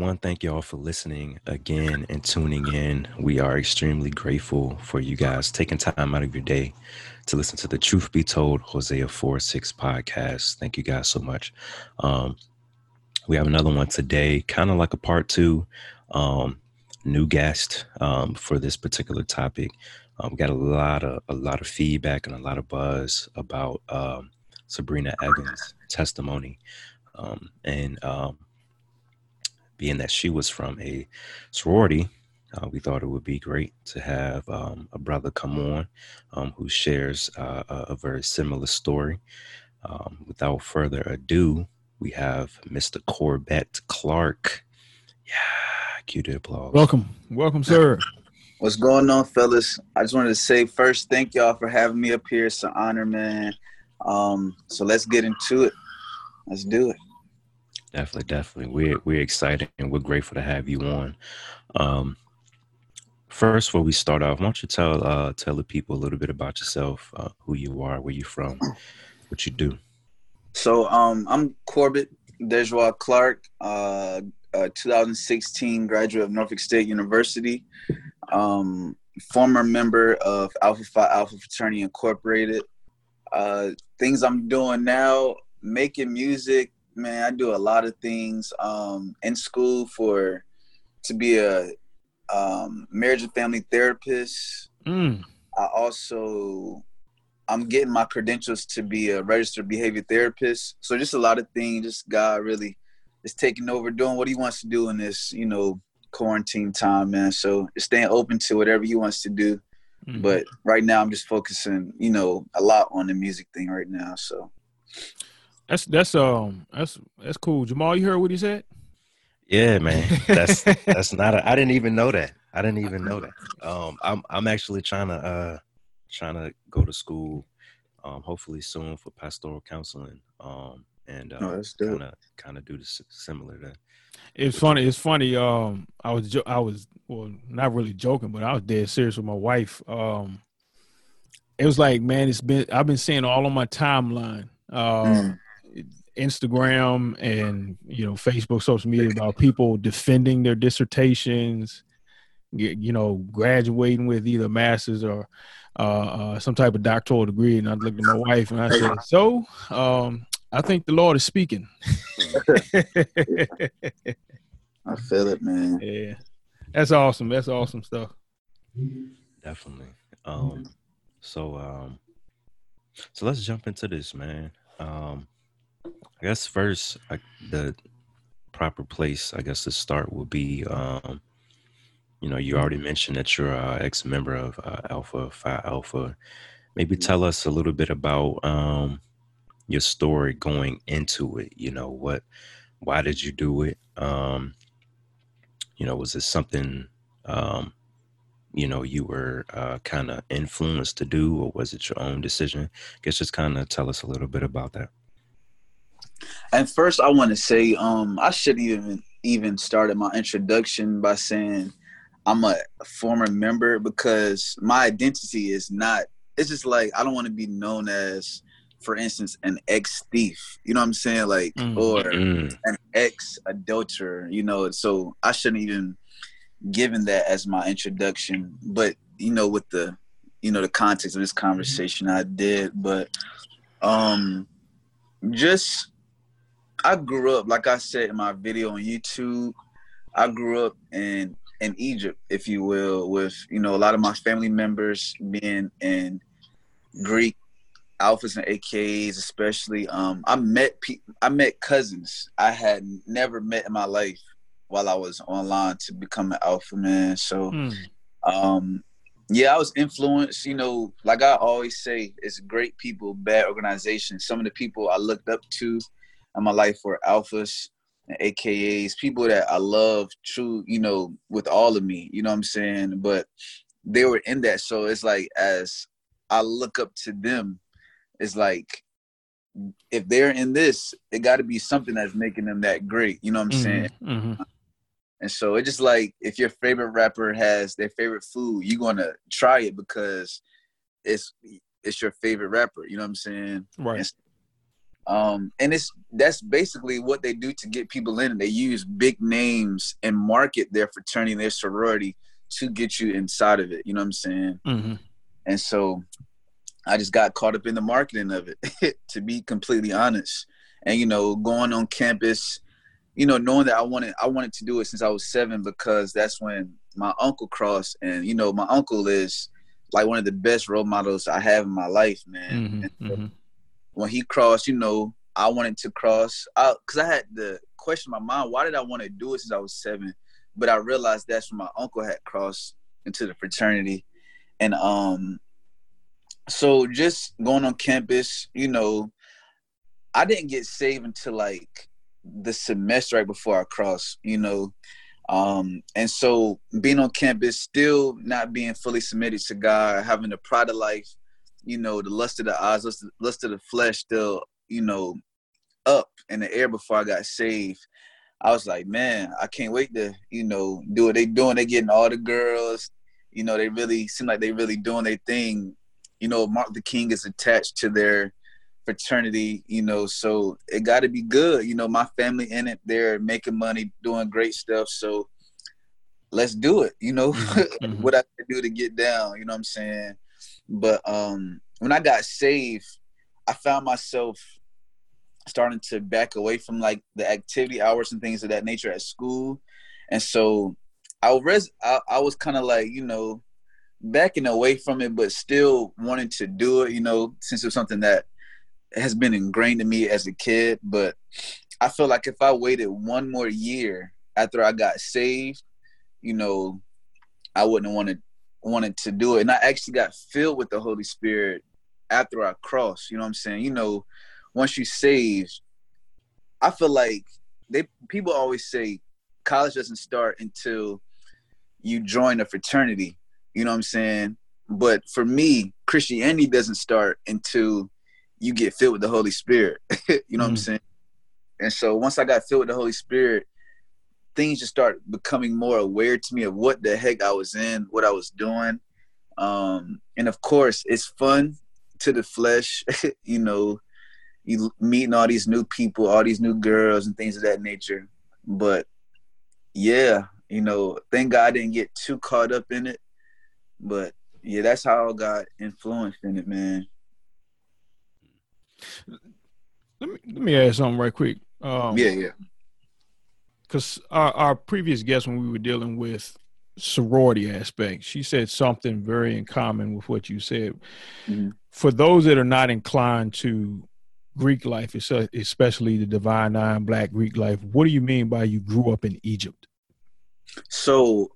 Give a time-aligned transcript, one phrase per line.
[0.00, 0.30] What's going on, everyone?
[0.30, 3.06] Thank you all for listening again and tuning in.
[3.18, 6.72] We are extremely grateful for you guys taking time out of your day
[7.26, 10.56] to listen to the Truth Be Told Hosea 4 6 podcast.
[10.56, 11.52] Thank you guys so much.
[11.98, 12.36] Um,
[13.28, 15.66] we have another one today, kind of like a part two.
[16.12, 16.62] Um,
[17.04, 19.70] new guest um, for this particular topic.
[20.18, 23.28] Um, we got a lot of a lot of feedback and a lot of buzz
[23.36, 24.30] about um,
[24.66, 26.58] Sabrina Evans' testimony,
[27.16, 28.38] um, and um,
[29.80, 31.08] being that she was from a
[31.50, 32.06] sorority,
[32.52, 35.88] uh, we thought it would be great to have um, a brother come on
[36.34, 39.18] um, who shares uh, a, a, very similar story.
[39.82, 41.66] Um, without further ado,
[41.98, 43.00] we have Mr.
[43.06, 44.64] Corbett Clark.
[45.24, 46.74] Yeah, cue the applause.
[46.74, 47.98] Welcome, welcome, sir.
[48.58, 49.80] What's going on, fellas?
[49.96, 52.46] I just wanted to say first, thank y'all for having me up here.
[52.46, 53.54] It's an honor, man.
[54.04, 55.72] Um, so let's get into it.
[56.46, 56.96] Let's do it.
[57.92, 58.72] Definitely, definitely.
[58.72, 61.16] We're we're excited and we're grateful to have you on.
[61.74, 62.16] Um,
[63.28, 66.18] first, before we start off, why don't you tell uh, tell the people a little
[66.18, 68.60] bit about yourself, uh, who you are, where you're from,
[69.28, 69.76] what you do.
[70.52, 72.10] So, um, I'm Corbett
[72.40, 74.20] Dejois Clark, uh,
[74.52, 77.64] 2016 graduate of Norfolk State University,
[78.32, 78.96] um,
[79.32, 82.62] former member of Alpha Phi Alpha Fraternity Incorporated.
[83.32, 89.14] Uh, things I'm doing now, making music, man, I do a lot of things um,
[89.22, 90.44] in school for
[91.04, 91.70] to be a
[92.32, 94.70] um, marriage and family therapist.
[94.86, 95.22] Mm.
[95.58, 96.84] I also
[97.50, 100.76] I'm getting my credentials to be a registered behavior therapist.
[100.80, 101.84] So just a lot of things.
[101.84, 102.78] Just God really
[103.24, 105.80] is taking over, doing what He wants to do in this, you know,
[106.12, 107.32] quarantine time, man.
[107.32, 109.60] So just staying open to whatever He wants to do.
[110.06, 110.22] Mm-hmm.
[110.22, 113.88] But right now, I'm just focusing, you know, a lot on the music thing right
[113.88, 114.14] now.
[114.16, 114.50] So
[115.70, 117.64] that's that's um that's that's cool.
[117.64, 118.64] Jamal, you heard what he said?
[119.46, 120.04] Yeah, man.
[120.26, 121.34] That's that's not.
[121.34, 122.32] A, I didn't even know that.
[122.52, 123.30] I didn't even know that.
[123.62, 125.58] Um, I'm I'm actually trying to uh
[126.10, 127.44] trying to go to school,
[128.02, 130.22] um, hopefully soon for pastoral counseling.
[130.40, 133.74] Um, and uh, oh, kind of kind of do the similar to.
[134.34, 134.86] It's funny.
[134.86, 135.36] It's funny.
[135.36, 139.18] Um, I was jo- I was well, not really joking, but I was dead serious
[139.18, 139.82] with my wife.
[139.86, 140.40] Um,
[141.58, 144.48] it was like, man, it's been I've been seeing all on my timeline.
[144.70, 145.38] Um, mm
[146.20, 151.82] Instagram and you know Facebook, social media about people defending their dissertations,
[152.52, 155.28] you know, graduating with either masters or
[155.78, 157.58] uh, uh, some type of doctoral degree.
[157.58, 161.16] And I looked at my wife and I said, "So, um, I think the Lord
[161.16, 161.68] is speaking."
[164.86, 165.80] I feel it, man.
[165.82, 166.14] Yeah,
[166.72, 167.28] that's awesome.
[167.28, 168.12] That's awesome stuff.
[169.42, 169.88] Definitely.
[170.24, 170.64] Um,
[171.20, 171.98] so, um,
[173.12, 174.50] so let's jump into this, man.
[174.78, 175.26] Um,
[175.84, 175.90] I
[176.22, 177.18] guess first, I,
[177.50, 177.74] the
[178.52, 181.20] proper place, I guess, to start would be, um,
[182.20, 186.16] you know, you already mentioned that you're an ex member of uh, Alpha Phi Alpha.
[186.76, 187.06] Maybe mm-hmm.
[187.06, 189.00] tell us a little bit about um,
[189.66, 191.52] your story going into it.
[191.56, 192.22] You know, what,
[192.80, 193.78] why did you do it?
[193.96, 194.54] Um,
[195.76, 196.86] you know, was it something,
[197.24, 197.72] um,
[198.52, 202.20] you know, you were uh, kind of influenced to do, or was it your own
[202.20, 202.68] decision?
[202.72, 204.90] I guess just kind of tell us a little bit about that.
[206.52, 211.14] And first, I want to say, um, I should even even started my introduction by
[211.14, 211.72] saying
[212.26, 216.04] I'm a former member because my identity is not.
[216.36, 218.42] It's just like I don't want to be known as,
[218.80, 220.58] for instance, an ex thief.
[220.64, 221.28] You know what I'm saying?
[221.28, 221.78] Like, mm-hmm.
[221.78, 222.56] or mm.
[222.64, 224.28] an ex adulterer.
[224.30, 225.96] You know, so I shouldn't even
[226.70, 228.58] given that as my introduction.
[228.62, 229.96] But you know, with the
[230.42, 232.72] you know the context of this conversation, I did.
[232.74, 233.08] But
[233.82, 234.46] um,
[235.30, 235.89] just
[236.84, 239.52] I grew up, like I said in my video on YouTube,
[240.14, 244.00] I grew up in in Egypt, if you will, with you know a lot of
[244.00, 246.20] my family members being in
[247.02, 247.36] Greek
[248.00, 249.86] alphas and AKs, especially.
[249.88, 254.20] Um, I met pe- I met cousins I had never met in my life
[254.68, 257.16] while I was online to become an alpha man.
[257.16, 257.74] So, mm.
[258.22, 258.82] um,
[259.28, 260.46] yeah, I was influenced.
[260.46, 264.26] You know, like I always say, it's great people, bad organizations.
[264.26, 265.80] Some of the people I looked up to
[266.36, 267.68] in my life were alphas
[268.08, 272.30] and AKAs, people that I love true, you know, with all of me, you know
[272.30, 273.00] what I'm saying?
[273.00, 273.26] But
[273.84, 274.60] they were in that.
[274.60, 275.86] So it's like as
[276.28, 277.58] I look up to them,
[278.18, 278.82] it's like
[279.90, 283.18] if they're in this, it got to be something that's making them that great.
[283.22, 283.90] You know what I'm mm-hmm, saying?
[284.02, 284.42] Mm-hmm.
[285.20, 289.12] And so it's just like if your favorite rapper has their favorite food, you're gonna
[289.30, 290.40] try it because
[291.04, 291.34] it's
[291.82, 292.86] it's your favorite rapper.
[292.86, 293.66] You know what I'm saying?
[293.78, 293.98] Right.
[293.98, 294.12] And
[295.06, 298.38] Um, and it's that's basically what they do to get people in.
[298.38, 302.16] They use big names and market their fraternity, their sorority
[302.50, 303.82] to get you inside of it.
[303.86, 304.60] You know what I'm saying?
[304.66, 304.94] Mm-hmm.
[305.46, 306.02] And so
[306.86, 310.46] I just got caught up in the marketing of it, to be completely honest.
[310.84, 312.60] And you know, going on campus,
[313.14, 315.62] you know, knowing that I wanted I wanted to do it since I was seven
[315.62, 319.48] because that's when my uncle crossed, and you know, my uncle is
[319.92, 322.90] like one of the best role models I have in my life, man.
[322.98, 323.06] Mm-hmm.
[323.06, 323.26] Mm-hmm.
[323.92, 328.12] When he crossed, you know, I wanted to cross because I, I had the question
[328.14, 330.14] in my mind, why did I want to do it since I was seven?
[330.56, 332.74] But I realized that's when my uncle had crossed
[333.06, 334.04] into the fraternity,
[334.58, 335.38] and um,
[336.48, 339.10] so just going on campus, you know,
[340.12, 341.88] I didn't get saved until like
[342.24, 344.74] the semester right before I crossed, you know.
[345.28, 350.38] Um, and so being on campus, still not being fully submitted to God, having the
[350.38, 351.08] pride of life,
[351.64, 355.14] you know, the lust of the eyes, lust, lust of the flesh still, you know,
[355.86, 357.80] up in the air before I got saved.
[358.42, 361.56] I was like, man, I can't wait to, you know, do what they doing.
[361.56, 362.90] They getting all the girls,
[363.32, 365.76] you know, they really seem like they really doing their thing.
[366.20, 368.32] You know, Mark the King is attached to their
[368.84, 371.66] fraternity, you know, so it got to be good.
[371.66, 374.88] You know, my family in it, they're making money, doing great stuff.
[374.88, 375.28] So
[376.32, 376.94] let's do it.
[377.00, 378.00] You know, Mhm.
[378.00, 379.38] what I can do to get down.
[379.38, 380.14] You know what I'm saying?
[380.70, 382.86] But um, when I got saved,
[383.46, 384.40] I found myself
[385.48, 389.02] starting to back away from like the activity hours and things of that nature at
[389.02, 389.60] school,
[390.10, 390.76] and so
[391.20, 393.42] I was I, I was kind of like you know
[394.00, 396.92] backing away from it, but still wanting to do it.
[396.92, 398.26] You know, since it's something that
[398.94, 400.78] has been ingrained in me as a kid.
[400.82, 401.16] But
[401.80, 405.62] I feel like if I waited one more year after I got saved,
[406.22, 406.80] you know,
[407.54, 408.22] I wouldn't want wanted
[408.62, 409.42] wanted to do it.
[409.42, 411.62] And I actually got filled with the Holy Spirit
[412.10, 413.10] after I crossed.
[413.10, 413.64] You know what I'm saying?
[413.64, 414.04] You know,
[414.54, 415.60] once you saved,
[416.60, 417.24] I feel like
[417.68, 419.00] they people always say
[419.44, 421.00] college doesn't start until
[421.82, 423.16] you join a fraternity.
[423.54, 424.36] You know what I'm saying?
[424.68, 427.90] But for me, Christianity doesn't start until
[428.38, 429.80] you get filled with the Holy Spirit.
[430.08, 430.58] you know what I'm Mm.
[430.58, 430.80] saying?
[431.60, 433.46] And so once I got filled with the Holy Spirit,
[434.36, 437.86] things just start becoming more aware to me of what the heck I was in,
[437.90, 438.80] what I was doing.
[439.38, 441.56] Um, and of course, it's fun
[442.00, 442.84] to the flesh,
[443.24, 443.80] you know,
[444.44, 448.08] you meeting all these new people, all these new girls and things of that nature.
[448.46, 448.86] But
[449.74, 453.00] yeah, you know, thank God I didn't get too caught up in it.
[453.78, 454.12] But
[454.42, 456.86] yeah, that's how I got influenced in it, man.
[460.00, 461.38] Let me let me ask something right quick.
[461.60, 462.30] Um, Yeah, yeah.
[463.70, 466.36] Because our, our previous guest when we were dealing with
[466.76, 470.74] sorority aspect she said something very in common with what you said
[471.28, 471.52] Mhm.
[471.70, 473.86] for those that are not inclined to
[474.36, 478.60] greek life especially the divine nine black greek life what do you mean by you
[478.60, 479.66] grew up in egypt
[480.68, 481.30] So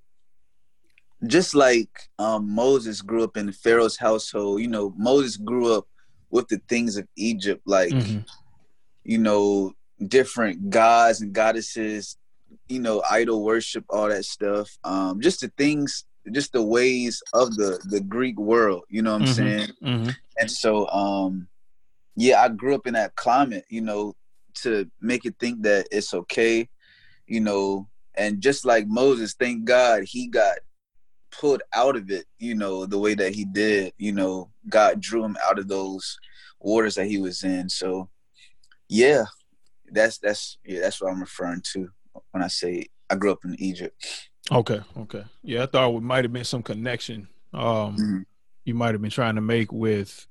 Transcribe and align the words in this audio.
just 1.26 1.54
like 1.54 1.90
um, 2.18 2.48
Moses 2.50 3.00
grew 3.00 3.22
up 3.24 3.36
in 3.36 3.52
Pharaoh's 3.52 3.96
household, 3.96 4.60
you 4.60 4.68
know, 4.68 4.92
Moses 4.96 5.36
grew 5.36 5.72
up 5.72 5.86
with 6.30 6.48
the 6.48 6.60
things 6.68 6.96
of 6.96 7.06
Egypt, 7.16 7.62
like 7.66 7.92
Mhm. 7.92 8.24
you 9.04 9.18
know, 9.18 9.72
different 10.08 10.70
gods 10.70 11.20
and 11.20 11.32
goddesses, 11.32 12.16
you 12.68 12.80
know, 12.80 13.02
idol 13.10 13.44
worship, 13.44 13.84
all 13.90 14.08
that 14.08 14.24
stuff. 14.24 14.70
Um, 14.84 15.20
just 15.20 15.40
the 15.40 15.52
things, 15.58 16.04
just 16.32 16.52
the 16.52 16.62
ways 16.62 17.22
of 17.32 17.56
the 17.56 17.78
the 17.90 18.00
Greek 18.00 18.38
world. 18.38 18.84
You 18.88 19.02
know 19.02 19.12
what 19.12 19.22
I'm 19.22 19.24
Mhm. 19.24 19.34
saying? 19.34 19.68
Mhm. 19.82 20.16
And 20.38 20.50
so, 20.50 20.88
um, 20.88 21.48
yeah, 22.16 22.42
I 22.42 22.48
grew 22.48 22.74
up 22.74 22.86
in 22.86 22.94
that 22.94 23.14
climate, 23.16 23.64
you 23.68 23.80
know, 23.80 24.14
to 24.62 24.90
make 25.00 25.24
it 25.24 25.36
think 25.38 25.62
that 25.62 25.86
it's 25.90 26.14
okay, 26.14 26.68
you 27.26 27.40
know, 27.40 27.88
and 28.14 28.40
just 28.40 28.64
like 28.64 28.86
Moses, 28.86 29.34
thank 29.34 29.64
God 29.64 30.04
he 30.04 30.28
got 30.28 30.58
pulled 31.32 31.62
out 31.74 31.96
of 31.96 32.10
it, 32.10 32.26
you 32.38 32.54
know, 32.54 32.86
the 32.86 32.98
way 32.98 33.14
that 33.14 33.34
he 33.34 33.44
did, 33.44 33.92
you 33.98 34.12
know, 34.12 34.50
God 34.68 35.00
drew 35.00 35.24
him 35.24 35.36
out 35.44 35.58
of 35.58 35.66
those 35.68 36.16
waters 36.60 36.94
that 36.94 37.06
he 37.06 37.18
was 37.18 37.42
in. 37.42 37.68
So, 37.68 38.08
yeah, 38.88 39.24
that's 39.90 40.18
that's 40.18 40.58
yeah, 40.64 40.80
that's 40.80 41.00
what 41.00 41.10
I'm 41.12 41.20
referring 41.20 41.62
to 41.72 41.90
when 42.32 42.42
I 42.42 42.48
say 42.48 42.86
I 43.10 43.16
grew 43.16 43.32
up 43.32 43.44
in 43.44 43.54
Egypt. 43.58 43.94
okay 44.52 44.80
okay 44.98 45.24
yeah 45.42 45.62
i 45.62 45.66
thought 45.66 45.94
it 45.96 46.02
might 46.02 46.22
have 46.24 46.32
been 46.32 46.44
some 46.44 46.62
connection 46.62 47.26
um 47.54 47.96
Mhm. 47.96 48.24
you 48.66 48.74
might 48.74 48.92
have 48.94 49.00
been 49.00 49.10
trying 49.10 49.36
to 49.36 49.40
make 49.40 49.72
with 49.72 50.26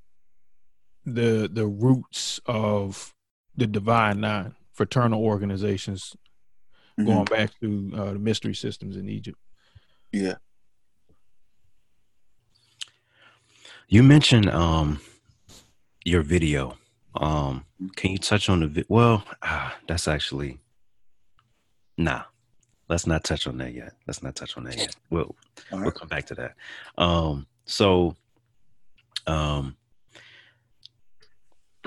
the 1.06 1.50
the 1.52 1.66
roots 1.66 2.40
of 2.46 3.12
the 3.56 3.66
divine 3.66 4.20
nine 4.22 4.56
fraternal 4.74 5.20
organizations 5.24 6.16
Mhm. 7.00 7.06
going 7.08 7.26
back 7.26 7.50
to 7.62 7.92
uh, 7.96 8.14
the 8.14 8.20
mystery 8.20 8.54
systems 8.54 8.98
in 8.98 9.10
Egypt. 9.10 9.40
Yeah. 10.12 10.36
You 13.88 14.04
mentioned 14.04 14.50
um 14.50 15.00
your 16.06 16.22
video. 16.22 16.78
Um, 17.16 17.66
can 17.96 18.12
you 18.12 18.18
touch 18.18 18.50
on 18.50 18.60
the 18.62 18.68
vi- 18.68 18.86
well? 18.90 19.24
Ah, 19.42 19.76
that's 19.88 20.08
actually 20.08 20.60
nah. 21.98 22.24
Let's 22.90 23.08
not 23.08 23.24
touch 23.24 23.48
on 23.48 23.58
that 23.60 23.74
yet. 23.74 23.94
Let's 24.08 24.22
not 24.22 24.36
touch 24.36 24.58
on 24.58 24.66
that 24.66 24.78
yet. 24.78 24.96
We'll 25.10 25.36
All 25.72 25.80
we'll 25.82 25.92
come 25.92 26.10
back 26.10 26.26
to 26.28 26.36
that. 26.36 26.56
Um, 26.98 27.48
so 27.66 28.16
um, 29.26 29.78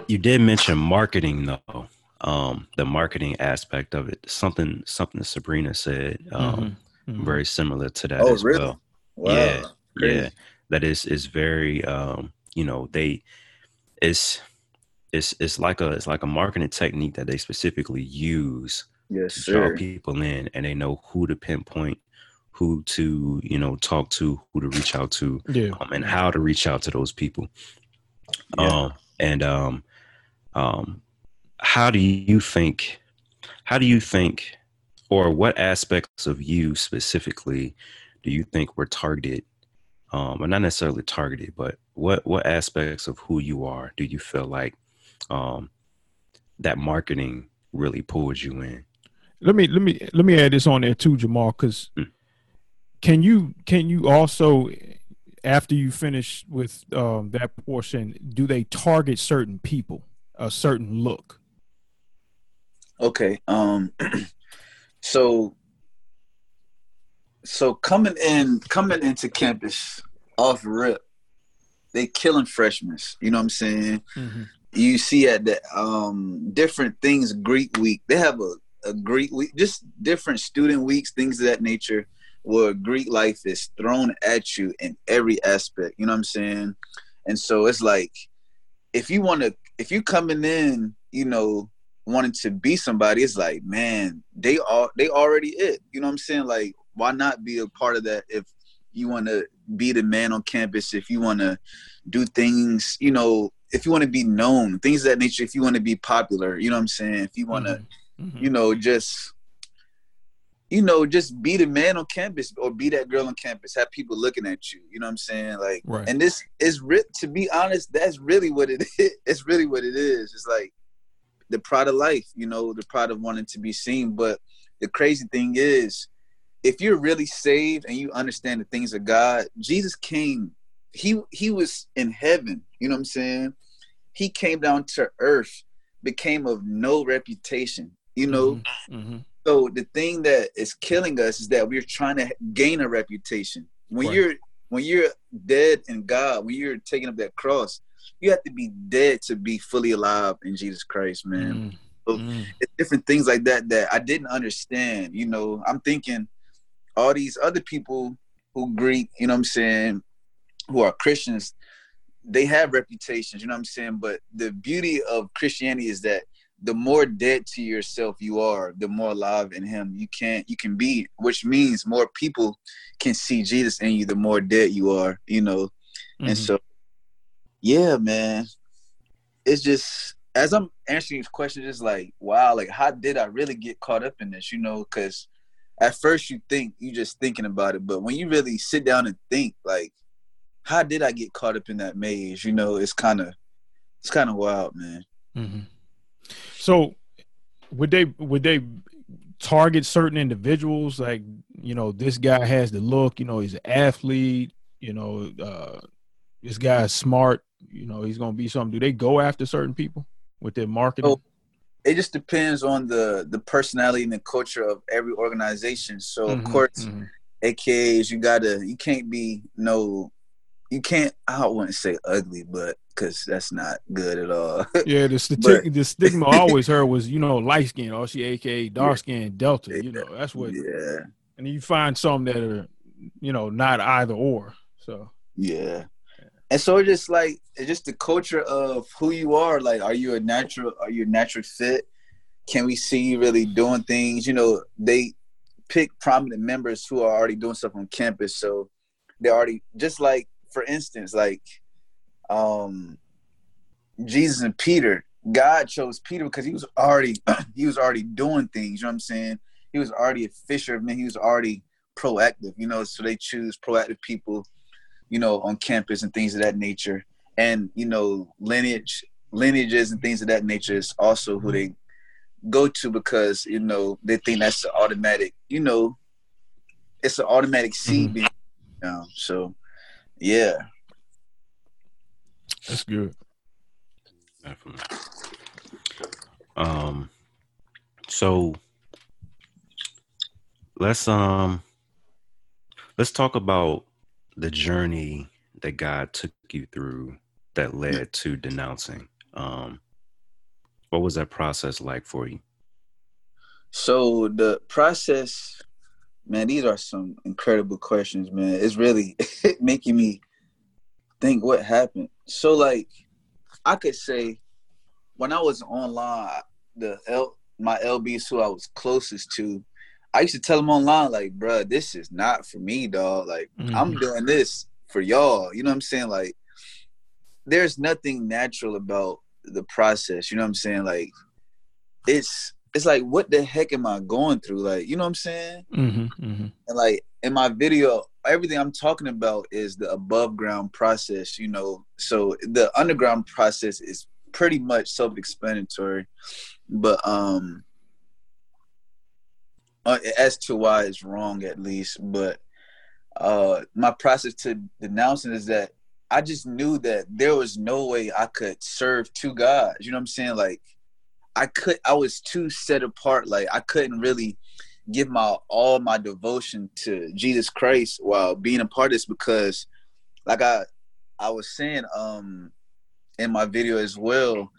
you 0.09 0.19
did 0.19 0.41
mention 0.41 0.79
marketing 0.79 1.45
though. 1.47 1.89
Um, 2.23 2.67
the 2.77 2.87
marketing 2.87 3.37
aspect 3.41 3.95
of 3.95 4.09
it. 4.09 4.25
Something 4.27 4.83
something 4.87 5.23
Sabrina 5.23 5.75
said. 5.75 6.19
Um, 6.33 6.77
Mhm. 7.09 7.25
very 7.25 7.45
similar 7.45 7.89
to 7.89 8.09
that 8.09 8.21
Oh, 8.21 8.33
as 8.33 8.43
really? 8.43 8.59
well. 8.59 8.81
Wow. 9.15 9.33
Yeah, 9.37 9.63
Crazy. 9.97 10.17
yeah. 10.23 10.31
That 10.71 10.83
is 10.83 11.05
is 11.05 11.27
very 11.27 11.85
um, 11.85 12.33
you 12.55 12.65
know, 12.65 12.89
they 12.91 13.23
it's 14.03 14.41
it's 15.13 15.35
it's 15.39 15.59
like 15.61 15.81
a 15.81 15.91
it's 15.93 16.07
like 16.09 16.23
a 16.25 16.27
marketing 16.27 16.71
technique 16.71 17.15
that 17.15 17.27
they 17.29 17.37
specifically 17.37 18.03
use 18.03 18.87
Yes, 19.09 19.45
to 19.45 19.53
draw 19.53 19.77
people 19.77 20.21
in 20.23 20.49
and 20.55 20.65
they 20.65 20.75
know 20.75 21.01
who 21.07 21.27
to 21.27 21.37
pinpoint, 21.37 21.99
who 22.51 22.83
to, 22.85 23.41
you 23.45 23.59
know, 23.59 23.77
talk 23.77 24.11
to, 24.11 24.41
who 24.53 24.61
to 24.61 24.69
reach 24.69 24.95
out 24.95 25.11
to, 25.13 25.41
Yeah. 25.49 25.71
um, 25.81 25.93
and 25.93 26.05
how 26.05 26.31
to 26.31 26.39
reach 26.41 26.67
out 26.67 26.83
to 26.83 26.91
those 26.91 27.13
people. 27.13 27.49
Yeah. 28.59 28.67
Um 28.85 28.93
and 29.21 29.43
um 29.43 29.83
um 30.55 31.01
how 31.61 31.91
do 31.91 31.99
you 31.99 32.41
think 32.41 33.01
how 33.65 33.79
do 33.79 33.87
you 33.87 34.01
think 34.01 34.57
or 35.09 35.31
what 35.31 35.57
aspects 35.59 36.27
of 36.27 36.43
you 36.43 36.75
specifically 36.75 37.75
do 38.23 38.31
you 38.31 38.43
think 38.45 38.77
were 38.77 38.85
targeted 38.87 39.45
um 40.13 40.43
or 40.43 40.49
not 40.49 40.61
necessarily 40.61 41.03
targeted 41.03 41.55
but 41.57 41.79
what 41.95 42.27
what 42.27 42.45
aspects 42.47 43.07
of 43.07 43.19
who 43.21 43.39
you 43.39 43.65
are 43.65 43.93
do 43.97 44.05
you 44.05 44.19
feel 44.19 44.45
like 44.47 44.75
um 45.31 45.71
that 46.59 46.77
marketing 46.77 47.49
really 47.73 48.03
pulled 48.03 48.41
you 48.43 48.61
in 48.61 48.85
let 49.41 49.55
me 49.55 49.67
let 49.67 49.83
me 49.83 50.09
let 50.13 50.25
me 50.25 50.41
add 50.41 50.53
this 50.53 50.67
on 50.67 50.81
there 50.81 50.95
too 50.95 51.17
jamal 51.17 51.53
because 51.53 51.91
mm. 51.97 52.11
can 53.01 53.23
you 53.23 53.55
can 53.65 53.89
you 53.89 54.09
also 54.09 54.69
after 55.45 55.75
you 55.75 55.91
finish 55.91 56.45
with 56.49 56.85
um, 56.93 57.31
that 57.31 57.55
portion 57.65 58.15
do 58.29 58.47
they 58.47 58.65
target 58.65 59.19
certain 59.19 59.59
people 59.59 60.03
a 60.37 60.51
certain 60.51 61.01
look 61.01 61.41
okay 63.01 63.39
um 63.47 63.93
so 65.01 65.55
so 67.45 67.75
coming 67.75 68.17
in 68.25 68.59
coming 68.69 69.03
into 69.03 69.29
campus 69.29 70.03
off 70.37 70.63
rip 70.65 71.03
they 71.93 72.07
killing 72.07 72.47
freshmen 72.47 72.97
you 73.21 73.31
know 73.31 73.39
what 73.39 73.43
i'm 73.43 73.51
saying 73.51 74.03
mm-hmm. 74.17 74.43
you 74.73 74.99
see 74.99 75.29
at 75.29 75.45
the 75.45 75.61
um 75.75 76.51
different 76.53 77.01
things 77.01 77.33
greek 77.33 77.77
week 77.79 78.03
they 78.09 78.17
have 78.17 78.41
a, 78.41 78.55
a 78.87 78.93
greek 78.93 79.33
week 79.33 79.55
just 79.57 79.85
different 80.03 80.41
student 80.41 80.83
weeks 80.83 81.13
things 81.13 81.41
of 81.41 81.47
that 81.47 81.63
nature 81.63 82.07
where 82.43 82.73
greek 82.73 83.11
life 83.11 83.41
is 83.45 83.71
thrown 83.77 84.15
at 84.27 84.57
you 84.57 84.73
in 84.81 84.97
every 85.09 85.43
aspect 85.45 85.95
you 85.99 86.07
know 86.07 86.13
what 86.13 86.19
i'm 86.19 86.25
saying 86.25 86.75
and 87.27 87.39
so 87.39 87.67
it's 87.67 87.83
like 87.83 88.13
if 88.93 89.11
you 89.11 89.21
want 89.21 89.43
to 89.43 89.55
if 89.79 89.91
you 89.91 90.03
coming 90.03 90.45
in 90.45 90.95
you 91.13 91.25
know 91.25 91.69
wanting 92.07 92.33
to 92.33 92.51
be 92.51 92.77
somebody, 92.77 93.23
it's 93.23 93.37
like, 93.37 93.63
man, 93.65 94.23
they 94.35 94.59
are 94.59 94.91
they 94.97 95.09
already 95.09 95.49
it. 95.49 95.81
You 95.93 96.01
know 96.01 96.07
what 96.07 96.13
I'm 96.13 96.19
saying? 96.19 96.47
Like, 96.47 96.75
why 96.95 97.13
not 97.13 97.45
be 97.45 97.59
a 97.59 97.67
part 97.67 97.97
of 97.97 98.05
that 98.05 98.25
if 98.29 98.45
you 98.93 99.09
want 99.09 99.27
to 99.27 99.47
be 99.77 99.93
the 99.93 100.03
man 100.03 100.33
on 100.33 100.43
campus, 100.43 100.95
if 100.95 101.11
you 101.11 101.21
want 101.21 101.41
to 101.41 101.59
do 102.09 102.25
things, 102.25 102.97
you 103.01 103.11
know, 103.11 103.51
if 103.73 103.85
you 103.85 103.93
want 103.93 104.03
to 104.03 104.09
be 104.09 104.25
known, 104.25 104.79
things 104.79 105.03
that 105.03 105.19
nature, 105.19 105.43
if 105.43 105.55
you 105.55 105.63
want 105.63 105.75
to 105.75 105.83
be 105.83 105.97
popular, 105.97 106.59
you 106.59 106.71
know 106.71 106.77
what 106.77 106.81
I'm 106.81 106.89
saying? 106.89 107.25
If 107.25 107.37
you 107.37 107.47
want 107.47 107.67
to, 107.67 107.73
mm-hmm. 107.73 107.85
Mm-hmm. 108.21 108.43
you 108.43 108.51
know, 108.51 108.75
just 108.75 109.33
you 110.71 110.83
know, 110.83 111.07
just 111.07 111.41
be 111.43 111.57
the 111.57 111.67
man 111.67 111.97
on 111.97 112.07
campus 112.07 112.53
or 112.59 112.73
be 112.73 112.89
that 112.89 113.09
girl 113.09 113.29
on 113.29 113.35
campus. 113.35 113.75
Have 113.77 113.91
people 113.93 114.19
looking 114.19 114.47
at 114.47 114.73
you. 114.73 114.81
You 114.91 114.99
know 114.99 115.07
what 115.07 115.13
I'm 115.13 115.17
saying? 115.17 115.59
Like, 115.59 115.83
right. 115.85 116.09
and 116.09 116.21
this 116.21 116.43
is 116.59 116.83
to 117.21 117.29
be 117.29 117.49
honest, 117.51 117.93
that's 117.93 118.19
really 118.19 118.51
what 118.51 118.71
it 118.71 118.83
is. 118.99 119.13
It's 119.27 119.47
really 119.47 119.67
what 119.67 119.85
it 119.85 119.95
is. 119.95 120.33
It's 120.35 120.47
like 120.47 120.73
the 121.51 121.61
pride 121.61 121.89
of 121.89 121.95
life, 121.95 122.27
you 122.35 122.47
know, 122.47 122.73
the 122.73 122.85
pride 122.87 123.11
of 123.11 123.21
wanting 123.21 123.47
to 123.47 123.61
be 123.61 123.73
seen. 123.73 124.17
But 124.17 124.41
the 124.81 124.89
crazy 124.89 125.27
thing 125.31 125.55
is, 125.57 126.09
if 126.63 126.81
you're 126.81 126.99
really 126.99 127.27
saved 127.27 127.85
and 127.87 127.97
you 127.97 128.11
understand 128.11 128.61
the 128.61 128.65
things 128.65 128.93
of 128.93 129.05
God, 129.05 129.47
Jesus 129.59 129.95
came. 129.95 130.53
He 130.93 131.21
he 131.31 131.51
was 131.51 131.87
in 131.95 132.11
heaven. 132.11 132.63
You 132.81 132.89
know 132.89 132.95
what 132.95 133.01
I'm 133.01 133.05
saying? 133.05 133.55
He 134.13 134.31
came 134.31 134.61
down 134.61 134.85
to 134.95 135.11
earth, 135.21 135.63
became 136.03 136.47
of 136.47 136.65
no 136.65 137.05
reputation. 137.05 137.93
You 138.17 138.27
know. 138.27 138.55
Mm-hmm. 138.91 138.97
mm-hmm. 138.97 139.17
So 139.47 139.69
the 139.73 139.87
thing 139.95 140.23
that 140.23 140.49
is 140.57 140.75
killing 140.75 141.21
us 141.21 141.39
is 141.39 141.47
that 141.51 141.69
we're 141.69 141.81
trying 141.81 142.17
to 142.17 142.29
gain 142.53 142.81
a 142.81 142.89
reputation. 142.89 143.69
When 143.89 144.09
right. 144.09 144.17
you're 144.17 144.35
when 144.71 144.83
you're 144.83 145.11
dead 145.47 145.83
in 145.87 146.05
God, 146.05 146.45
when 146.45 146.57
you're 146.57 146.79
taking 146.79 147.09
up 147.09 147.17
that 147.17 147.37
cross, 147.37 147.81
you 148.21 148.31
have 148.31 148.43
to 148.43 148.51
be 148.51 148.69
dead 148.89 149.23
to 149.23 149.37
be 149.37 149.59
fully 149.59 149.93
alive 149.93 150.35
in 150.45 150.57
Jesus 150.57 150.83
Christ, 150.83 151.27
man. 151.27 151.55
Mm. 151.55 151.79
So 152.09 152.19
mm. 152.19 152.45
it's 152.61 152.73
different 152.77 153.07
things 153.07 153.27
like 153.27 153.45
that 153.45 153.69
that 153.69 153.93
I 153.93 153.99
didn't 153.99 154.29
understand. 154.29 155.15
You 155.15 155.27
know, 155.27 155.63
I'm 155.67 155.81
thinking 155.81 156.29
all 156.97 157.15
these 157.15 157.39
other 157.43 157.61
people 157.61 158.17
who 158.55 158.75
Greek, 158.75 159.11
you 159.19 159.27
know 159.27 159.35
what 159.35 159.39
I'm 159.39 159.45
saying, 159.45 160.03
who 160.69 160.81
are 160.81 160.93
Christians, 160.93 161.55
they 162.25 162.47
have 162.47 162.73
reputations, 162.73 163.43
you 163.43 163.49
know 163.49 163.55
what 163.55 163.59
I'm 163.59 163.65
saying? 163.65 163.99
But 163.99 164.21
the 164.35 164.51
beauty 164.51 165.01
of 165.05 165.33
Christianity 165.35 165.89
is 165.89 166.01
that 166.03 166.25
the 166.63 166.75
more 166.75 167.07
dead 167.07 167.47
to 167.47 167.63
yourself 167.63 168.17
you 168.19 168.41
are, 168.41 168.75
the 168.79 168.89
more 168.89 169.11
alive 169.11 169.53
in 169.53 169.65
him 169.65 169.93
you 169.95 170.09
can 170.09 170.45
you 170.47 170.57
can 170.57 170.77
be, 170.77 171.07
which 171.17 171.45
means 171.45 171.87
more 171.87 172.09
people 172.15 172.59
can 172.99 173.15
see 173.15 173.43
Jesus 173.43 173.81
in 173.81 173.93
you 173.93 174.07
the 174.07 174.15
more 174.15 174.41
dead 174.41 174.71
you 174.71 174.91
are, 174.91 175.21
you 175.27 175.41
know. 175.41 175.65
Mm-hmm. 175.65 176.29
And 176.29 176.39
so 176.39 176.59
yeah, 177.61 177.97
man. 177.97 178.47
It's 179.45 179.63
just 179.63 180.15
as 180.35 180.53
I'm 180.53 180.71
answering 180.89 181.21
these 181.21 181.29
questions, 181.29 181.67
it's 181.67 181.81
like, 181.81 182.13
wow, 182.21 182.55
like 182.55 182.69
how 182.69 182.91
did 182.91 183.17
I 183.17 183.25
really 183.25 183.55
get 183.55 183.81
caught 183.81 184.05
up 184.05 184.15
in 184.21 184.31
this? 184.31 184.53
You 184.53 184.59
know, 184.59 184.85
because 184.85 185.29
at 185.81 185.95
first 185.95 186.31
you 186.31 186.41
think 186.49 186.75
you 186.79 186.93
just 186.93 187.19
thinking 187.21 187.45
about 187.45 187.75
it, 187.75 187.87
but 187.87 188.03
when 188.03 188.17
you 188.17 188.29
really 188.29 188.59
sit 188.59 188.85
down 188.85 189.07
and 189.07 189.17
think, 189.31 189.55
like, 189.65 189.93
how 190.63 190.83
did 190.83 191.03
I 191.03 191.13
get 191.13 191.33
caught 191.33 191.57
up 191.57 191.69
in 191.69 191.77
that 191.79 191.97
maze? 191.97 192.45
You 192.45 192.53
know, 192.53 192.77
it's 192.77 192.93
kind 192.93 193.21
of 193.21 193.35
it's 194.01 194.11
kind 194.11 194.29
of 194.29 194.37
wild, 194.37 194.75
man. 194.75 195.05
Mm-hmm. 195.37 195.61
So, 196.57 196.95
would 197.71 197.91
they 197.91 198.05
would 198.05 198.43
they 198.43 198.61
target 199.39 199.87
certain 199.87 200.19
individuals? 200.19 201.01
Like, 201.01 201.23
you 201.55 201.75
know, 201.75 201.93
this 201.93 202.19
guy 202.19 202.45
has 202.45 202.71
the 202.71 202.81
look. 202.81 203.21
You 203.21 203.27
know, 203.27 203.41
he's 203.41 203.55
an 203.55 203.61
athlete. 203.65 204.53
You 204.81 204.93
know, 204.93 205.33
uh, 205.43 205.81
this 206.43 206.59
guy's 206.59 206.95
smart 206.95 207.43
you 207.71 207.87
know 207.87 208.03
he's 208.03 208.19
going 208.19 208.33
to 208.33 208.37
be 208.37 208.49
something 208.49 208.71
do 208.71 208.81
they 208.81 208.93
go 208.93 209.21
after 209.21 209.47
certain 209.47 209.75
people 209.75 210.07
with 210.41 210.55
their 210.55 210.67
marketing 210.67 211.11
so 211.11 211.21
it 211.85 211.95
just 211.95 212.13
depends 212.13 212.63
on 212.63 212.87
the 212.87 213.27
the 213.31 213.39
personality 213.41 214.05
and 214.05 214.13
the 214.13 214.19
culture 214.21 214.63
of 214.63 214.83
every 214.91 215.13
organization 215.13 216.01
so 216.01 216.29
mm-hmm, 216.29 216.39
of 216.39 216.53
course 216.53 216.85
mm-hmm. 216.85 217.03
akas 217.45 218.11
you 218.11 218.19
gotta 218.19 218.65
you 218.67 218.77
can't 218.77 219.11
be 219.11 219.43
no 219.57 220.11
you 220.71 220.81
can't 220.81 221.15
i 221.29 221.47
wouldn't 221.47 221.75
say 221.75 221.97
ugly 222.05 222.43
but 222.43 222.77
because 222.89 223.25
that's 223.27 223.53
not 223.53 223.79
good 223.93 224.19
at 224.19 224.31
all 224.31 224.59
yeah 224.87 225.07
the, 225.07 225.17
stati- 225.17 225.65
but, 225.65 225.73
the 225.73 225.85
stigma 225.85 226.27
I 226.27 226.39
always 226.41 226.67
heard 226.67 226.87
was 226.87 227.09
you 227.09 227.19
know 227.19 227.37
light 227.37 227.69
skin 227.69 227.93
or 227.93 228.07
she 228.07 228.25
aka 228.25 228.69
dark 228.69 228.99
skin 228.99 229.23
yeah, 229.23 229.29
delta 229.37 229.83
you 229.83 229.93
know 229.93 230.05
that's 230.17 230.35
what 230.35 230.53
yeah 230.53 230.99
and 231.39 231.47
you 231.47 231.61
find 231.61 231.97
some 231.97 232.25
that 232.25 232.37
are 232.37 232.67
you 233.21 233.33
know 233.33 233.51
not 233.51 233.81
either 233.81 234.15
or 234.15 234.55
so 234.79 235.11
yeah 235.37 235.85
and 236.51 236.61
so 236.61 236.77
it's 236.77 236.89
just 236.89 237.09
like 237.09 237.39
it's 237.57 237.67
just 237.67 237.87
the 237.87 237.93
culture 237.93 238.43
of 238.43 238.87
who 238.99 239.11
you 239.11 239.35
are. 239.35 239.61
Like, 239.61 239.83
are 239.83 239.95
you 239.95 240.15
a 240.15 240.21
natural? 240.21 240.73
Are 240.81 240.91
you 240.91 241.03
a 241.03 241.07
natural 241.07 241.43
fit? 241.43 241.89
Can 242.47 242.67
we 242.67 242.77
see 242.77 243.01
you 243.01 243.19
really 243.19 243.47
doing 243.47 243.83
things? 243.83 244.27
You 244.27 244.35
know, 244.35 244.63
they 244.79 245.15
pick 245.69 245.99
prominent 245.99 246.41
members 246.41 246.87
who 246.87 247.03
are 247.03 247.13
already 247.13 247.35
doing 247.35 247.55
stuff 247.55 247.75
on 247.75 247.89
campus, 247.89 248.37
so 248.37 248.71
they're 249.19 249.35
already 249.35 249.63
just 249.77 249.99
like, 249.99 250.29
for 250.57 250.65
instance, 250.65 251.13
like 251.13 251.43
um 252.31 252.99
Jesus 254.05 254.43
and 254.43 254.57
Peter. 254.57 255.05
God 255.31 255.69
chose 255.69 255.99
Peter 256.01 256.25
because 256.25 256.45
he 256.45 256.53
was 256.53 256.65
already 256.79 257.17
he 257.55 257.67
was 257.67 257.77
already 257.77 258.05
doing 258.05 258.49
things. 258.49 258.81
You 258.81 258.87
know 258.87 258.89
what 258.89 258.95
I'm 258.95 259.01
saying? 259.01 259.39
He 259.73 259.79
was 259.79 259.93
already 259.93 260.25
a 260.25 260.29
fisher 260.29 260.77
of 260.77 260.83
men. 260.83 260.97
He 260.97 261.05
was 261.05 261.17
already 261.17 261.63
proactive. 261.95 262.55
You 262.57 262.69
know, 262.69 262.85
so 262.85 263.03
they 263.03 263.17
choose 263.17 263.59
proactive 263.59 264.01
people 264.01 264.47
you 265.09 265.19
know, 265.19 265.41
on 265.43 265.57
campus 265.57 266.03
and 266.03 266.13
things 266.13 266.35
of 266.35 266.43
that 266.43 266.57
nature. 266.57 267.05
And, 267.37 267.71
you 267.75 267.87
know, 267.87 268.33
lineage 268.41 269.05
lineages 269.31 269.93
and 269.93 270.01
things 270.01 270.23
of 270.23 270.29
that 270.29 270.45
nature 270.45 270.77
is 270.77 270.95
also 270.99 271.39
who 271.39 271.53
they 271.53 271.75
go 272.49 272.69
to 272.69 272.91
because, 272.91 273.45
you 273.45 273.61
know, 273.61 273.99
they 274.03 274.17
think 274.17 274.41
that's 274.41 274.63
the 274.63 274.73
automatic, 274.73 275.35
you 275.49 275.61
know, 275.61 275.97
it's 277.03 277.19
an 277.19 277.27
automatic 277.27 277.75
seed 277.75 278.11
mm-hmm. 278.11 278.19
you 278.19 278.29
know, 278.83 279.05
so 279.15 279.55
yeah. 280.19 280.57
That's 282.69 282.85
good. 282.85 283.15
Definitely. 284.43 284.83
Um 286.57 287.11
so 288.09 288.55
let's 290.79 291.07
um 291.09 291.63
let's 292.99 293.13
talk 293.13 293.35
about 293.35 293.85
the 294.37 294.51
journey 294.51 295.29
that 295.63 295.73
God 295.73 296.13
took 296.13 296.33
you 296.53 296.67
through 296.73 297.17
that 297.55 297.75
led 297.75 298.13
to 298.13 298.37
denouncing. 298.37 299.09
Um, 299.35 299.81
what 300.91 301.03
was 301.03 301.15
that 301.15 301.31
process 301.31 301.81
like 301.81 302.05
for 302.07 302.29
you? 302.29 302.39
So 303.71 304.29
the 304.29 304.61
process, 304.69 305.61
man, 306.27 306.47
these 306.47 306.65
are 306.65 306.77
some 306.77 307.17
incredible 307.25 307.79
questions, 307.79 308.31
man. 308.31 308.55
It's 308.55 308.77
really 308.77 309.17
making 309.61 309.97
me 309.97 310.21
think 311.21 311.45
what 311.45 311.65
happened. 311.65 312.09
So 312.27 312.55
like 312.55 312.89
I 313.65 313.77
could 313.77 313.95
say 313.95 314.41
when 315.17 315.33
I 315.33 315.41
was 315.41 315.63
online, 315.63 316.43
the 316.77 316.99
L 317.09 317.37
my 317.59 317.79
LBs 317.79 318.25
who 318.29 318.41
I 318.41 318.49
was 318.49 318.69
closest 318.75 319.31
to, 319.33 319.65
I 320.13 320.21
used 320.21 320.35
to 320.35 320.41
tell 320.41 320.59
them 320.59 320.71
online, 320.71 321.11
like, 321.11 321.33
bro, 321.33 321.65
this 321.65 321.95
is 321.95 322.13
not 322.13 322.47
for 322.47 322.59
me, 322.59 322.87
dog. 322.87 323.29
Like, 323.29 323.51
mm-hmm. 323.59 323.75
I'm 323.75 323.95
doing 323.95 324.27
this 324.27 324.67
for 324.89 325.01
y'all. 325.01 325.55
You 325.55 325.63
know 325.63 325.71
what 325.71 325.77
I'm 325.77 325.81
saying? 325.81 326.09
Like, 326.09 326.37
there's 327.47 327.79
nothing 327.79 328.29
natural 328.29 328.77
about 328.77 329.21
the 329.45 329.63
process. 329.65 330.31
You 330.31 330.37
know 330.37 330.43
what 330.43 330.49
I'm 330.49 330.55
saying? 330.55 330.85
Like, 330.85 331.11
it's 332.07 332.53
it's 332.77 332.85
like 332.85 333.03
what 333.03 333.31
the 333.31 333.43
heck 333.43 333.73
am 333.73 333.87
I 333.87 334.01
going 334.01 334.41
through? 334.41 334.59
Like, 334.59 334.87
you 334.87 334.97
know 334.97 335.05
what 335.05 335.09
I'm 335.09 335.15
saying? 335.15 335.65
Mm-hmm, 335.75 336.25
mm-hmm. 336.25 336.47
And 336.69 336.77
like 336.77 337.07
in 337.23 337.33
my 337.33 337.49
video, 337.49 338.05
everything 338.27 338.59
I'm 338.59 338.71
talking 338.71 339.09
about 339.09 339.47
is 339.51 339.77
the 339.77 339.91
above 339.91 340.37
ground 340.37 340.75
process, 340.75 341.39
you 341.39 341.49
know. 341.49 341.87
So 341.97 342.37
the 342.43 342.71
underground 342.79 343.27
process 343.27 343.81
is 343.81 344.07
pretty 344.33 344.59
much 344.59 344.91
self-explanatory. 344.91 346.07
But 346.69 347.01
um 347.09 347.65
uh, 349.87 349.99
as 350.19 350.37
to 350.37 350.55
why 350.55 350.83
it's 350.83 351.03
wrong 351.03 351.45
at 351.45 351.59
least, 351.59 351.97
but 352.13 352.41
uh 353.17 353.63
my 353.75 353.93
process 353.93 354.35
to 354.35 354.61
denouncing 354.83 355.33
is 355.33 355.47
that 355.47 355.71
I 356.11 356.21
just 356.21 356.47
knew 356.47 356.77
that 356.81 357.07
there 357.09 357.35
was 357.35 357.57
no 357.57 357.87
way 357.87 358.13
I 358.13 358.27
could 358.27 358.63
serve 358.63 359.11
two 359.15 359.35
gods. 359.35 359.79
You 359.81 359.93
know 359.93 359.97
what 359.97 360.01
I'm 360.01 360.07
saying? 360.09 360.37
Like 360.37 360.61
I 361.37 361.47
could 361.47 361.79
I 361.85 361.93
was 361.93 362.21
too 362.21 362.49
set 362.51 362.83
apart. 362.83 363.29
Like 363.29 363.47
I 363.53 363.61
couldn't 363.61 364.01
really 364.01 364.37
give 364.91 365.09
my 365.09 365.37
all 365.49 365.79
my 365.79 365.99
devotion 365.99 366.71
to 366.77 367.13
Jesus 367.15 367.51
Christ 367.51 368.01
while 368.03 368.35
being 368.35 368.61
a 368.61 368.67
part 368.67 368.87
of 368.87 368.93
this 368.93 369.05
because 369.05 369.67
like 370.25 370.43
I 370.43 370.63
I 371.19 371.31
was 371.31 371.55
saying 371.55 371.85
um 371.95 372.51
in 373.19 373.31
my 373.31 373.45
video 373.45 373.77
as 373.77 373.99
well, 373.99 374.51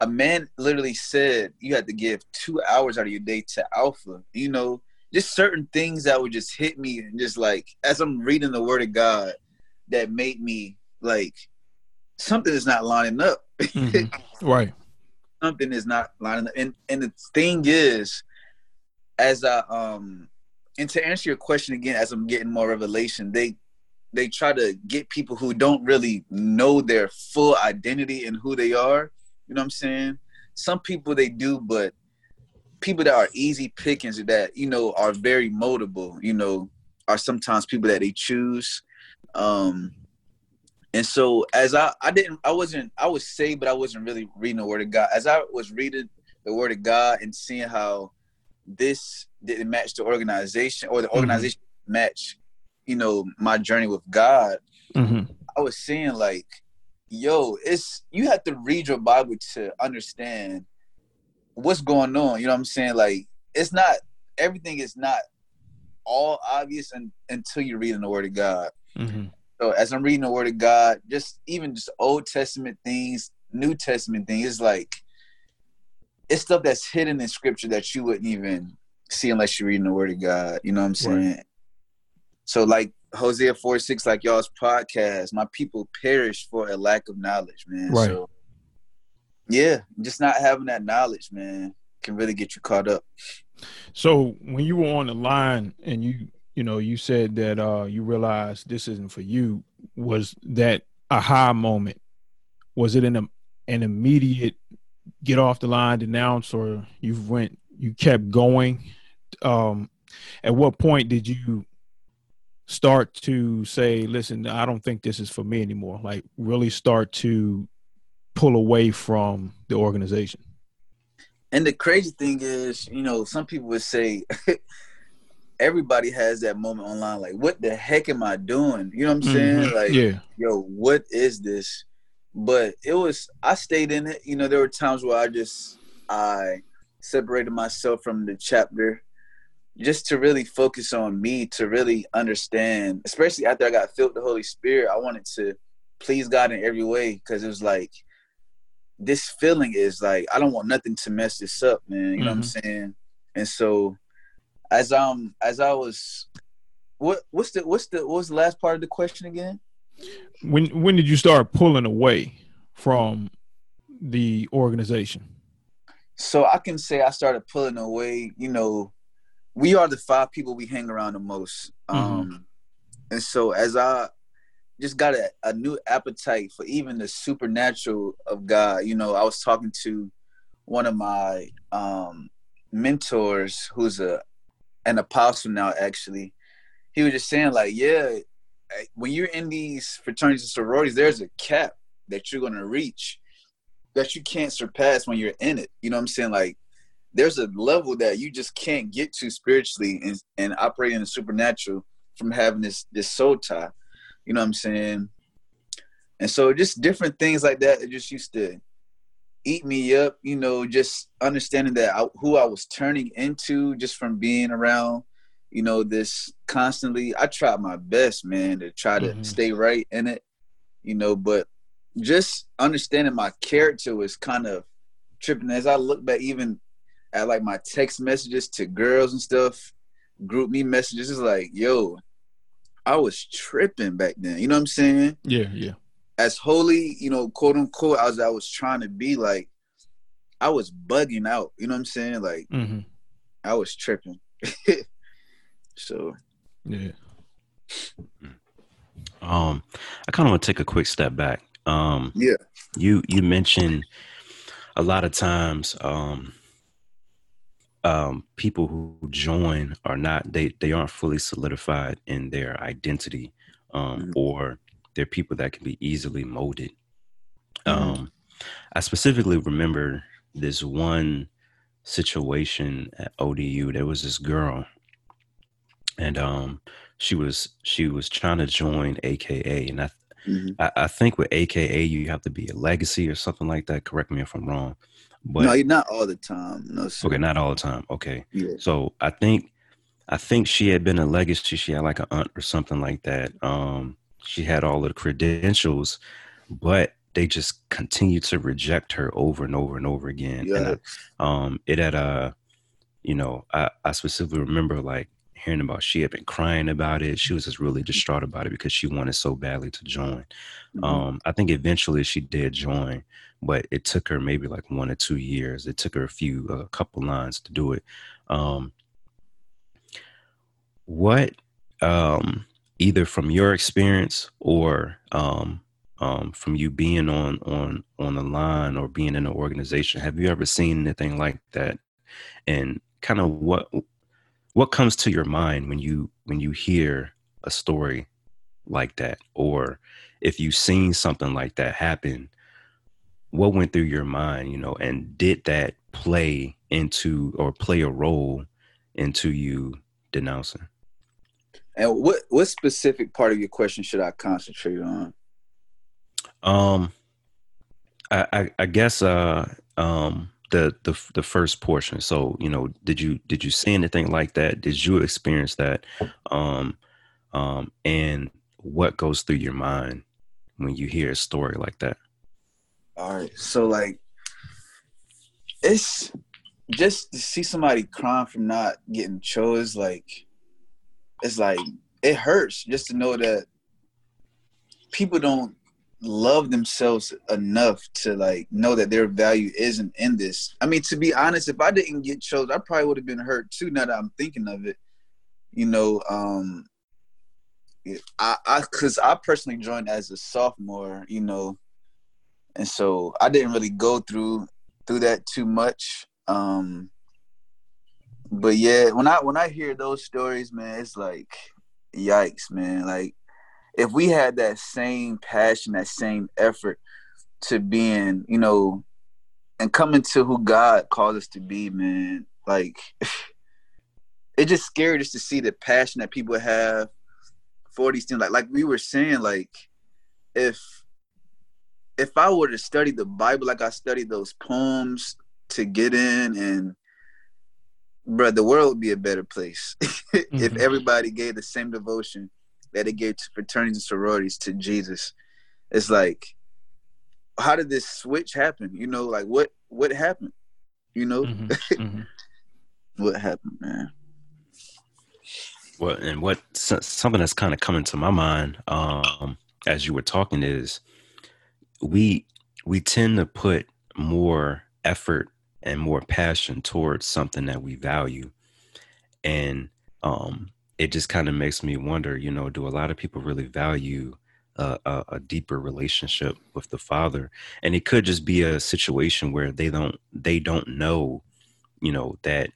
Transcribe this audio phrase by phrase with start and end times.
[0.00, 3.64] a man literally said you had to give two hours out of your day to
[3.76, 4.22] alpha.
[4.32, 8.20] You know, just certain things that would just hit me and just like as I'm
[8.20, 9.34] reading the word of God
[9.88, 11.34] that made me like
[12.18, 13.44] something is not lining up.
[13.62, 14.46] Mm-hmm.
[14.46, 14.74] right
[15.42, 16.52] something is not lining up.
[16.56, 18.22] And and the thing is,
[19.18, 20.28] as I um
[20.78, 23.56] and to answer your question again, as I'm getting more revelation, they
[24.12, 28.72] they try to get people who don't really know their full identity and who they
[28.72, 29.10] are.
[29.48, 30.18] You know what I'm saying?
[30.54, 31.94] Some people they do, but
[32.80, 36.70] people that are easy pickings that you know are very moldable, you know,
[37.08, 38.82] are sometimes people that they choose.
[39.34, 39.92] Um
[40.94, 44.28] and so as I I didn't I wasn't I was saved, but I wasn't really
[44.36, 45.08] reading the word of God.
[45.14, 46.08] As I was reading
[46.44, 48.12] the word of God and seeing how
[48.66, 51.16] this didn't match the organization or the mm-hmm.
[51.16, 51.92] organization mm-hmm.
[51.92, 52.38] match,
[52.86, 54.58] you know, my journey with God,
[54.94, 55.32] mm-hmm.
[55.56, 56.46] I was seeing like,
[57.08, 60.66] yo, it's you have to read your Bible to understand
[61.54, 62.40] what's going on.
[62.40, 62.94] You know what I'm saying?
[62.94, 63.96] Like it's not
[64.36, 65.20] everything is not
[66.04, 68.70] all obvious and, until you're reading the word of God.
[68.98, 69.26] Mm-hmm.
[69.62, 73.76] So as I'm reading the Word of God, just even just Old Testament things, New
[73.76, 74.92] Testament things, it's like
[76.28, 78.76] it's stuff that's hidden in Scripture that you wouldn't even
[79.08, 80.58] see unless you're reading the Word of God.
[80.64, 81.36] You know what I'm saying?
[81.36, 81.44] Right.
[82.44, 87.16] So like Hosea 4 6, like y'all's podcast, my people perish for a lack of
[87.16, 87.92] knowledge, man.
[87.92, 88.08] Right.
[88.08, 88.28] So
[89.48, 91.72] yeah, just not having that knowledge, man,
[92.02, 93.04] can really get you caught up.
[93.92, 97.84] So when you were on the line and you you know, you said that uh,
[97.84, 99.64] you realized this isn't for you.
[99.96, 102.00] Was that a high moment?
[102.74, 103.28] Was it an
[103.68, 104.56] an immediate
[105.24, 108.84] get off the line, denounce, or you went you kept going?
[109.42, 109.88] Um,
[110.44, 111.64] at what point did you
[112.66, 116.00] start to say, "Listen, I don't think this is for me anymore"?
[116.02, 117.66] Like really start to
[118.34, 120.42] pull away from the organization.
[121.50, 124.24] And the crazy thing is, you know, some people would say
[125.62, 128.90] everybody has that moment online like what the heck am i doing?
[128.92, 129.56] You know what i'm saying?
[129.58, 129.74] Mm-hmm.
[129.76, 130.18] like yeah.
[130.36, 131.84] yo what is this?
[132.34, 134.22] But it was i stayed in it.
[134.24, 136.60] You know there were times where i just i
[137.00, 139.02] separated myself from the chapter
[139.78, 143.02] just to really focus on me to really understand.
[143.04, 145.54] Especially after i got filled with the holy spirit i wanted to
[146.00, 147.92] please god in every way because it was like
[148.98, 152.00] this feeling is like i don't want nothing to mess this up man.
[152.00, 152.18] You mm-hmm.
[152.18, 152.68] know what i'm mm-hmm.
[152.68, 152.94] saying?
[153.34, 153.96] And so
[154.72, 156.26] as um as I was
[156.98, 159.60] what what's the what's the what was the last part of the question again?
[160.42, 162.34] When when did you start pulling away
[162.74, 163.30] from
[164.00, 165.28] the organization?
[166.16, 168.92] So I can say I started pulling away, you know,
[169.54, 171.72] we are the five people we hang around the most.
[171.88, 171.98] Mm-hmm.
[171.98, 172.46] Um
[173.10, 174.08] and so as I
[174.80, 179.22] just got a, a new appetite for even the supernatural of God, you know, I
[179.22, 180.10] was talking to
[180.64, 182.30] one of my um
[182.72, 184.22] mentors who's a
[184.84, 186.32] an apostle now actually.
[186.92, 188.18] He was just saying like yeah
[188.94, 191.74] when you're in these fraternities and sororities there's a cap
[192.08, 193.18] that you're going to reach
[193.94, 195.70] that you can't surpass when you're in it.
[195.82, 196.30] You know what i'm saying?
[196.30, 196.56] Like
[197.12, 201.06] there's a level that you just can't get to spiritually and, and operating in the
[201.06, 201.84] supernatural
[202.16, 203.68] from having this this soul tie.
[204.24, 205.08] You know what i'm saying?
[206.20, 208.60] And so just different things like that it just used to
[209.44, 213.96] eat me up, you know, just understanding that I, who I was turning into just
[213.96, 215.02] from being around,
[215.50, 217.14] you know, this constantly.
[217.16, 219.22] I tried my best, man, to try to mm-hmm.
[219.22, 220.22] stay right in it,
[220.82, 221.46] you know, but
[222.00, 224.64] just understanding my character was kind of
[225.20, 225.50] tripping.
[225.50, 226.60] As I look back, even
[227.12, 229.72] at like my text messages to girls and stuff,
[230.24, 231.98] GroupMe messages, is like, yo,
[232.86, 234.38] I was tripping back then.
[234.38, 235.16] You know what I'm saying?
[235.24, 235.72] Yeah, yeah
[236.22, 239.48] as holy, you know, quote unquote, as I was trying to be, like
[240.40, 241.52] I was bugging out.
[241.58, 242.22] You know what I'm saying?
[242.22, 242.80] Like mm-hmm.
[243.44, 244.20] I was tripping.
[245.76, 246.14] so
[246.64, 246.92] yeah.
[249.20, 249.62] Um,
[250.08, 251.42] I kind of want to take a quick step back.
[251.66, 252.34] Um, yeah.
[252.76, 253.84] You you mentioned
[254.76, 256.32] a lot of times um
[257.84, 263.32] um, people who join are not they they aren't fully solidified in their identity,
[263.74, 264.10] um, mm-hmm.
[264.14, 264.58] or
[264.94, 266.70] they're people that can be easily molded.
[267.66, 267.82] Mm-hmm.
[267.82, 268.12] Um,
[268.74, 271.28] I specifically remember this one
[271.82, 273.72] situation at ODU.
[273.72, 274.66] There was this girl,
[275.98, 276.60] and um,
[276.98, 279.90] she was she was trying to join AKA, and I,
[280.26, 280.48] mm-hmm.
[280.58, 283.84] I, I think with AKA you have to be a legacy or something like that.
[283.84, 284.76] Correct me if I'm wrong.
[285.24, 286.64] But no, not all the time.
[286.68, 287.06] No, sir.
[287.06, 287.84] okay, not all the time.
[287.90, 288.54] Okay, yeah.
[288.58, 289.52] So I think
[290.08, 291.56] I think she had been a legacy.
[291.56, 293.32] She had like an aunt or something like that.
[293.42, 295.98] Um, she had all of the credentials,
[296.50, 300.46] but they just continued to reject her over and over and over again.
[300.46, 300.56] Yes.
[300.58, 300.80] And
[301.18, 302.34] I, um, it had a,
[303.02, 307.18] you know, I, I specifically remember like hearing about she had been crying about it.
[307.18, 310.24] She was just really distraught about it because she wanted so badly to join.
[310.76, 310.84] Mm-hmm.
[310.84, 313.02] Um, I think eventually she did join,
[313.42, 315.66] but it took her maybe like one or two years.
[315.66, 317.82] It took her a few, a couple lines to do it.
[318.28, 318.72] Um,
[320.86, 321.32] what,
[321.80, 322.46] um,
[322.78, 325.60] either from your experience or um,
[325.98, 330.18] um, from you being on on on the line or being in an organization, have
[330.18, 331.78] you ever seen anything like that?
[332.46, 333.68] And kind of what
[334.54, 337.12] what comes to your mind when you when you hear
[337.44, 338.06] a story
[338.66, 339.78] like that, or
[340.20, 342.28] if you've seen something like that happen?
[343.30, 347.88] What went through your mind, you know, and did that play into or play a
[347.88, 348.44] role
[348.94, 349.74] into you
[350.12, 350.68] denouncing?
[351.76, 355.14] And what what specific part of your question should I concentrate on?
[356.42, 356.92] Um,
[358.10, 362.00] I I, I guess uh um the the the first portion.
[362.00, 364.60] So you know, did you did you see anything like that?
[364.60, 365.84] Did you experience that?
[366.30, 366.76] Um,
[367.32, 370.02] um, and what goes through your mind
[370.58, 371.96] when you hear a story like that?
[372.96, 373.98] All right, so like
[375.62, 376.12] it's
[376.70, 380.26] just to see somebody crying from not getting chose like
[381.22, 381.58] it's like
[382.02, 383.46] it hurts just to know that
[384.90, 385.54] people don't
[386.02, 390.54] love themselves enough to like know that their value isn't in this.
[390.60, 393.18] I mean, to be honest, if I didn't get chose, I probably would have been
[393.18, 393.70] hurt too.
[393.70, 394.76] Now that I'm thinking of it,
[395.52, 396.66] you know, um,
[398.18, 401.58] I, I, cause I personally joined as a sophomore, you know,
[402.56, 404.46] and so I didn't really go through
[404.86, 406.06] through that too much.
[406.26, 406.90] Um,
[408.32, 411.36] but yeah, when I when I hear those stories, man, it's like,
[411.94, 412.86] yikes, man.
[412.86, 413.14] Like,
[413.76, 416.80] if we had that same passion, that same effort
[417.42, 418.84] to being, you know,
[419.58, 422.78] and coming to who God calls us to be, man, like,
[424.38, 426.88] it just scared us to see the passion that people have
[427.70, 428.18] for these things.
[428.18, 429.50] Like, like we were saying, like,
[430.34, 430.58] if
[431.98, 435.16] if I were to study the Bible like I studied those poems
[435.50, 436.74] to get in and
[438.06, 440.36] bro, the world would be a better place mm-hmm.
[440.36, 442.30] if everybody gave the same devotion
[442.72, 445.12] that it gave to fraternities and sororities to Jesus.
[445.70, 446.34] It's like,
[447.38, 448.70] how did this switch happen?
[448.72, 450.32] You know, like what what happened?
[450.94, 451.46] You know, mm-hmm.
[451.82, 453.04] Mm-hmm.
[453.04, 453.90] what happened, man?
[455.78, 460.02] Well, and what something that's kind of coming to my mind um, as you were
[460.02, 460.80] talking is
[461.80, 462.26] we
[462.64, 465.28] we tend to put more effort
[465.62, 468.30] and more passion towards something that we value
[469.24, 469.68] and
[470.02, 473.22] um, it just kind of makes me wonder you know do a lot of people
[473.22, 474.14] really value
[474.56, 477.30] a, a, a, deeper relationship with the father
[477.62, 481.22] and it could just be a situation where they don't they don't know
[481.80, 482.50] you know that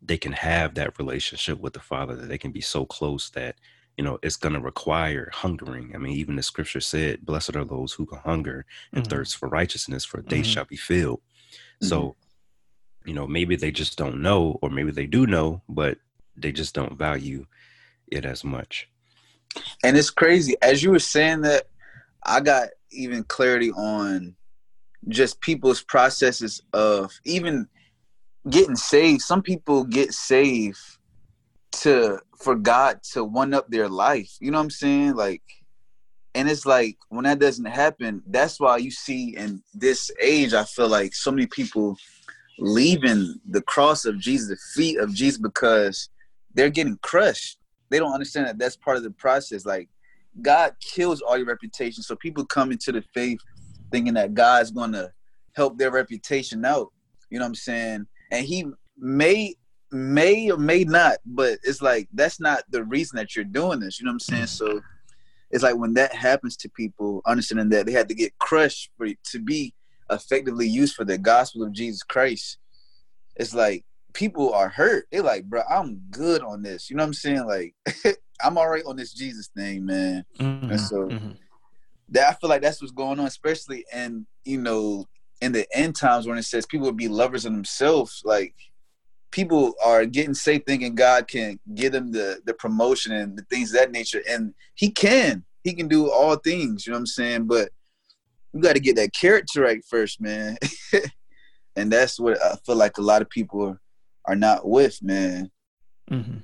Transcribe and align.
they 0.00 0.16
can 0.16 0.32
have 0.32 0.74
that 0.74 0.98
relationship 0.98 1.60
with 1.60 1.72
the 1.72 1.80
father 1.80 2.14
that 2.14 2.28
they 2.28 2.38
can 2.38 2.52
be 2.52 2.60
so 2.60 2.86
close 2.86 3.30
that 3.30 3.56
you 3.96 4.04
know 4.04 4.18
it's 4.22 4.36
going 4.36 4.54
to 4.54 4.60
require 4.60 5.30
hungering 5.32 5.92
i 5.94 5.98
mean 5.98 6.12
even 6.16 6.36
the 6.36 6.42
scripture 6.42 6.80
said 6.80 7.24
blessed 7.24 7.56
are 7.56 7.64
those 7.64 7.92
who 7.92 8.06
can 8.06 8.18
hunger 8.18 8.64
and 8.92 9.04
mm-hmm. 9.04 9.10
thirst 9.10 9.36
for 9.36 9.48
righteousness 9.48 10.04
for 10.04 10.22
they 10.22 10.36
mm-hmm. 10.36 10.44
shall 10.44 10.64
be 10.64 10.76
filled 10.76 11.20
mm-hmm. 11.20 11.88
so 11.88 12.16
you 13.04 13.14
know 13.14 13.26
maybe 13.26 13.56
they 13.56 13.70
just 13.70 13.98
don't 13.98 14.20
know 14.20 14.58
or 14.62 14.70
maybe 14.70 14.90
they 14.90 15.06
do 15.06 15.26
know 15.26 15.62
but 15.68 15.98
they 16.36 16.52
just 16.52 16.74
don't 16.74 16.98
value 16.98 17.46
it 18.08 18.24
as 18.24 18.44
much. 18.44 18.88
And 19.84 19.96
it's 19.96 20.10
crazy 20.10 20.56
as 20.62 20.82
you 20.82 20.90
were 20.90 20.98
saying 20.98 21.42
that 21.42 21.68
i 22.24 22.40
got 22.40 22.68
even 22.90 23.22
clarity 23.24 23.70
on 23.72 24.34
just 25.08 25.40
people's 25.40 25.82
processes 25.82 26.62
of 26.72 27.12
even 27.24 27.68
getting 28.48 28.76
saved. 28.76 29.20
Some 29.20 29.42
people 29.42 29.84
get 29.84 30.12
saved 30.12 30.78
to 31.72 32.20
for 32.38 32.54
god 32.54 33.00
to 33.02 33.24
one 33.24 33.52
up 33.52 33.68
their 33.68 33.88
life 33.88 34.36
you 34.40 34.50
know 34.50 34.58
what 34.58 34.64
i'm 34.64 34.70
saying? 34.70 35.14
Like 35.14 35.42
and 36.34 36.48
it's 36.48 36.66
like 36.66 36.96
when 37.08 37.24
that 37.24 37.38
doesn't 37.38 37.64
happen 37.64 38.22
that's 38.28 38.60
why 38.60 38.76
you 38.76 38.90
see 38.90 39.36
in 39.36 39.62
this 39.72 40.10
age 40.20 40.52
i 40.52 40.64
feel 40.64 40.88
like 40.88 41.14
so 41.14 41.30
many 41.30 41.46
people 41.46 41.96
leaving 42.58 43.40
the 43.48 43.62
cross 43.62 44.04
of 44.04 44.18
Jesus, 44.18 44.48
the 44.48 44.56
feet 44.74 44.98
of 44.98 45.14
Jesus, 45.14 45.38
because 45.38 46.08
they're 46.54 46.70
getting 46.70 46.98
crushed. 47.02 47.58
They 47.90 47.98
don't 47.98 48.12
understand 48.12 48.46
that 48.46 48.58
that's 48.58 48.76
part 48.76 48.96
of 48.96 49.02
the 49.02 49.10
process. 49.10 49.66
Like 49.66 49.88
God 50.42 50.74
kills 50.80 51.20
all 51.20 51.36
your 51.36 51.46
reputation, 51.46 52.02
so 52.02 52.16
people 52.16 52.44
come 52.44 52.72
into 52.72 52.92
the 52.92 53.02
faith 53.12 53.38
thinking 53.90 54.14
that 54.14 54.34
God's 54.34 54.70
going 54.70 54.92
to 54.92 55.12
help 55.54 55.78
their 55.78 55.90
reputation 55.90 56.64
out. 56.64 56.92
You 57.30 57.38
know 57.38 57.44
what 57.44 57.50
I'm 57.50 57.54
saying? 57.54 58.06
And 58.30 58.46
He 58.46 58.66
may 58.98 59.54
may 59.92 60.50
or 60.50 60.58
may 60.58 60.82
not, 60.82 61.18
but 61.24 61.58
it's 61.62 61.80
like 61.80 62.08
that's 62.12 62.40
not 62.40 62.64
the 62.70 62.84
reason 62.84 63.16
that 63.16 63.36
you're 63.36 63.44
doing 63.44 63.80
this. 63.80 64.00
You 64.00 64.06
know 64.06 64.10
what 64.10 64.14
I'm 64.14 64.20
saying? 64.20 64.46
So 64.46 64.80
it's 65.50 65.62
like 65.62 65.76
when 65.76 65.94
that 65.94 66.14
happens 66.14 66.56
to 66.58 66.68
people, 66.70 67.22
understanding 67.26 67.68
that 67.68 67.86
they 67.86 67.92
had 67.92 68.08
to 68.08 68.14
get 68.14 68.36
crushed 68.38 68.90
for 68.96 69.06
to 69.06 69.38
be 69.38 69.72
effectively 70.14 70.66
used 70.66 70.94
for 70.94 71.04
the 71.04 71.18
gospel 71.18 71.62
of 71.62 71.72
Jesus 71.72 72.02
Christ, 72.02 72.58
it's 73.36 73.54
like 73.54 73.84
people 74.12 74.52
are 74.54 74.68
hurt. 74.68 75.06
They're 75.10 75.22
like, 75.22 75.44
bro, 75.44 75.62
I'm 75.68 76.00
good 76.10 76.42
on 76.42 76.62
this. 76.62 76.88
You 76.88 76.96
know 76.96 77.02
what 77.02 77.08
I'm 77.08 77.14
saying? 77.14 77.46
Like, 77.46 77.74
I'm 78.42 78.58
all 78.58 78.68
right 78.68 78.84
on 78.86 78.96
this 78.96 79.12
Jesus 79.12 79.48
thing, 79.56 79.84
man. 79.84 80.24
Mhm, 80.38 80.70
And 80.70 80.80
so 80.80 80.96
mhm. 80.96 81.36
that 82.10 82.28
I 82.28 82.34
feel 82.34 82.50
like 82.50 82.62
that's 82.62 82.80
what's 82.80 82.92
going 82.92 83.18
on, 83.20 83.26
especially 83.26 83.84
in 83.92 84.26
you 84.44 84.60
know 84.60 85.06
in 85.40 85.52
the 85.52 85.66
end 85.74 85.96
times 85.96 86.26
when 86.26 86.38
it 86.38 86.44
says 86.44 86.66
people 86.66 86.86
will 86.86 86.92
be 86.92 87.08
lovers 87.08 87.44
of 87.44 87.52
themselves. 87.52 88.22
Like 88.24 88.54
people 89.30 89.74
are 89.84 90.06
getting 90.06 90.34
saved 90.34 90.66
thinking 90.66 90.94
God 90.94 91.26
can 91.28 91.58
give 91.74 91.92
them 91.92 92.12
the 92.12 92.40
the 92.44 92.54
promotion 92.54 93.12
and 93.12 93.36
the 93.36 93.42
things 93.50 93.70
of 93.70 93.80
that 93.80 93.90
nature, 93.92 94.22
and 94.28 94.54
He 94.74 94.90
can. 94.90 95.44
He 95.62 95.72
can 95.72 95.88
do 95.88 96.10
all 96.10 96.36
things. 96.36 96.86
You 96.86 96.92
know 96.92 96.96
what 96.96 97.00
I'm 97.00 97.06
saying? 97.06 97.44
But 97.46 97.70
you 98.54 98.60
got 98.60 98.74
to 98.74 98.80
get 98.80 98.96
that 98.96 99.12
character 99.12 99.62
right 99.62 99.84
first, 99.88 100.20
man. 100.20 100.56
and 101.76 101.90
that's 101.92 102.18
what 102.20 102.40
I 102.42 102.56
feel 102.64 102.76
like 102.76 102.98
a 102.98 103.02
lot 103.02 103.20
of 103.22 103.28
people 103.28 103.62
are, 103.66 103.80
are 104.26 104.36
not 104.36 104.66
with, 104.66 105.02
man. 105.02 105.50
hmm 106.08 106.38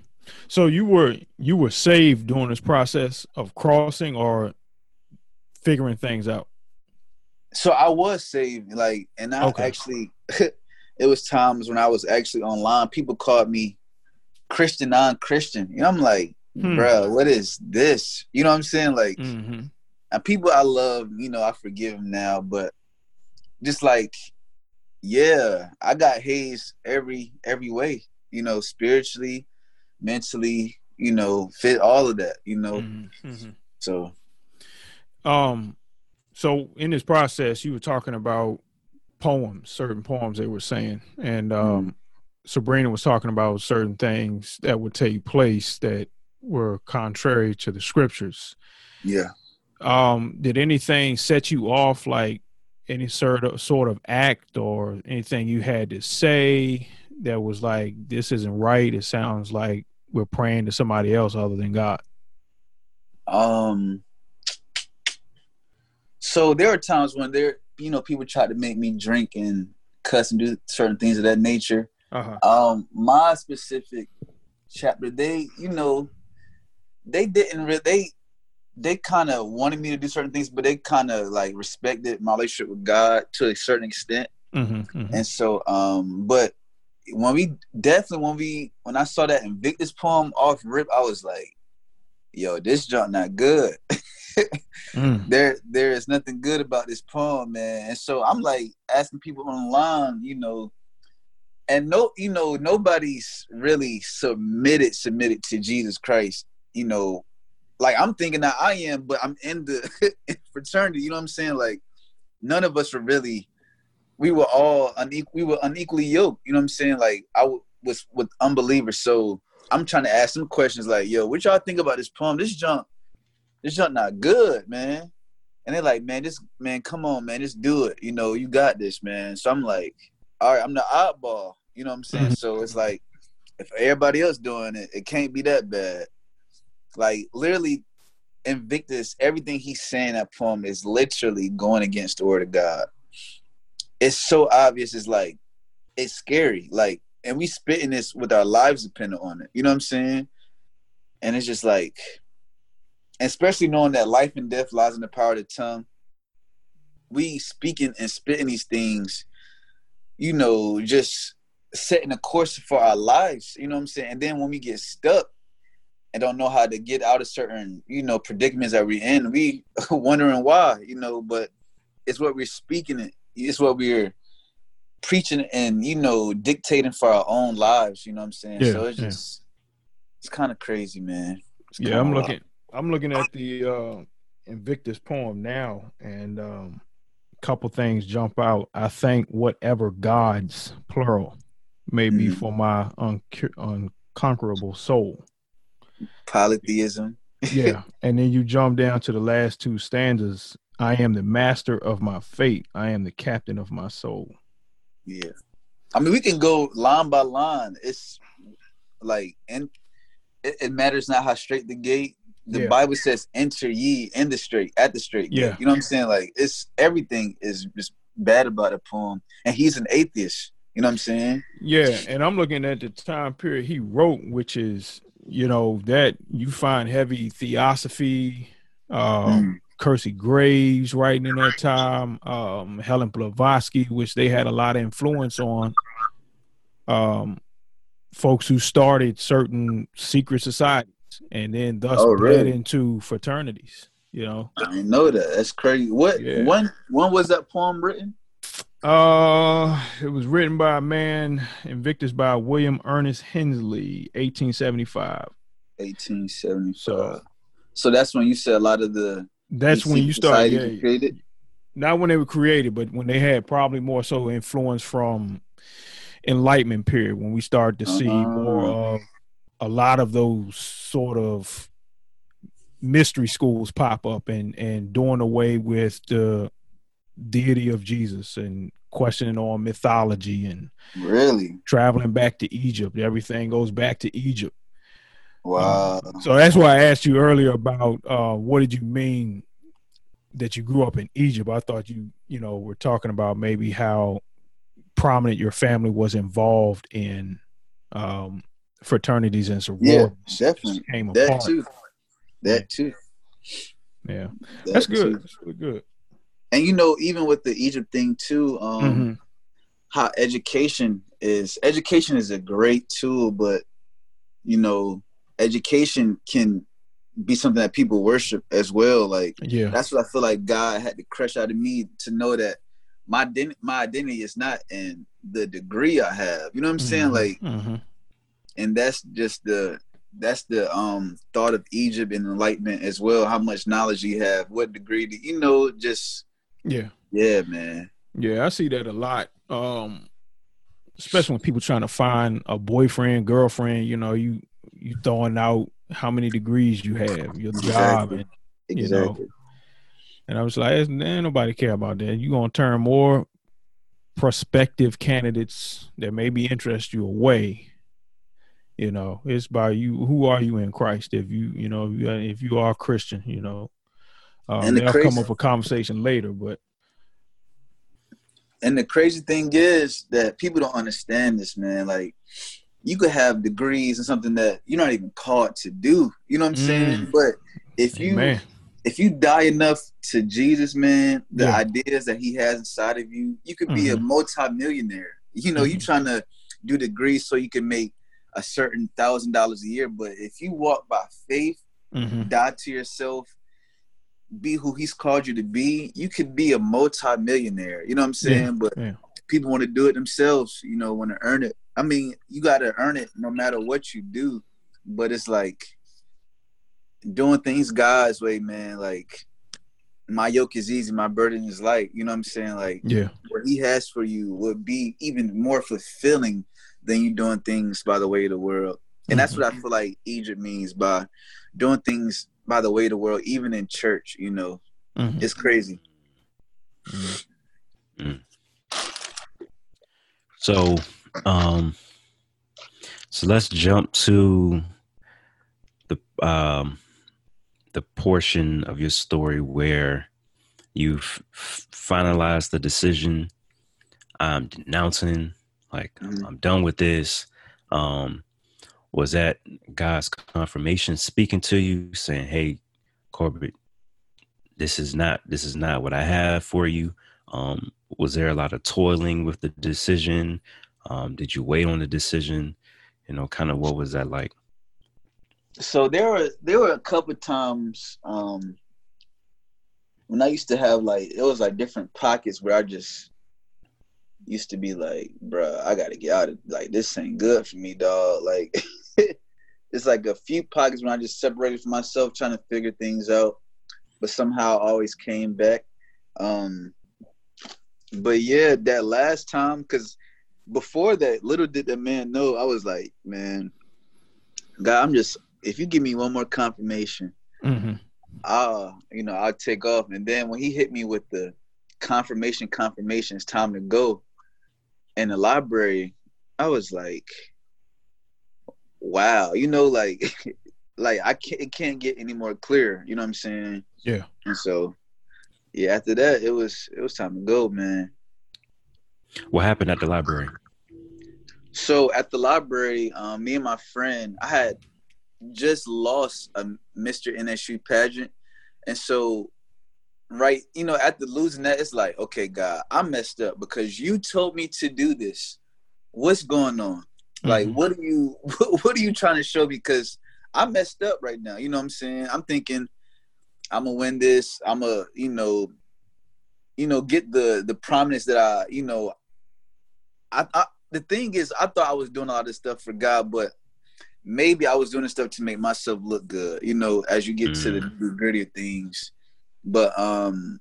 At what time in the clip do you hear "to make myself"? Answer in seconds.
555.10-555.80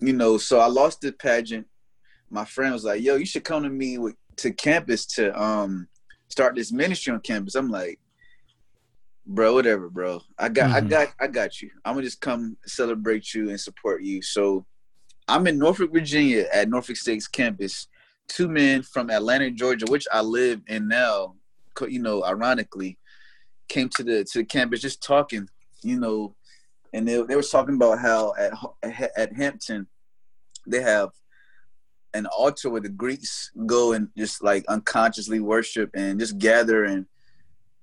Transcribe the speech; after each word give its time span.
you 0.00 0.12
know, 0.12 0.38
so 0.38 0.58
I 0.58 0.66
lost 0.66 1.02
the 1.02 1.12
pageant. 1.12 1.66
My 2.30 2.44
friend 2.44 2.72
was 2.72 2.84
like, 2.84 3.02
"Yo, 3.02 3.16
you 3.16 3.26
should 3.26 3.44
come 3.44 3.62
to 3.62 3.68
me 3.68 3.98
with 3.98 4.16
to 4.38 4.52
campus 4.52 5.06
to 5.06 5.38
um 5.40 5.88
start 6.28 6.54
this 6.54 6.72
ministry 6.72 7.12
on 7.12 7.20
campus. 7.20 7.54
I'm 7.54 7.70
like, 7.70 7.98
bro, 9.26 9.54
whatever, 9.54 9.88
bro. 9.90 10.20
I 10.38 10.48
got, 10.48 10.70
mm-hmm. 10.70 10.76
I 10.76 10.80
got, 10.88 11.08
I 11.20 11.26
got 11.26 11.60
you. 11.60 11.70
I'm 11.84 11.94
gonna 11.94 12.04
just 12.04 12.20
come 12.20 12.56
celebrate 12.66 13.34
you 13.34 13.50
and 13.50 13.60
support 13.60 14.02
you. 14.02 14.22
So 14.22 14.64
I'm 15.28 15.46
in 15.46 15.58
Norfolk, 15.58 15.92
Virginia, 15.92 16.46
at 16.52 16.68
Norfolk 16.68 16.96
State's 16.96 17.28
campus. 17.28 17.88
Two 18.28 18.48
men 18.48 18.82
from 18.82 19.10
Atlanta, 19.10 19.50
Georgia, 19.50 19.86
which 19.88 20.06
I 20.12 20.20
live 20.20 20.60
in 20.66 20.88
now. 20.88 21.34
You 21.86 22.00
know, 22.00 22.24
ironically, 22.24 22.98
came 23.68 23.88
to 23.96 24.02
the 24.02 24.24
to 24.24 24.38
the 24.38 24.44
campus 24.44 24.80
just 24.80 25.02
talking. 25.02 25.48
You 25.82 26.00
know, 26.00 26.34
and 26.92 27.06
they 27.06 27.22
they 27.22 27.36
was 27.36 27.50
talking 27.50 27.76
about 27.76 28.00
how 28.00 28.34
at 28.36 28.52
at 29.16 29.32
Hampton 29.34 29.86
they 30.66 30.82
have 30.82 31.10
an 32.14 32.26
altar 32.26 32.70
where 32.70 32.80
the 32.80 32.88
Greeks 32.88 33.50
go 33.66 33.92
and 33.92 34.08
just 34.16 34.42
like 34.42 34.64
unconsciously 34.68 35.40
worship 35.40 35.90
and 35.94 36.18
just 36.18 36.38
gather 36.38 36.84
and 36.84 37.06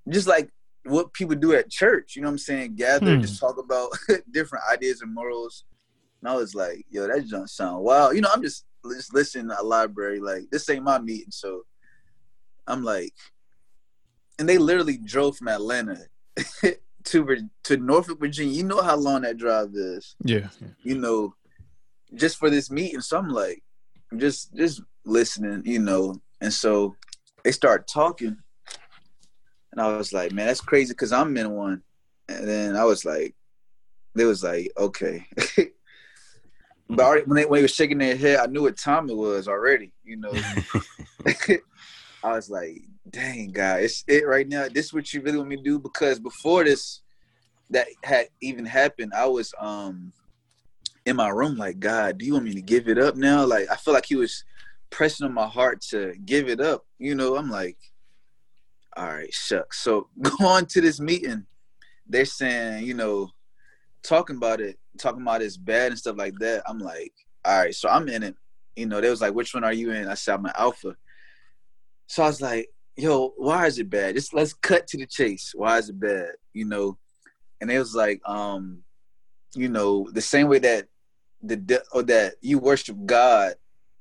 just 0.10 0.28
like 0.28 0.50
what 0.84 1.14
people 1.14 1.36
do 1.36 1.54
at 1.54 1.70
church. 1.70 2.16
You 2.16 2.22
know 2.22 2.28
what 2.28 2.34
I'm 2.34 2.38
saying? 2.40 2.76
Gather, 2.76 3.16
hmm. 3.16 3.22
just 3.22 3.40
talk 3.40 3.58
about 3.58 3.90
different 4.32 4.66
ideas 4.72 5.02
and 5.02 5.14
morals. 5.14 5.66
And 6.22 6.30
I 6.30 6.36
was 6.36 6.56
like, 6.56 6.86
yo, 6.90 7.08
that 7.08 7.22
doesn't 7.22 7.50
sound 7.50 7.84
wild. 7.84 8.16
You 8.16 8.22
know, 8.22 8.30
I'm 8.34 8.42
just 8.42 8.66
just 8.94 9.14
listening 9.14 9.50
to 9.50 9.62
a 9.62 9.64
library. 9.64 10.20
Like 10.20 10.50
this 10.52 10.70
ain't 10.70 10.84
my 10.84 11.00
meeting, 11.00 11.32
so 11.32 11.64
I'm 12.68 12.84
like, 12.84 13.14
and 14.40 14.48
they 14.48 14.58
literally 14.58 14.98
drove 14.98 15.38
from 15.38 15.48
Atlanta 15.48 15.98
to 17.06 17.50
to 17.64 17.78
Norfolk, 17.78 18.20
Virginia. 18.20 18.54
You 18.54 18.64
know 18.64 18.82
how 18.82 18.96
long 18.96 19.22
that 19.22 19.38
drive 19.38 19.72
is. 19.74 20.16
Yeah. 20.24 20.50
You 20.84 20.98
know, 20.98 21.36
just 22.14 22.38
for 22.38 22.50
this 22.50 22.70
meeting. 22.70 23.02
So 23.02 23.18
I'm 23.18 23.30
like, 23.30 23.64
just 24.18 24.56
just 24.56 24.82
listening, 25.06 25.64
you 25.66 25.80
know. 25.80 26.16
And 26.42 26.54
so 26.54 26.96
they 27.44 27.52
start 27.52 27.88
talking, 27.88 28.38
and 29.72 29.82
I 29.82 29.96
was 29.98 30.14
like, 30.14 30.32
man, 30.32 30.48
that's 30.48 30.62
crazy 30.62 30.94
because 30.94 31.12
I'm 31.12 31.36
in 31.38 31.52
one. 31.52 31.82
And 32.28 32.48
then 32.48 32.76
I 32.76 32.86
was 32.86 33.06
like, 33.06 33.36
they 34.16 34.26
was 34.26 34.44
like, 34.44 34.72
okay. 34.78 35.26
but 36.90 37.00
already, 37.00 37.26
when 37.26 37.36
they 37.36 37.46
when 37.46 37.60
they 37.60 37.64
were 37.64 37.68
shaking 37.68 37.98
their 37.98 38.16
head, 38.16 38.40
I 38.40 38.48
knew 38.48 38.64
what 38.64 38.78
time 38.78 39.10
it 39.10 39.16
was 39.16 39.48
already. 39.48 39.92
You 40.04 40.18
know, 40.18 40.34
I 42.24 42.32
was 42.32 42.50
like, 42.50 42.82
dang, 43.10 43.52
guys, 43.52 43.84
it's 43.84 44.04
it 44.08 44.28
right 44.28 44.48
now. 44.48 44.68
This 44.68 44.88
is 44.88 44.94
what 44.94 45.14
you 45.14 45.22
really 45.22 45.38
want 45.38 45.50
me 45.50 45.58
to 45.58 45.64
do 45.64 45.80
because 45.80 46.20
before 46.20 46.64
this, 46.64 47.02
that 47.70 47.88
had 48.04 48.28
even 48.42 48.66
happened, 48.66 49.14
I 49.16 49.26
was 49.26 49.54
um 49.60 50.12
in 51.06 51.16
my 51.16 51.30
room 51.30 51.56
like, 51.56 51.80
God, 51.80 52.18
do 52.18 52.26
you 52.26 52.34
want 52.34 52.46
me 52.46 52.54
to 52.54 52.62
give 52.62 52.88
it 52.88 52.98
up 52.98 53.16
now? 53.16 53.46
Like 53.46 53.70
I 53.72 53.76
feel 53.76 53.94
like 53.94 54.06
he 54.08 54.16
was 54.16 54.44
pressing 54.90 55.26
on 55.26 55.34
my 55.34 55.48
heart 55.48 55.82
to 55.90 56.14
give 56.26 56.50
it 56.50 56.60
up. 56.60 56.86
You 56.98 57.16
know, 57.16 57.36
I'm 57.36 57.50
like, 57.50 57.78
all 58.98 59.08
right, 59.08 59.34
shucks. 59.34 59.80
So 59.80 60.10
go 60.22 60.46
on 60.46 60.66
to 60.68 60.82
this 60.82 61.00
meeting. 61.00 61.46
They're 62.08 62.26
saying, 62.26 62.86
you 62.86 62.94
know, 62.94 63.30
talking 64.04 64.38
about 64.38 64.62
it, 64.62 64.78
talking 65.00 65.22
about 65.22 65.42
it's 65.42 65.58
bad 65.58 65.92
and 65.92 66.00
stuff 66.00 66.18
like 66.18 66.38
that. 66.40 66.64
I'm 66.68 66.80
like, 66.80 67.14
all 67.44 67.60
right, 67.60 67.76
so 67.76 67.90
I'm 67.90 68.08
in 68.10 68.24
it. 68.24 68.36
You 68.76 68.86
know, 68.88 69.02
they 69.02 69.10
was 69.10 69.22
like, 69.22 69.34
which 69.34 69.54
one 69.54 69.64
are 69.64 69.74
you 69.74 69.92
in? 69.92 70.08
I 70.08 70.16
said, 70.16 70.36
I'm 70.36 70.46
an 70.46 70.52
alpha. 70.58 70.96
So 72.08 72.24
I 72.24 72.28
was 72.28 72.42
like, 72.42 72.70
yo, 72.96 73.34
why 73.38 73.68
is 73.68 73.80
it 73.80 73.90
bad? 73.90 74.16
Just 74.16 74.34
let's 74.34 74.54
cut 74.54 74.88
to 74.88 74.98
the 74.98 75.06
chase. 75.06 75.54
Why 75.56 75.78
is 75.78 75.90
it 75.90 76.00
bad? 76.00 76.32
You 76.54 76.66
know, 76.66 76.98
and 77.62 77.72
it 77.72 77.80
was 77.80 77.96
like, 77.96 78.22
um, 78.28 78.84
you 79.56 79.70
know, 79.70 80.08
the 80.12 80.22
same 80.22 80.48
way 80.48 80.60
that 80.60 80.88
the 81.42 81.84
or 81.92 82.04
that 82.04 82.36
you 82.42 82.60
worship 82.60 82.98
God 83.06 83.54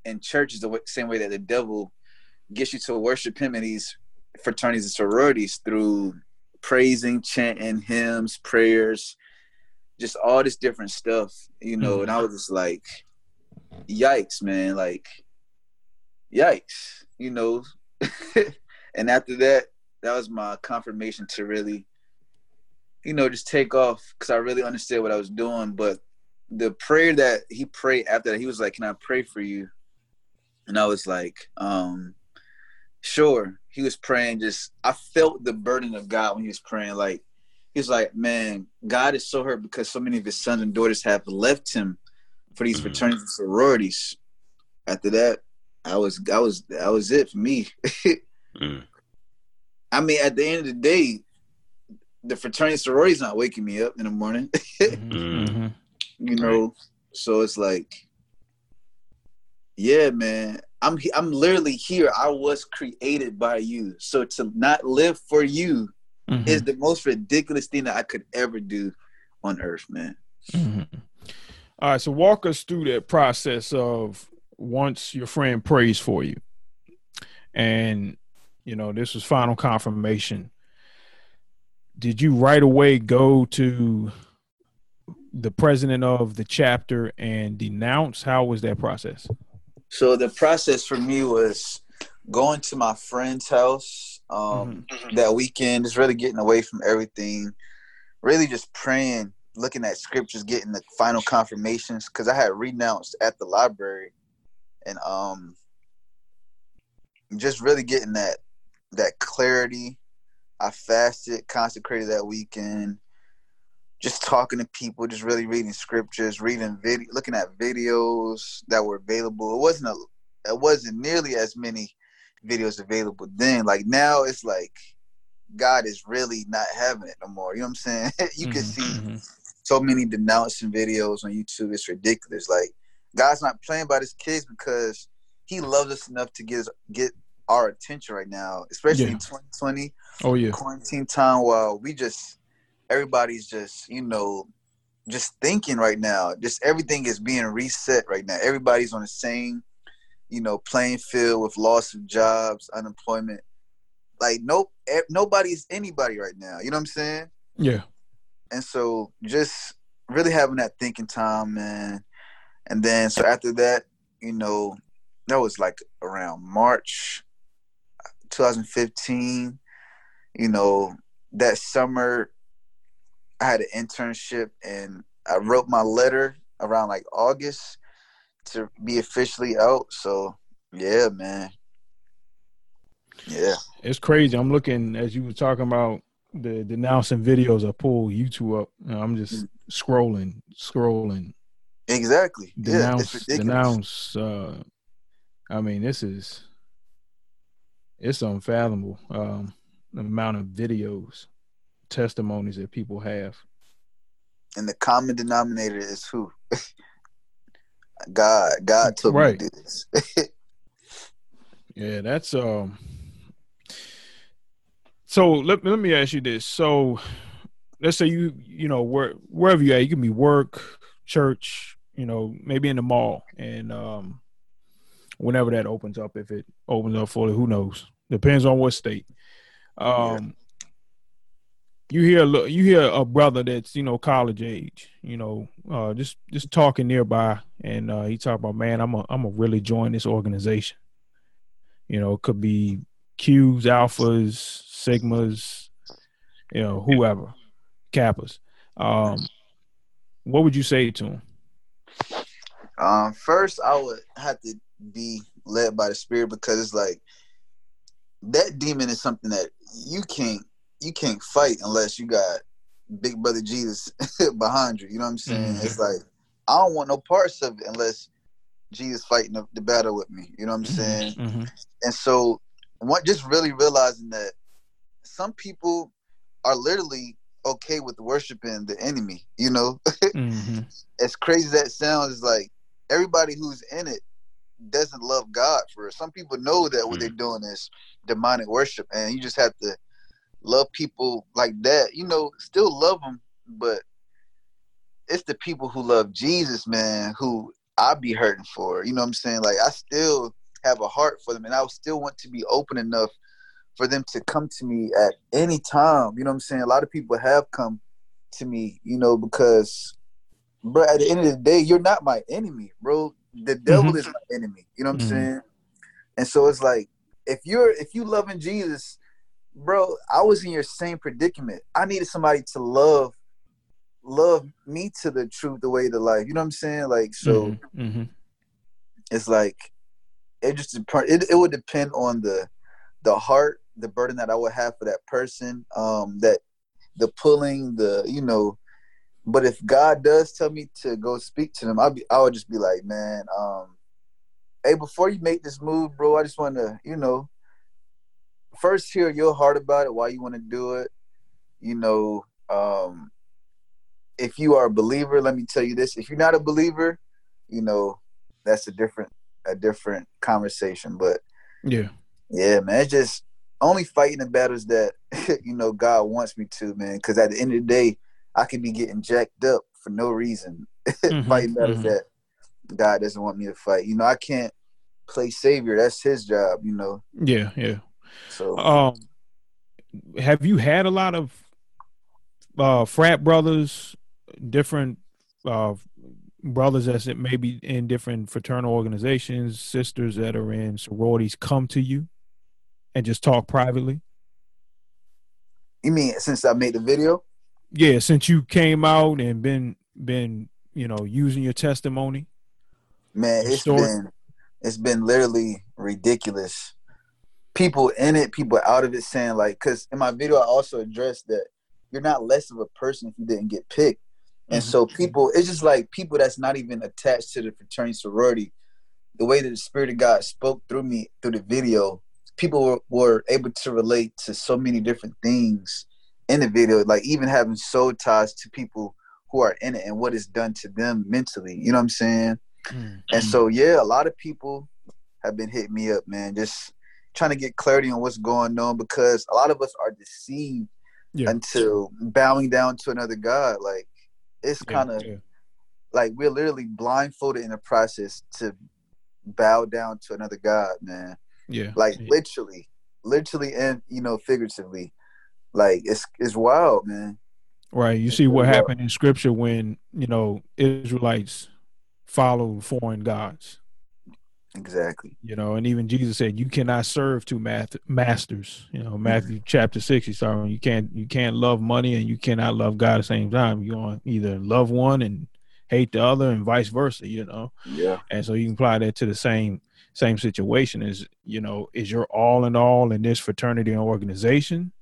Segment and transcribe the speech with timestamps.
[0.05, 1.93] in church is the same way that the devil
[2.53, 3.97] gets you to worship him in these
[4.43, 6.15] fraternities and sororities through
[6.61, 9.17] praising, chanting, hymns, prayers,
[10.01, 11.95] just all this different stuff, you know.
[11.95, 12.03] Mm-hmm.
[12.03, 12.85] And I was just like,
[13.89, 15.07] yikes, man, like,
[16.35, 17.65] yikes, you know.
[18.95, 19.65] and after that,
[20.03, 21.87] that was my confirmation to really,
[23.05, 25.73] you know, just take off because I really understood what I was doing.
[25.73, 25.99] But
[26.57, 29.69] the prayer that he prayed after that, he was like, "Can I pray for you?"
[30.67, 32.15] And I was like, um,
[33.01, 34.41] "Sure." He was praying.
[34.41, 36.95] Just I felt the burden of God when he was praying.
[36.95, 37.23] Like
[37.75, 41.03] he's like, "Man, God is so hurt because so many of his sons and daughters
[41.03, 41.99] have left him
[42.55, 42.85] for these mm-hmm.
[42.85, 44.17] fraternities and sororities."
[44.87, 45.41] After that,
[45.85, 47.69] I was, I was, that was it for me.
[48.57, 48.83] mm.
[49.93, 51.21] I mean, at the end of the day,
[52.25, 54.49] the fraternity sorority's not waking me up in the morning.
[54.81, 55.69] mm-hmm.
[56.19, 56.63] You know.
[56.63, 56.71] Right.
[57.13, 57.95] So it's like,
[59.77, 60.61] yeah, man.
[60.83, 62.11] I'm I'm literally here.
[62.17, 63.95] I was created by you.
[63.99, 65.89] So to not live for you
[66.31, 66.47] mm-hmm.
[66.49, 68.93] is the most ridiculous thing that I could ever do
[69.43, 70.17] on earth, man.
[70.53, 70.99] Mm-hmm.
[71.79, 76.37] All right, so walk us through that process of once your friend prays for you,
[77.53, 78.17] and
[78.65, 80.51] you know this was final confirmation.
[81.99, 84.13] Did you right away go to
[85.35, 88.23] the president of the chapter and denounce?
[88.23, 89.27] How was that process?
[89.89, 91.83] So the process for me was
[92.31, 95.17] going to my friend's house um, mm-hmm.
[95.17, 97.53] that weekend, just really getting away from everything,
[98.23, 103.39] really just praying, looking at scriptures, getting the final confirmations because I had renounced at
[103.39, 104.13] the library,
[104.87, 105.57] and um,
[107.37, 108.39] just really getting that
[108.93, 109.99] that clarity.
[110.61, 112.99] I fasted, consecrated that weekend
[114.05, 118.97] just talking to people, just really reading scriptures, reading video, looking at videos that were
[118.97, 119.55] available.
[119.55, 121.89] It wasn't a, it wasn't nearly as many
[122.47, 123.65] videos available then.
[123.65, 124.73] Like now, it's like
[125.57, 127.55] God is really not having it no more.
[127.55, 128.11] You know what I'm saying?
[128.37, 129.17] you mm-hmm, can see mm-hmm.
[129.63, 131.73] so many denouncing videos on YouTube.
[131.73, 132.47] It's ridiculous.
[132.47, 132.69] Like
[133.17, 135.09] God's not playing by His kids because
[135.47, 137.13] He loves us enough to get get
[137.49, 139.13] our attention right now, especially yeah.
[139.13, 139.95] in 2020.
[140.25, 141.43] Oh yeah, quarantine time.
[141.43, 142.39] While we just
[142.95, 144.47] everybody's just you know
[145.09, 146.35] just thinking right now.
[146.41, 148.39] Just everything is being reset right now.
[148.43, 149.63] Everybody's on the same
[150.31, 153.41] you know playing field with loss of jobs unemployment.
[154.21, 154.71] Like nope
[155.11, 156.59] nobody's anybody right now.
[156.63, 157.31] You know what i'm saying?
[157.57, 157.83] Yeah.
[158.51, 159.75] And so just
[160.09, 162.05] really having that thinking time man.
[162.69, 163.85] And then so after that
[164.21, 164.77] you know
[165.27, 167.23] that was like around march
[168.31, 169.59] 2015
[170.39, 170.95] you know
[171.33, 172.31] that summer
[173.41, 177.79] I had an internship and I wrote my letter around like August
[178.47, 179.87] to be officially out.
[179.91, 180.37] So
[180.73, 181.51] yeah, man.
[183.27, 184.37] Yeah, it's crazy.
[184.37, 186.03] I'm looking as you were talking about
[186.35, 187.67] the denouncing videos.
[187.67, 188.71] I pull YouTube up.
[188.87, 191.33] and I'm just scrolling, scrolling.
[191.89, 192.53] exactly.
[192.57, 193.39] yeah, Denounce, ridiculous.
[193.39, 194.17] denounce.
[194.17, 194.63] Uh,
[195.49, 196.43] I mean, this is
[197.99, 198.99] it's unfathomable.
[199.11, 199.55] Um,
[199.93, 201.27] the amount of videos,
[201.95, 203.37] testimonies that people have.
[204.57, 206.31] And the common denominator is who?
[208.13, 208.53] God.
[208.65, 209.41] God told Right.
[209.41, 209.87] me to do this.
[211.77, 212.79] Yeah, that's um.
[215.07, 216.45] So let let me ask you this.
[216.45, 217.01] So,
[217.81, 222.07] let's say you you know where wherever you at, you can be work, church, you
[222.07, 224.21] know, maybe in the mall, and um,
[225.19, 227.87] whenever that opens up, if it opens up fully, who knows?
[228.09, 229.07] Depends on what state.
[229.77, 230.37] Um,
[231.91, 235.95] you hear a you hear a brother that's you know college age, you know, uh,
[235.95, 239.61] just just talking nearby, and uh, he talk about, man, I'm a I'm a really
[239.61, 240.77] join this organization.
[241.89, 242.81] You know, it could be
[243.19, 245.69] Qs, alphas, sigmas,
[246.53, 247.35] you know, whoever,
[247.93, 248.39] kappas.
[248.77, 249.19] Um,
[250.25, 251.23] what would you say to him?
[252.79, 254.55] Um, first, I would have to
[254.93, 257.01] be led by the spirit because it's like
[258.23, 259.51] that demon is something that
[259.87, 260.45] you can't
[260.85, 262.41] you can't fight unless you got
[263.01, 263.91] Big Brother Jesus
[264.39, 264.89] behind you.
[264.89, 265.57] You know what I'm saying?
[265.57, 265.65] Mhm.
[265.65, 266.03] It's like
[266.49, 268.09] I don't want no parts of it unless
[268.73, 270.35] Jesus fighting the, the battle with me.
[270.39, 271.15] You know what I'm saying?
[271.15, 271.51] Mhm.
[271.83, 272.41] And so,
[272.79, 274.33] what just really realizing that
[275.05, 275.93] some people
[276.45, 277.17] are literally
[277.47, 279.27] okay with worshiping the enemy.
[279.39, 279.81] You know,
[280.15, 280.67] Mhm.
[281.01, 282.51] as crazy as that sounds, like
[282.91, 284.01] everybody who's in it
[284.71, 285.95] doesn't love God for it.
[285.95, 287.01] Some people know that what Mm.
[287.01, 287.71] they're doing is
[288.07, 289.77] demonic worship, and you just have to
[290.45, 291.95] love people like that.
[291.95, 293.83] You know, still love them, but
[295.09, 298.85] it's the people who love Jesus, man, who I be hurting for.
[298.85, 299.43] You know what I'm saying?
[299.43, 300.35] Like I still
[300.65, 303.11] have a heart for them, and I still want to be open enough
[303.77, 306.13] for them to come to me at any time.
[306.17, 306.63] You know what I'm saying?
[306.63, 307.81] A lot of people have come
[308.33, 309.95] to me, you know, because
[310.63, 313.15] bro, at the end of the day, you're not my enemy, bro.
[313.35, 313.99] The devil Mhm.
[313.99, 314.67] is my enemy.
[314.77, 315.09] You know what I'm Mhm.
[315.09, 315.41] saying?
[316.17, 316.89] And so it's like
[317.27, 318.99] if you're if you loving Jesus,
[319.55, 321.63] bro, I was in your same predicament.
[321.75, 323.15] I needed somebody to love
[324.03, 326.27] love me to the truth, the way to life.
[326.27, 326.89] You know what I'm saying?
[326.89, 327.61] Like so Mhm.
[327.77, 328.09] Mhm.
[329.11, 329.57] it's like
[330.43, 332.49] it just it, it would depend on the
[333.03, 336.41] the heart the burden that i would have for that person um that
[336.97, 338.59] the pulling the you know
[339.27, 342.35] but if god does tell me to go speak to them i'll be i would
[342.35, 343.77] just be like man um
[344.65, 347.29] hey before you make this move bro i just want to you know
[348.61, 350.89] first hear your heart about it why you want to do it
[351.61, 353.11] you know um
[354.19, 356.99] if you are a believer let me tell you this if you're not a believer
[357.49, 357.99] you know
[358.45, 359.11] that's a different
[359.47, 361.19] a different conversation but
[361.63, 361.89] Yeah.
[362.31, 363.25] yeah man it's just
[363.61, 364.93] only fighting the battles that
[365.43, 367.97] you know god wants me to man because at the end of the day
[368.35, 370.67] i could be getting jacked up for no reason
[371.05, 371.83] Mhm, fighting battles mhm.
[371.85, 372.05] that
[372.77, 374.53] god doesn't want me to fight you know i can't
[375.09, 377.51] play savior that's his job you know Yeah.
[377.57, 377.79] Yeah.
[378.29, 378.95] So Um,
[380.19, 381.33] have you had a lot of
[382.59, 383.97] uh frat brothers,
[384.51, 384.99] different
[385.45, 385.75] uh
[386.43, 391.81] brothers that's in- maybe in different fraternal organizations, sisters that are in sororities come to
[391.81, 392.09] you
[392.95, 394.01] and just talk privately?
[395.83, 397.23] you mean since i made the video
[397.73, 402.27] Yeah, since you came out and been been you know using your testimony.
[403.15, 403.83] man Your it's story?
[403.83, 404.11] been
[404.63, 406.74] it's been literally ridiculous
[407.55, 410.81] people in it people out of it saying like because in my video i also
[410.81, 411.47] addressed that
[411.91, 414.01] you're not less of a person if you didn't get picked
[414.51, 414.67] and Mhm.
[414.67, 418.53] so people it's just like people that's not even attached to the fraternity sorority
[419.19, 422.03] the way that the spirit of god spoke through me through the video
[422.37, 425.87] people were, were able to relate to so many different things
[426.29, 428.95] in the video like even having soul ties to people
[429.31, 431.89] who are in it and what it's done to them mentally you know what i'm
[431.89, 432.39] saying
[432.73, 433.03] Mm.
[433.13, 434.71] and so yeah, a lot of people
[435.23, 436.73] have been hitting me up, man, just
[437.15, 440.69] trying to get clarity on what's going on because a lot of us are deceived
[441.13, 441.31] Yeah.
[441.31, 443.57] until bowing down to another god.
[443.61, 443.87] Like
[444.43, 445.17] it's kind of yeah.
[445.93, 448.55] like we're literally blindfolded in the process to
[449.25, 451.17] bow down to another god, man.
[451.49, 451.71] yeah.
[451.77, 452.07] Like yeah.
[452.11, 452.69] literally,
[453.05, 454.93] literally, and you know, figuratively.
[455.53, 457.19] Like it's it's wild, man.
[457.71, 457.99] Right.
[457.99, 461.49] You see what happened in scripture when, you know, Israelites
[462.07, 463.59] followed foreign gods.
[464.57, 465.17] Exactly.
[465.23, 468.69] You know, and even Jesus said you cannot serve two math- masters.
[468.73, 472.17] You know, Matthew chapter six, he's talking you can't you can't love money and you
[472.17, 473.63] cannot love God at the same time.
[473.63, 475.27] You want either love one and
[475.69, 477.53] hate the other and vice versa, you know.
[477.65, 478.01] Yeah.
[478.11, 479.61] And so you can apply that to the same
[479.95, 484.73] same situation is you know is your all in all in this fraternity and organization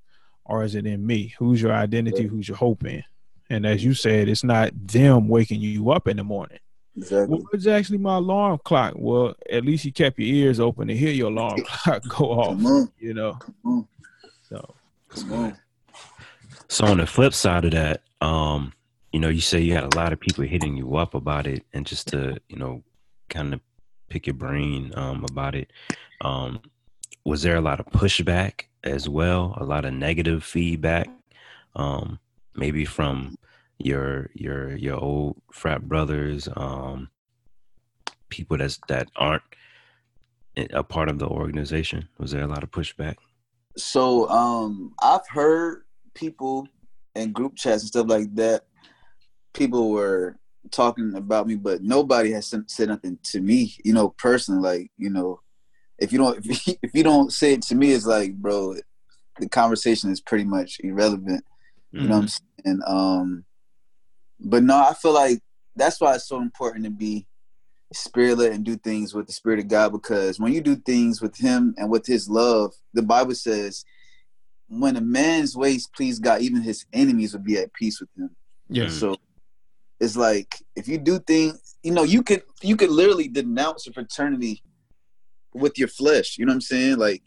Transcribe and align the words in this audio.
or 0.47 0.65
is 0.65 0.75
it 0.75 0.87
in 0.87 1.07
me 1.07 1.35
who's 1.39 1.61
your 1.61 1.73
identity 1.73 2.27
who's 2.27 2.49
your 2.49 2.57
hope 2.57 2.85
in 2.87 3.05
and 3.51 3.67
as 3.67 3.85
you 3.85 3.93
said 3.93 4.27
it's 4.27 4.43
not 4.43 4.71
them 4.75 5.29
waking 5.29 5.61
you 5.61 5.91
up 5.91 6.09
in 6.09 6.17
the 6.17 6.25
morning 6.25 6.59
Exactly. 6.97 7.39
well, 7.39 7.49
it's 7.55 7.67
actually 7.67 7.99
my 7.99 8.17
alarm 8.17 8.61
clock 8.65 8.93
well 8.97 9.35
at 9.51 9.65
least 9.65 9.87
you 9.87 9.93
kept 9.93 10.19
your 10.19 10.29
ears 10.29 10.61
open 10.61 10.89
to 10.89 10.97
hear 10.97 11.11
your 11.11 11.31
alarm 11.31 11.63
clock 11.67 12.03
go 12.07 12.33
off 12.33 12.49
Come 12.49 12.67
on, 12.67 12.93
you 12.99 13.15
know 13.15 13.33
come 13.35 13.55
on, 13.65 13.89
so 14.49 14.75
come 15.09 15.33
on. 15.33 15.57
So 16.73 16.87
on 16.87 16.97
the 16.97 17.07
flip 17.07 17.35
side 17.35 17.67
of 17.67 17.73
that, 17.73 18.01
um, 18.23 18.73
you 19.13 19.21
know, 19.21 19.29
you 19.29 19.43
say 19.43 19.61
you 19.61 19.75
had 19.75 19.93
a 19.93 19.95
lot 19.95 20.15
of 20.15 20.21
people 20.21 20.43
hitting 20.45 20.75
you 20.75 20.97
up 20.97 21.13
about 21.13 21.47
it, 21.47 21.67
and 21.75 21.85
just 21.85 22.09
to 22.09 22.41
you 22.49 22.57
know, 22.57 22.83
kind 23.29 23.53
of 23.53 23.61
pick 24.09 24.27
your 24.27 24.33
brain 24.33 24.91
um, 24.97 25.23
about 25.31 25.55
it. 25.55 25.71
Um, 26.23 26.61
was 27.27 27.43
there 27.43 27.57
a 27.57 27.61
lot 27.61 27.79
of 27.79 27.85
pushback 27.87 28.63
as 28.85 29.07
well? 29.07 29.55
A 29.61 29.65
lot 29.65 29.85
of 29.85 29.93
negative 29.93 30.43
feedback, 30.43 31.11
um, 31.77 32.19
maybe 32.57 32.87
from 32.87 33.37
your 33.85 34.31
your 34.35 34.77
your 34.77 34.97
old 34.97 35.41
frat 35.53 35.89
brothers, 35.89 36.49
um, 36.57 37.09
people 38.29 38.57
that's 38.57 38.79
that 38.89 39.09
aren't 39.17 39.43
a 40.57 40.83
part 40.83 41.09
of 41.09 41.19
the 41.19 41.27
organization. 41.27 42.09
Was 42.19 42.33
there 42.33 42.43
a 42.43 42.47
lot 42.47 42.63
of 42.63 42.71
pushback? 42.71 43.17
So 43.77 44.29
um 44.29 44.95
I've 45.03 45.27
heard 45.29 45.85
people 46.15 46.69
in 47.15 47.33
group 47.33 47.57
chats 47.57 47.83
and 47.83 47.89
stuff 47.89 48.09
like 48.09 48.35
that. 48.37 48.67
People 49.55 49.91
were 49.91 50.39
talking 50.71 51.15
about 51.15 51.47
me, 51.47 51.57
but 51.57 51.83
nobody 51.83 52.33
has 52.33 52.55
said 52.67 52.89
nothing 52.89 53.19
to 53.25 53.41
me. 53.41 53.75
You 53.85 53.95
know, 53.95 54.11
personally, 54.11 54.61
like 54.61 54.91
you 54.99 55.11
know, 55.11 55.41
if 55.99 56.13
you 56.13 56.19
don't 56.19 56.39
if 56.45 56.67
you, 56.67 56.75
if 56.83 56.95
you 56.95 57.03
don't 57.03 57.33
say 57.33 57.55
it 57.55 57.63
to 57.63 57.75
me, 57.75 57.93
it's 57.93 58.07
like, 58.07 58.35
bro, 58.35 58.77
the 59.39 59.49
conversation 59.49 60.11
is 60.11 60.21
pretty 60.21 60.45
much 60.45 60.79
irrelevant. 60.81 61.45
You 61.93 62.09
know 62.09 62.17
what 62.17 62.23
I'm 62.23 62.29
saying? 62.65 62.81
Um, 62.87 63.45
but 64.45 64.63
no, 64.63 64.77
I 64.77 64.95
feel 64.95 65.13
like 65.13 65.41
that's 65.77 66.01
why 66.01 66.15
it's 66.15 66.29
so 66.29 66.41
important 66.41 66.85
to 66.85 66.91
be 66.91 67.27
spirit 67.93 68.39
led 68.39 68.53
and 68.53 68.65
do 68.65 68.77
things 68.77 69.15
with 69.15 69.27
the 69.27 69.33
spirit 69.33 69.59
of 69.59 69.69
God 69.69 69.93
because 69.93 70.41
when 70.41 70.53
you 70.53 70.63
do 70.63 70.77
things 70.77 71.21
with 71.21 71.37
Him 71.37 71.75
and 71.77 71.91
with 71.91 72.07
His 72.07 72.29
love, 72.29 72.73
the 72.95 73.03
Bible 73.03 73.35
says, 73.35 73.85
when 74.73 74.97
a 74.97 75.01
man's 75.01 75.57
ways 75.57 75.89
please 75.95 76.19
God, 76.19 76.41
even 76.41 76.63
his 76.63 76.87
enemies 76.93 77.35
will 77.35 77.43
be 77.43 77.59
at 77.59 77.73
peace 77.75 78.01
with 78.01 78.09
him. 78.17 78.31
yeah. 78.69 78.89
So 78.89 79.17
it's 80.01 80.17
like 80.17 80.57
if 80.75 80.89
you 80.89 80.99
do 80.99 81.19
things, 81.19 81.77
you 81.83 81.93
know, 81.93 82.05
you 82.05 82.23
could 82.23 82.43
you 82.63 82.77
could 82.77 82.91
literally 82.91 83.29
denounce 83.29 83.87
a 83.87 83.93
fraternity 83.93 84.63
with 85.55 85.79
your 85.79 85.89
flesh. 85.89 86.39
You 86.39 86.47
know 86.47 86.51
what 86.51 86.57
I'm 86.57 86.61
saying? 86.63 86.97
Like, 86.97 87.23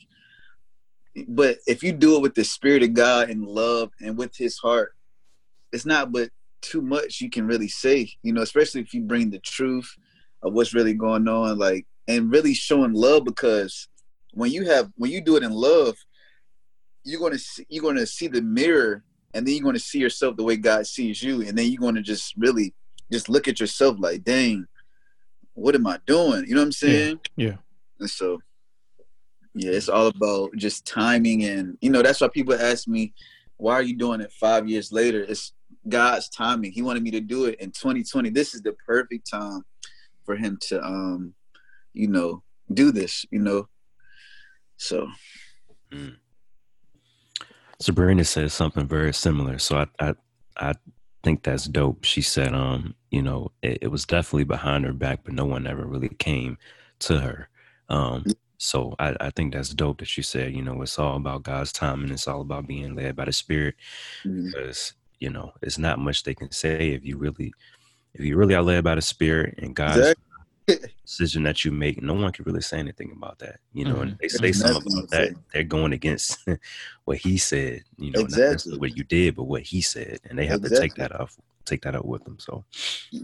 but 1.27 1.57
if 1.67 1.83
you 1.83 1.93
do 1.93 2.15
it 2.15 2.21
with 2.21 2.33
the 2.33 2.43
spirit 2.43 2.83
of 2.83 2.93
God 2.93 3.29
and 3.29 3.45
love 3.45 3.91
and 4.01 4.17
with 4.17 4.35
His 4.35 4.57
heart, 4.57 4.93
it's 5.71 5.85
not 5.85 6.11
but 6.11 6.29
too 6.65 6.81
much 6.81 7.21
you 7.21 7.29
can 7.29 7.47
really 7.47 7.67
say. 7.67 8.11
You 8.23 8.33
know, 8.33 8.41
especially 8.41 8.81
if 8.81 8.93
you 8.93 9.01
bring 9.01 9.29
the 9.29 9.39
truth 9.39 9.89
of 10.41 10.53
what's 10.53 10.73
really 10.73 10.93
going 10.93 11.27
on, 11.27 11.57
like, 11.57 11.85
and 12.07 12.31
really 12.31 12.53
showing 12.53 12.93
love 12.93 13.25
because 13.25 13.87
when 14.33 14.51
you 14.51 14.65
have 14.65 14.91
when 14.95 15.11
you 15.11 15.21
do 15.21 15.37
it 15.37 15.43
in 15.43 15.51
love, 15.51 15.95
you're 17.03 17.19
gonna 17.19 17.39
see, 17.39 17.65
you're 17.69 17.83
gonna 17.83 18.05
see 18.05 18.27
the 18.27 18.41
mirror 18.41 19.03
and 19.35 19.45
then 19.45 19.53
you're 19.53 19.63
going 19.63 19.75
to 19.75 19.81
see 19.81 19.99
yourself 19.99 20.37
the 20.37 20.43
way 20.43 20.55
God 20.55 20.87
sees 20.87 21.21
you, 21.21 21.41
and 21.41 21.57
then 21.57 21.67
you're 21.67 21.81
going 21.81 21.95
to 21.95 22.01
just 22.01 22.33
really 22.37 22.73
just 23.11 23.27
look 23.27 23.49
at 23.49 23.59
yourself 23.59 23.97
like, 23.99 24.23
dang, 24.23 24.65
what 25.53 25.75
am 25.75 25.85
I 25.85 25.99
doing? 26.07 26.45
You 26.47 26.55
know 26.55 26.61
what 26.61 26.67
I'm 26.67 26.71
saying? 26.71 27.19
yeah. 27.35 27.55
And 27.99 28.09
so, 28.09 28.39
yeah, 29.53 29.71
it's 29.71 29.89
all 29.89 30.07
about 30.07 30.55
just 30.55 30.85
timing, 30.85 31.43
and 31.43 31.77
you 31.81 31.89
know 31.89 32.01
that's 32.01 32.21
why 32.21 32.29
people 32.29 32.55
ask 32.55 32.87
me, 32.87 33.13
why 33.57 33.73
are 33.73 33.83
you 33.83 33.97
doing 33.97 34.21
it 34.21 34.31
five 34.31 34.69
years 34.69 34.93
later? 34.93 35.21
It's 35.21 35.51
God's 35.87 36.29
timing. 36.29 36.71
He 36.71 36.81
wanted 36.81 37.03
me 37.03 37.11
to 37.11 37.21
do 37.21 37.45
it 37.45 37.59
in 37.59 37.71
2020. 37.71 38.29
This 38.29 38.53
is 38.53 38.61
the 38.61 38.73
perfect 38.85 39.29
time 39.29 39.63
for 40.25 40.35
Him 40.35 40.57
to, 40.67 40.83
um, 40.83 41.33
you 41.93 42.07
know, 42.07 42.43
do 42.73 42.91
this. 42.91 43.25
You 43.31 43.39
know, 43.39 43.67
so 44.77 45.07
Sabrina 47.79 48.23
says 48.23 48.53
something 48.53 48.87
very 48.87 49.13
similar. 49.13 49.57
So 49.59 49.77
I, 49.77 49.87
I, 49.99 50.13
I 50.57 50.73
think 51.23 51.43
that's 51.43 51.65
dope. 51.65 52.03
She 52.03 52.21
said, 52.21 52.53
um, 52.53 52.95
you 53.11 53.21
know, 53.21 53.51
it, 53.61 53.79
it 53.83 53.87
was 53.87 54.05
definitely 54.05 54.45
behind 54.45 54.85
her 54.85 54.93
back, 54.93 55.21
but 55.23 55.33
no 55.33 55.45
one 55.45 55.67
ever 55.67 55.85
really 55.85 56.09
came 56.09 56.57
to 56.99 57.19
her. 57.19 57.49
Um, 57.89 58.25
so 58.57 58.95
I, 58.99 59.15
I 59.19 59.29
think 59.31 59.53
that's 59.53 59.69
dope 59.69 59.99
that 59.99 60.07
she 60.07 60.21
said, 60.21 60.53
you 60.53 60.61
know, 60.61 60.81
it's 60.81 60.97
all 60.97 61.17
about 61.17 61.43
God's 61.43 61.71
time 61.71 62.03
and 62.03 62.11
it's 62.11 62.27
all 62.27 62.41
about 62.41 62.67
being 62.67 62.95
led 62.95 63.15
by 63.15 63.25
the 63.25 63.33
Spirit 63.33 63.75
mm, 64.25 64.45
because 64.47 64.93
you 65.19 65.29
know 65.29 65.53
it's 65.61 65.77
not 65.77 65.99
much 65.99 66.23
they 66.23 66.35
can 66.35 66.51
say 66.51 66.91
if 66.91 67.05
you 67.05 67.17
really, 67.17 67.53
if 68.13 68.23
you 68.25 68.37
really 68.37 68.55
are 68.55 68.61
led 68.63 68.83
by 68.83 68.95
the 68.95 69.01
Spirit 69.01 69.55
and 69.59 69.75
God's 69.75 70.15
Exactly. 70.67 70.89
decision 71.05 71.43
that 71.43 71.63
you 71.63 71.71
make, 71.71 72.01
no 72.01 72.13
one 72.13 72.31
can 72.31 72.45
really 72.45 72.61
say 72.61 72.79
anything 72.79 73.13
about 73.15 73.39
that. 73.39 73.59
You 73.73 73.85
know, 73.85 74.01
and 74.01 74.11
Mhm. 74.13 74.19
they 74.21 74.27
say 74.27 74.37
There's 74.41 74.59
something 74.59 74.93
about 74.93 75.09
that, 75.11 75.29
say. 75.29 75.35
they're 75.53 75.63
going 75.63 75.93
against 75.93 76.37
what 77.05 77.17
he 77.17 77.37
said. 77.37 77.83
You 77.97 78.11
know, 78.11 78.19
not 78.19 78.25
Exactly. 78.25 78.51
necessarily 78.53 78.79
what 78.79 78.97
you 78.97 79.03
did, 79.03 79.35
but 79.35 79.43
what 79.43 79.61
he 79.63 79.81
said, 79.81 80.19
and 80.29 80.37
they 80.37 80.45
have 80.45 80.61
to 80.61 80.69
take 80.69 80.95
that 80.95 81.11
off, 81.19 81.35
take 81.65 81.81
that 81.83 81.95
up 81.95 82.05
with 82.05 82.23
them. 82.23 82.37
So, 82.39 82.65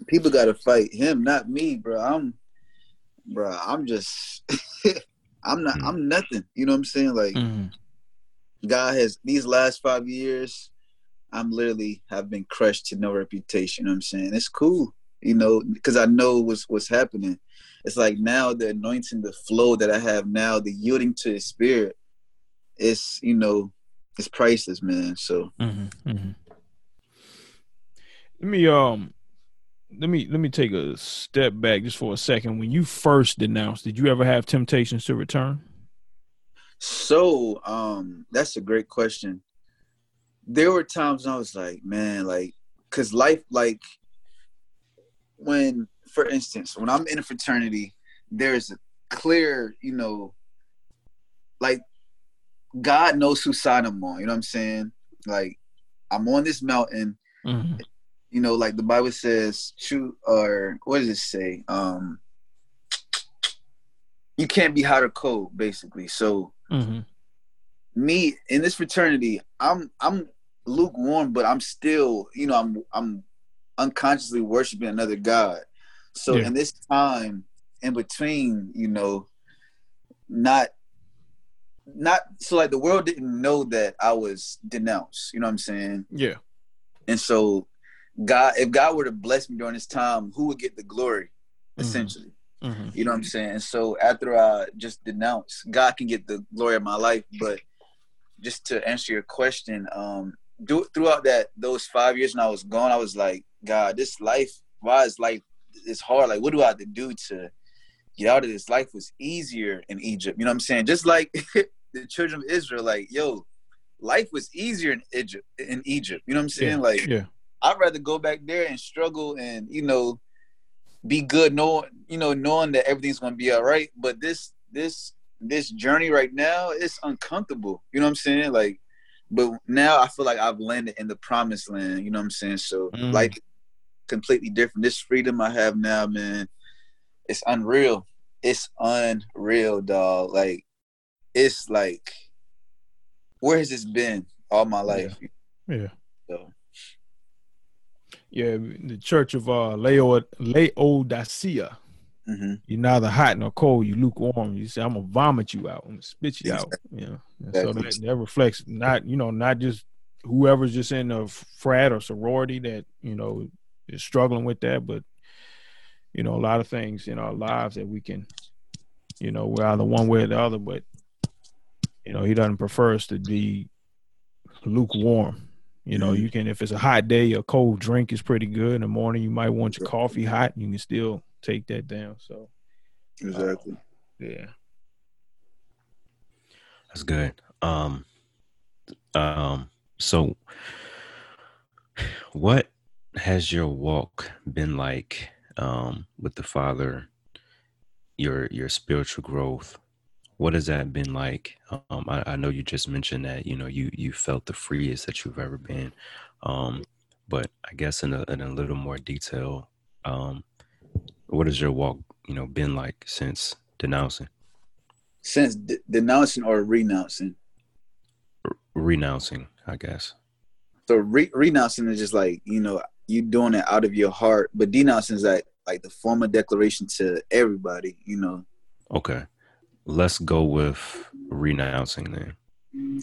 people 0.08 0.32
got 0.32 0.46
to 0.46 0.54
fight 0.54 0.94
him, 0.94 1.24
not 1.24 1.50
me, 1.50 1.76
bro. 1.76 2.00
I'm, 2.00 2.34
bro. 3.26 3.50
I'm 3.52 3.86
just, 3.86 4.44
I'm 5.44 5.64
not. 5.64 5.78
Mm. 5.80 5.88
I'm 5.88 6.08
nothing. 6.08 6.44
You 6.56 6.66
know 6.66 6.74
what 6.74 6.78
I'm 6.78 6.86
saying? 6.86 7.16
Like 7.16 7.36
Mhm. 7.36 7.72
God 8.68 8.96
has 8.96 9.18
these 9.24 9.46
last 9.46 9.82
five 9.82 10.08
years. 10.08 10.71
I'm 11.32 11.52
literally 11.52 12.02
have 12.10 12.30
been 12.30 12.46
crushed 12.50 12.88
to 12.88 12.96
no 12.96 13.14
reputation. 13.14 13.84
You 13.84 13.86
know 13.86 13.92
what 13.92 13.96
I'm 13.96 14.02
saying? 14.02 14.34
It's 14.34 14.50
cool, 14.50 14.94
you 15.22 15.36
know, 15.36 15.62
because 15.74 15.98
I 15.98 16.06
know 16.06 16.40
what's 16.40 16.68
what's 16.70 16.90
happening. 16.90 17.40
It's 17.86 17.98
like 17.98 18.18
now 18.18 18.54
the 18.54 18.70
anointing, 18.70 19.22
the 19.22 19.34
flow 19.34 19.76
that 19.78 19.90
I 19.92 20.00
have 20.00 20.28
now, 20.28 20.60
the 20.60 20.72
yielding 20.72 21.14
to 21.20 21.34
His 21.34 21.46
Spirit. 21.46 21.96
It's 22.78 23.20
you 23.22 23.36
know, 23.36 23.72
it's 24.18 24.28
priceless, 24.28 24.82
man. 24.82 25.16
So 25.16 25.52
Mhm, 25.60 25.92
mhm. 26.06 26.36
Let 28.42 28.50
me 28.50 28.68
um 28.68 29.14
let 30.00 30.10
me 30.10 30.28
let 30.30 30.40
me 30.40 30.50
take 30.50 30.72
a 30.72 30.98
step 30.98 31.54
back 31.56 31.84
just 31.84 31.98
for 31.98 32.14
a 32.14 32.18
second. 32.18 32.60
When 32.60 32.72
you 32.72 32.84
first 32.84 33.40
denounced, 33.40 33.84
did 33.84 33.98
you 33.98 34.08
ever 34.08 34.26
have 34.26 34.46
temptations 34.46 35.06
to 35.06 35.16
return? 35.16 35.62
So, 36.84 37.62
um, 37.64 38.26
that's 38.32 38.58
a 38.58 38.62
great 38.62 38.88
question. 38.88 39.44
There 40.48 40.72
were 40.72 40.84
times 40.84 41.26
when 41.26 41.36
I 41.36 41.38
was 41.38 41.56
like, 41.56 41.82
man, 41.84 42.26
like, 42.26 42.56
cause 42.90 43.14
life, 43.14 43.44
like, 43.52 43.82
when, 45.38 45.88
for 46.12 46.28
instance, 46.28 46.78
when 46.78 46.90
I'm 46.90 47.08
in 47.08 47.20
a 47.20 47.24
fraternity, 47.24 47.96
there's 48.30 48.72
a 48.72 48.78
clear, 49.10 49.76
you 49.82 49.94
know, 49.94 50.34
like, 51.60 51.82
God 52.82 53.18
knows 53.18 53.42
whose 53.42 53.62
side 53.62 53.86
I'm 53.86 54.04
on. 54.04 54.20
You 54.20 54.26
know 54.26 54.32
what 54.32 54.38
I'm 54.38 54.42
saying? 54.44 54.92
Like, 55.26 55.60
I'm 56.10 56.28
on 56.28 56.44
this 56.44 56.62
mountain. 56.62 57.18
Mhm. 57.46 57.80
You 58.30 58.42
know, 58.42 58.56
like 58.56 58.78
the 58.78 58.84
Bible 58.84 59.12
says, 59.12 59.74
shoot, 59.78 60.18
or 60.24 60.80
what 60.86 61.00
does 61.00 61.10
it 61.10 61.18
say? 61.18 61.64
Um, 61.68 62.20
you 64.38 64.48
can't 64.48 64.74
be 64.74 64.82
hot 64.82 65.04
or 65.04 65.10
cold, 65.10 65.56
basically. 65.58 66.08
So, 66.08 66.54
Mhm. 66.72 67.06
Me 67.96 68.36
in 68.50 68.62
this 68.62 68.76
fraternity, 68.76 69.42
I'm 69.60 69.92
I'm 70.00 70.30
lukewarm, 70.66 71.34
but 71.34 71.46
I'm 71.46 71.60
still, 71.60 72.28
you 72.36 72.48
know, 72.48 72.56
I'm 72.60 72.84
I'm 72.94 73.24
unconsciously 73.78 74.42
worshiping 74.42 74.88
another 74.90 75.16
God. 75.16 75.60
So 76.14 76.38
Yeah. 76.38 76.48
in 76.48 76.54
this 76.54 76.72
time 76.92 77.46
in 77.82 77.94
between, 77.94 78.72
you 78.76 78.88
know, 78.88 79.28
not 80.30 80.70
not 81.94 82.22
so 82.40 82.56
like 82.58 82.72
the 82.72 82.78
world 82.78 83.06
didn't 83.06 83.42
know 83.42 83.64
that 83.66 83.96
I 84.00 84.14
was 84.14 84.60
denounced, 84.68 85.34
you 85.34 85.40
know 85.40 85.48
what 85.48 85.52
I'm 85.52 85.58
saying? 85.58 86.06
Yeah. 86.12 86.36
And 87.08 87.20
so 87.20 87.68
God 88.24 88.54
if 88.58 88.72
God 88.72 88.96
were 88.96 89.06
to 89.06 89.12
bless 89.12 89.50
me 89.50 89.58
during 89.58 89.74
this 89.74 89.88
time, 89.88 90.32
who 90.36 90.46
would 90.48 90.60
get 90.60 90.76
the 90.78 90.84
glory, 90.84 91.32
Mhm. 91.78 91.82
essentially? 91.82 92.32
Mhm. 92.64 92.96
You 92.96 93.06
know 93.06 93.12
what 93.12 93.18
I'm 93.18 93.24
saying? 93.24 93.60
So 93.60 93.98
after 93.98 94.38
I 94.38 94.68
just 94.78 95.04
denounce, 95.04 95.64
God 95.70 95.98
can 95.98 96.08
get 96.08 96.28
the 96.28 96.46
glory 96.54 96.76
of 96.76 96.84
my 96.84 96.96
life. 96.96 97.24
But 97.40 97.60
just 98.42 98.66
to 98.68 98.88
answer 98.88 99.14
your 99.14 99.24
question, 99.24 99.88
um, 99.94 100.34
do, 100.64 100.86
throughout 100.94 101.24
that 101.24 101.48
those 101.58 101.86
five 101.86 102.18
years 102.18 102.36
when 102.36 102.44
I 102.44 102.50
was 102.50 102.64
gone, 102.64 102.92
I 102.92 102.98
was 102.98 103.16
like, 103.16 103.44
God, 103.66 103.98
this 103.98 104.20
life, 104.20 104.52
why 104.80 105.04
is 105.04 105.20
life 105.20 105.42
it's 105.86 106.02
hard? 106.02 106.30
Like, 106.30 106.42
what 106.42 106.54
do 106.54 106.62
I 106.62 106.68
have 106.68 106.78
to 106.78 106.86
do 106.86 107.14
to 107.28 107.50
get 108.18 108.28
out 108.28 108.44
of 108.44 108.50
this? 108.50 108.70
Life 108.70 108.90
was 108.94 109.12
easier 109.20 109.84
in 109.90 110.00
Egypt. 110.00 110.38
You 110.38 110.46
know 110.46 110.52
what 110.52 110.56
I'm 110.56 110.60
saying? 110.60 110.86
Just 110.86 111.06
like 111.06 111.32
the 111.94 112.08
children 112.08 112.42
of 112.42 112.50
Israel, 112.50 112.84
like, 112.84 113.08
yo, 113.12 113.46
life 114.00 114.30
was 114.32 114.54
easier 114.54 114.92
in 114.92 115.02
Egypt. 115.14 115.46
In 115.58 115.82
Egypt, 115.86 116.24
you 116.26 116.34
know 116.34 116.40
what 116.40 116.46
I'm 116.46 116.50
saying? 116.50 116.80
Like, 116.80 117.06
Yeah. 117.08 117.26
I'd 117.64 117.80
rather 117.80 118.00
go 118.00 118.18
back 118.18 118.40
there 118.44 118.68
and 118.68 118.80
struggle 118.80 119.36
and 119.38 119.68
you 119.70 119.84
know 119.84 120.20
be 121.06 121.22
good, 121.22 121.54
knowing 121.54 121.90
you 122.08 122.18
know, 122.18 122.34
knowing 122.34 122.72
that 122.74 122.88
everything's 122.88 123.20
gonna 123.20 123.36
be 123.36 123.52
all 123.52 123.64
right. 123.64 123.90
But 123.96 124.20
this 124.20 124.54
this 124.72 125.14
this 125.42 125.70
journey 125.72 126.10
right 126.12 126.34
now 126.34 126.70
it's 126.70 127.00
uncomfortable. 127.04 127.84
You 127.92 128.00
know 128.00 128.06
what 128.06 128.12
I'm 128.12 128.16
saying? 128.16 128.52
Like, 128.52 128.80
but 129.30 129.54
now 129.68 130.00
I 130.00 130.08
feel 130.08 130.26
like 130.26 130.38
I've 130.40 130.60
landed 130.60 130.96
in 130.98 131.08
the 131.08 131.16
promised 131.16 131.70
land. 131.70 132.06
You 132.06 132.12
know 132.12 132.20
what 132.20 132.26
I'm 132.26 132.32
saying? 132.32 132.58
So 132.58 132.92
Mm. 132.92 133.12
like 133.14 133.42
completely 134.08 134.50
different. 134.50 134.84
This 134.84 135.00
freedom 135.00 135.42
I 135.42 135.50
have 135.50 135.76
now, 135.78 136.06
man, 136.06 136.48
it's 137.28 137.42
unreal. 137.48 138.06
It's 138.44 138.70
unreal, 138.80 139.82
dog. 139.82 140.32
Like, 140.32 140.66
it's 141.34 141.70
like, 141.70 142.12
where 143.40 143.58
has 143.58 143.70
this 143.70 143.86
been 143.86 144.26
all 144.50 144.66
my 144.66 144.82
life? 144.82 145.18
Yeah. 145.68 145.88
So, 146.30 146.52
Yeah, 148.30 148.58
the 148.58 148.98
church 148.98 149.34
of 149.34 149.48
uh 149.50 149.76
Leo 149.76 150.22
Laodicea. 150.40 151.78
Hmm 152.36 152.54
You're 152.68 152.80
neither 152.80 153.10
hot 153.10 153.38
nor 153.38 153.52
cold. 153.52 153.86
You 153.86 153.96
lukewarm. 153.96 154.56
You 154.56 154.68
say, 154.68 154.82
"I'm 154.82 154.94
gonna 154.94 155.06
vomit 155.08 155.54
you 155.54 155.70
out. 155.70 155.84
I'm 155.86 155.92
gonna 155.92 156.02
spit 156.02 156.42
you 156.42 156.52
out." 156.54 156.74
Yeah. 156.92 157.18
And 157.44 157.54
so 157.54 157.74
that, 157.74 158.00
that 158.02 158.16
reflects 158.16 158.64
not 158.68 159.06
you 159.06 159.18
know 159.18 159.32
not 159.32 159.60
just 159.60 159.86
whoever's 160.24 160.74
just 160.74 160.92
in 160.92 161.12
a 161.12 161.28
frat 161.28 161.92
or 161.92 162.00
sorority 162.00 162.60
that 162.60 162.86
you 163.02 163.16
know 163.16 163.48
is 163.88 164.04
struggling 164.04 164.46
with 164.46 164.60
that, 164.62 164.86
but 164.86 165.04
you 166.14 166.24
know 166.24 166.36
a 166.36 166.42
lot 166.42 166.60
of 166.60 166.68
things 166.68 167.08
in 167.08 167.20
our 167.20 167.34
lives 167.34 167.76
that 167.76 167.88
we 167.88 168.02
can, 168.02 168.28
you 169.20 169.32
know, 169.32 169.48
we're 169.48 169.66
either 169.66 169.84
one 169.84 170.08
way 170.08 170.24
or 170.24 170.28
the 170.28 170.40
other. 170.40 170.60
But 170.60 170.84
you 172.06 172.14
know, 172.14 172.24
he 172.24 172.34
doesn't 172.34 172.58
prefer 172.58 172.96
us 172.96 173.08
to 173.08 173.20
be 173.20 173.70
lukewarm. 174.66 175.48
You 175.86 175.98
know, 175.98 176.14
you 176.14 176.30
can 176.30 176.48
if 176.48 176.62
it's 176.62 176.72
a 176.72 176.78
hot 176.78 177.08
day, 177.08 177.34
a 177.34 177.42
cold 177.42 177.80
drink 177.80 178.14
is 178.14 178.22
pretty 178.22 178.46
good. 178.46 178.76
In 178.76 178.82
the 178.82 178.88
morning, 178.88 179.24
you 179.24 179.32
might 179.32 179.50
want 179.50 179.78
your 179.80 179.88
coffee 179.88 180.26
hot. 180.26 180.54
You 180.56 180.70
can 180.70 180.78
still 180.78 181.24
take 181.42 181.68
that 181.68 181.88
down. 181.88 182.16
So 182.20 182.50
exactly. 183.20 183.76
yeah. 184.20 184.48
That's 186.90 187.04
good. 187.04 187.34
Um, 187.62 188.06
um, 189.14 189.70
so 189.98 190.36
what 192.34 192.68
has 193.16 193.52
your 193.52 193.68
walk 193.68 194.32
been 194.52 194.76
like 194.78 195.30
um, 195.58 196.06
with 196.20 196.36
the 196.36 196.44
Father? 196.44 197.08
Your 198.18 198.48
your 198.52 198.70
spiritual 198.70 199.24
growth. 199.24 199.80
What 200.38 200.54
has 200.54 200.66
that 200.68 200.92
been 200.92 201.14
like? 201.14 201.58
Um, 201.90 202.06
I, 202.08 202.24
I 202.26 202.36
know 202.36 202.50
you 202.50 202.62
just 202.62 202.88
mentioned 202.88 203.26
that 203.26 203.46
you 203.46 203.56
know 203.56 203.68
you 203.68 203.90
you 203.94 204.12
felt 204.12 204.46
the 204.46 204.54
freest 204.54 205.06
that 205.06 205.24
you've 205.24 205.40
ever 205.40 205.58
been, 205.58 205.94
um, 206.44 206.84
but 207.28 207.50
I 207.66 207.74
guess 207.74 208.04
in 208.04 208.14
a 208.14 208.24
in 208.28 208.42
a 208.42 208.54
little 208.54 208.76
more 208.76 208.98
detail, 208.98 209.70
um, 210.06 210.44
what 211.32 211.48
has 211.48 211.60
your 211.60 211.72
walk 211.72 211.98
you 212.28 212.36
know 212.36 212.46
been 212.46 212.76
like 212.76 213.04
since 213.08 213.56
denouncing, 213.80 214.30
Since 215.24 215.56
de- 215.56 215.80
denouncing 215.90 216.44
or 216.44 216.64
renouncing. 216.64 217.36
R- 218.46 218.52
renouncing? 218.76 219.48
I 219.68 219.76
guess. 219.78 220.14
So 220.88 220.96
re- 220.96 221.32
renouncing 221.34 221.88
is 221.90 222.00
just 222.00 222.14
like 222.14 222.42
you 222.46 222.60
know 222.62 222.82
you 223.08 223.22
doing 223.22 223.54
it 223.56 223.66
out 223.68 223.86
of 223.86 223.96
your 223.96 224.12
heart, 224.12 224.52
but 224.54 224.72
denouncing 224.72 225.16
is 225.16 225.24
like 225.24 225.46
like 225.68 225.82
the 225.82 225.90
formal 225.90 226.28
declaration 226.28 226.88
to 226.98 227.22
everybody. 227.32 227.98
You 228.06 228.18
know, 228.18 228.46
Okay. 228.94 229.24
Let's 229.86 230.20
go 230.20 230.44
with 230.44 230.80
renouncing 231.30 232.12
then. 232.12 232.36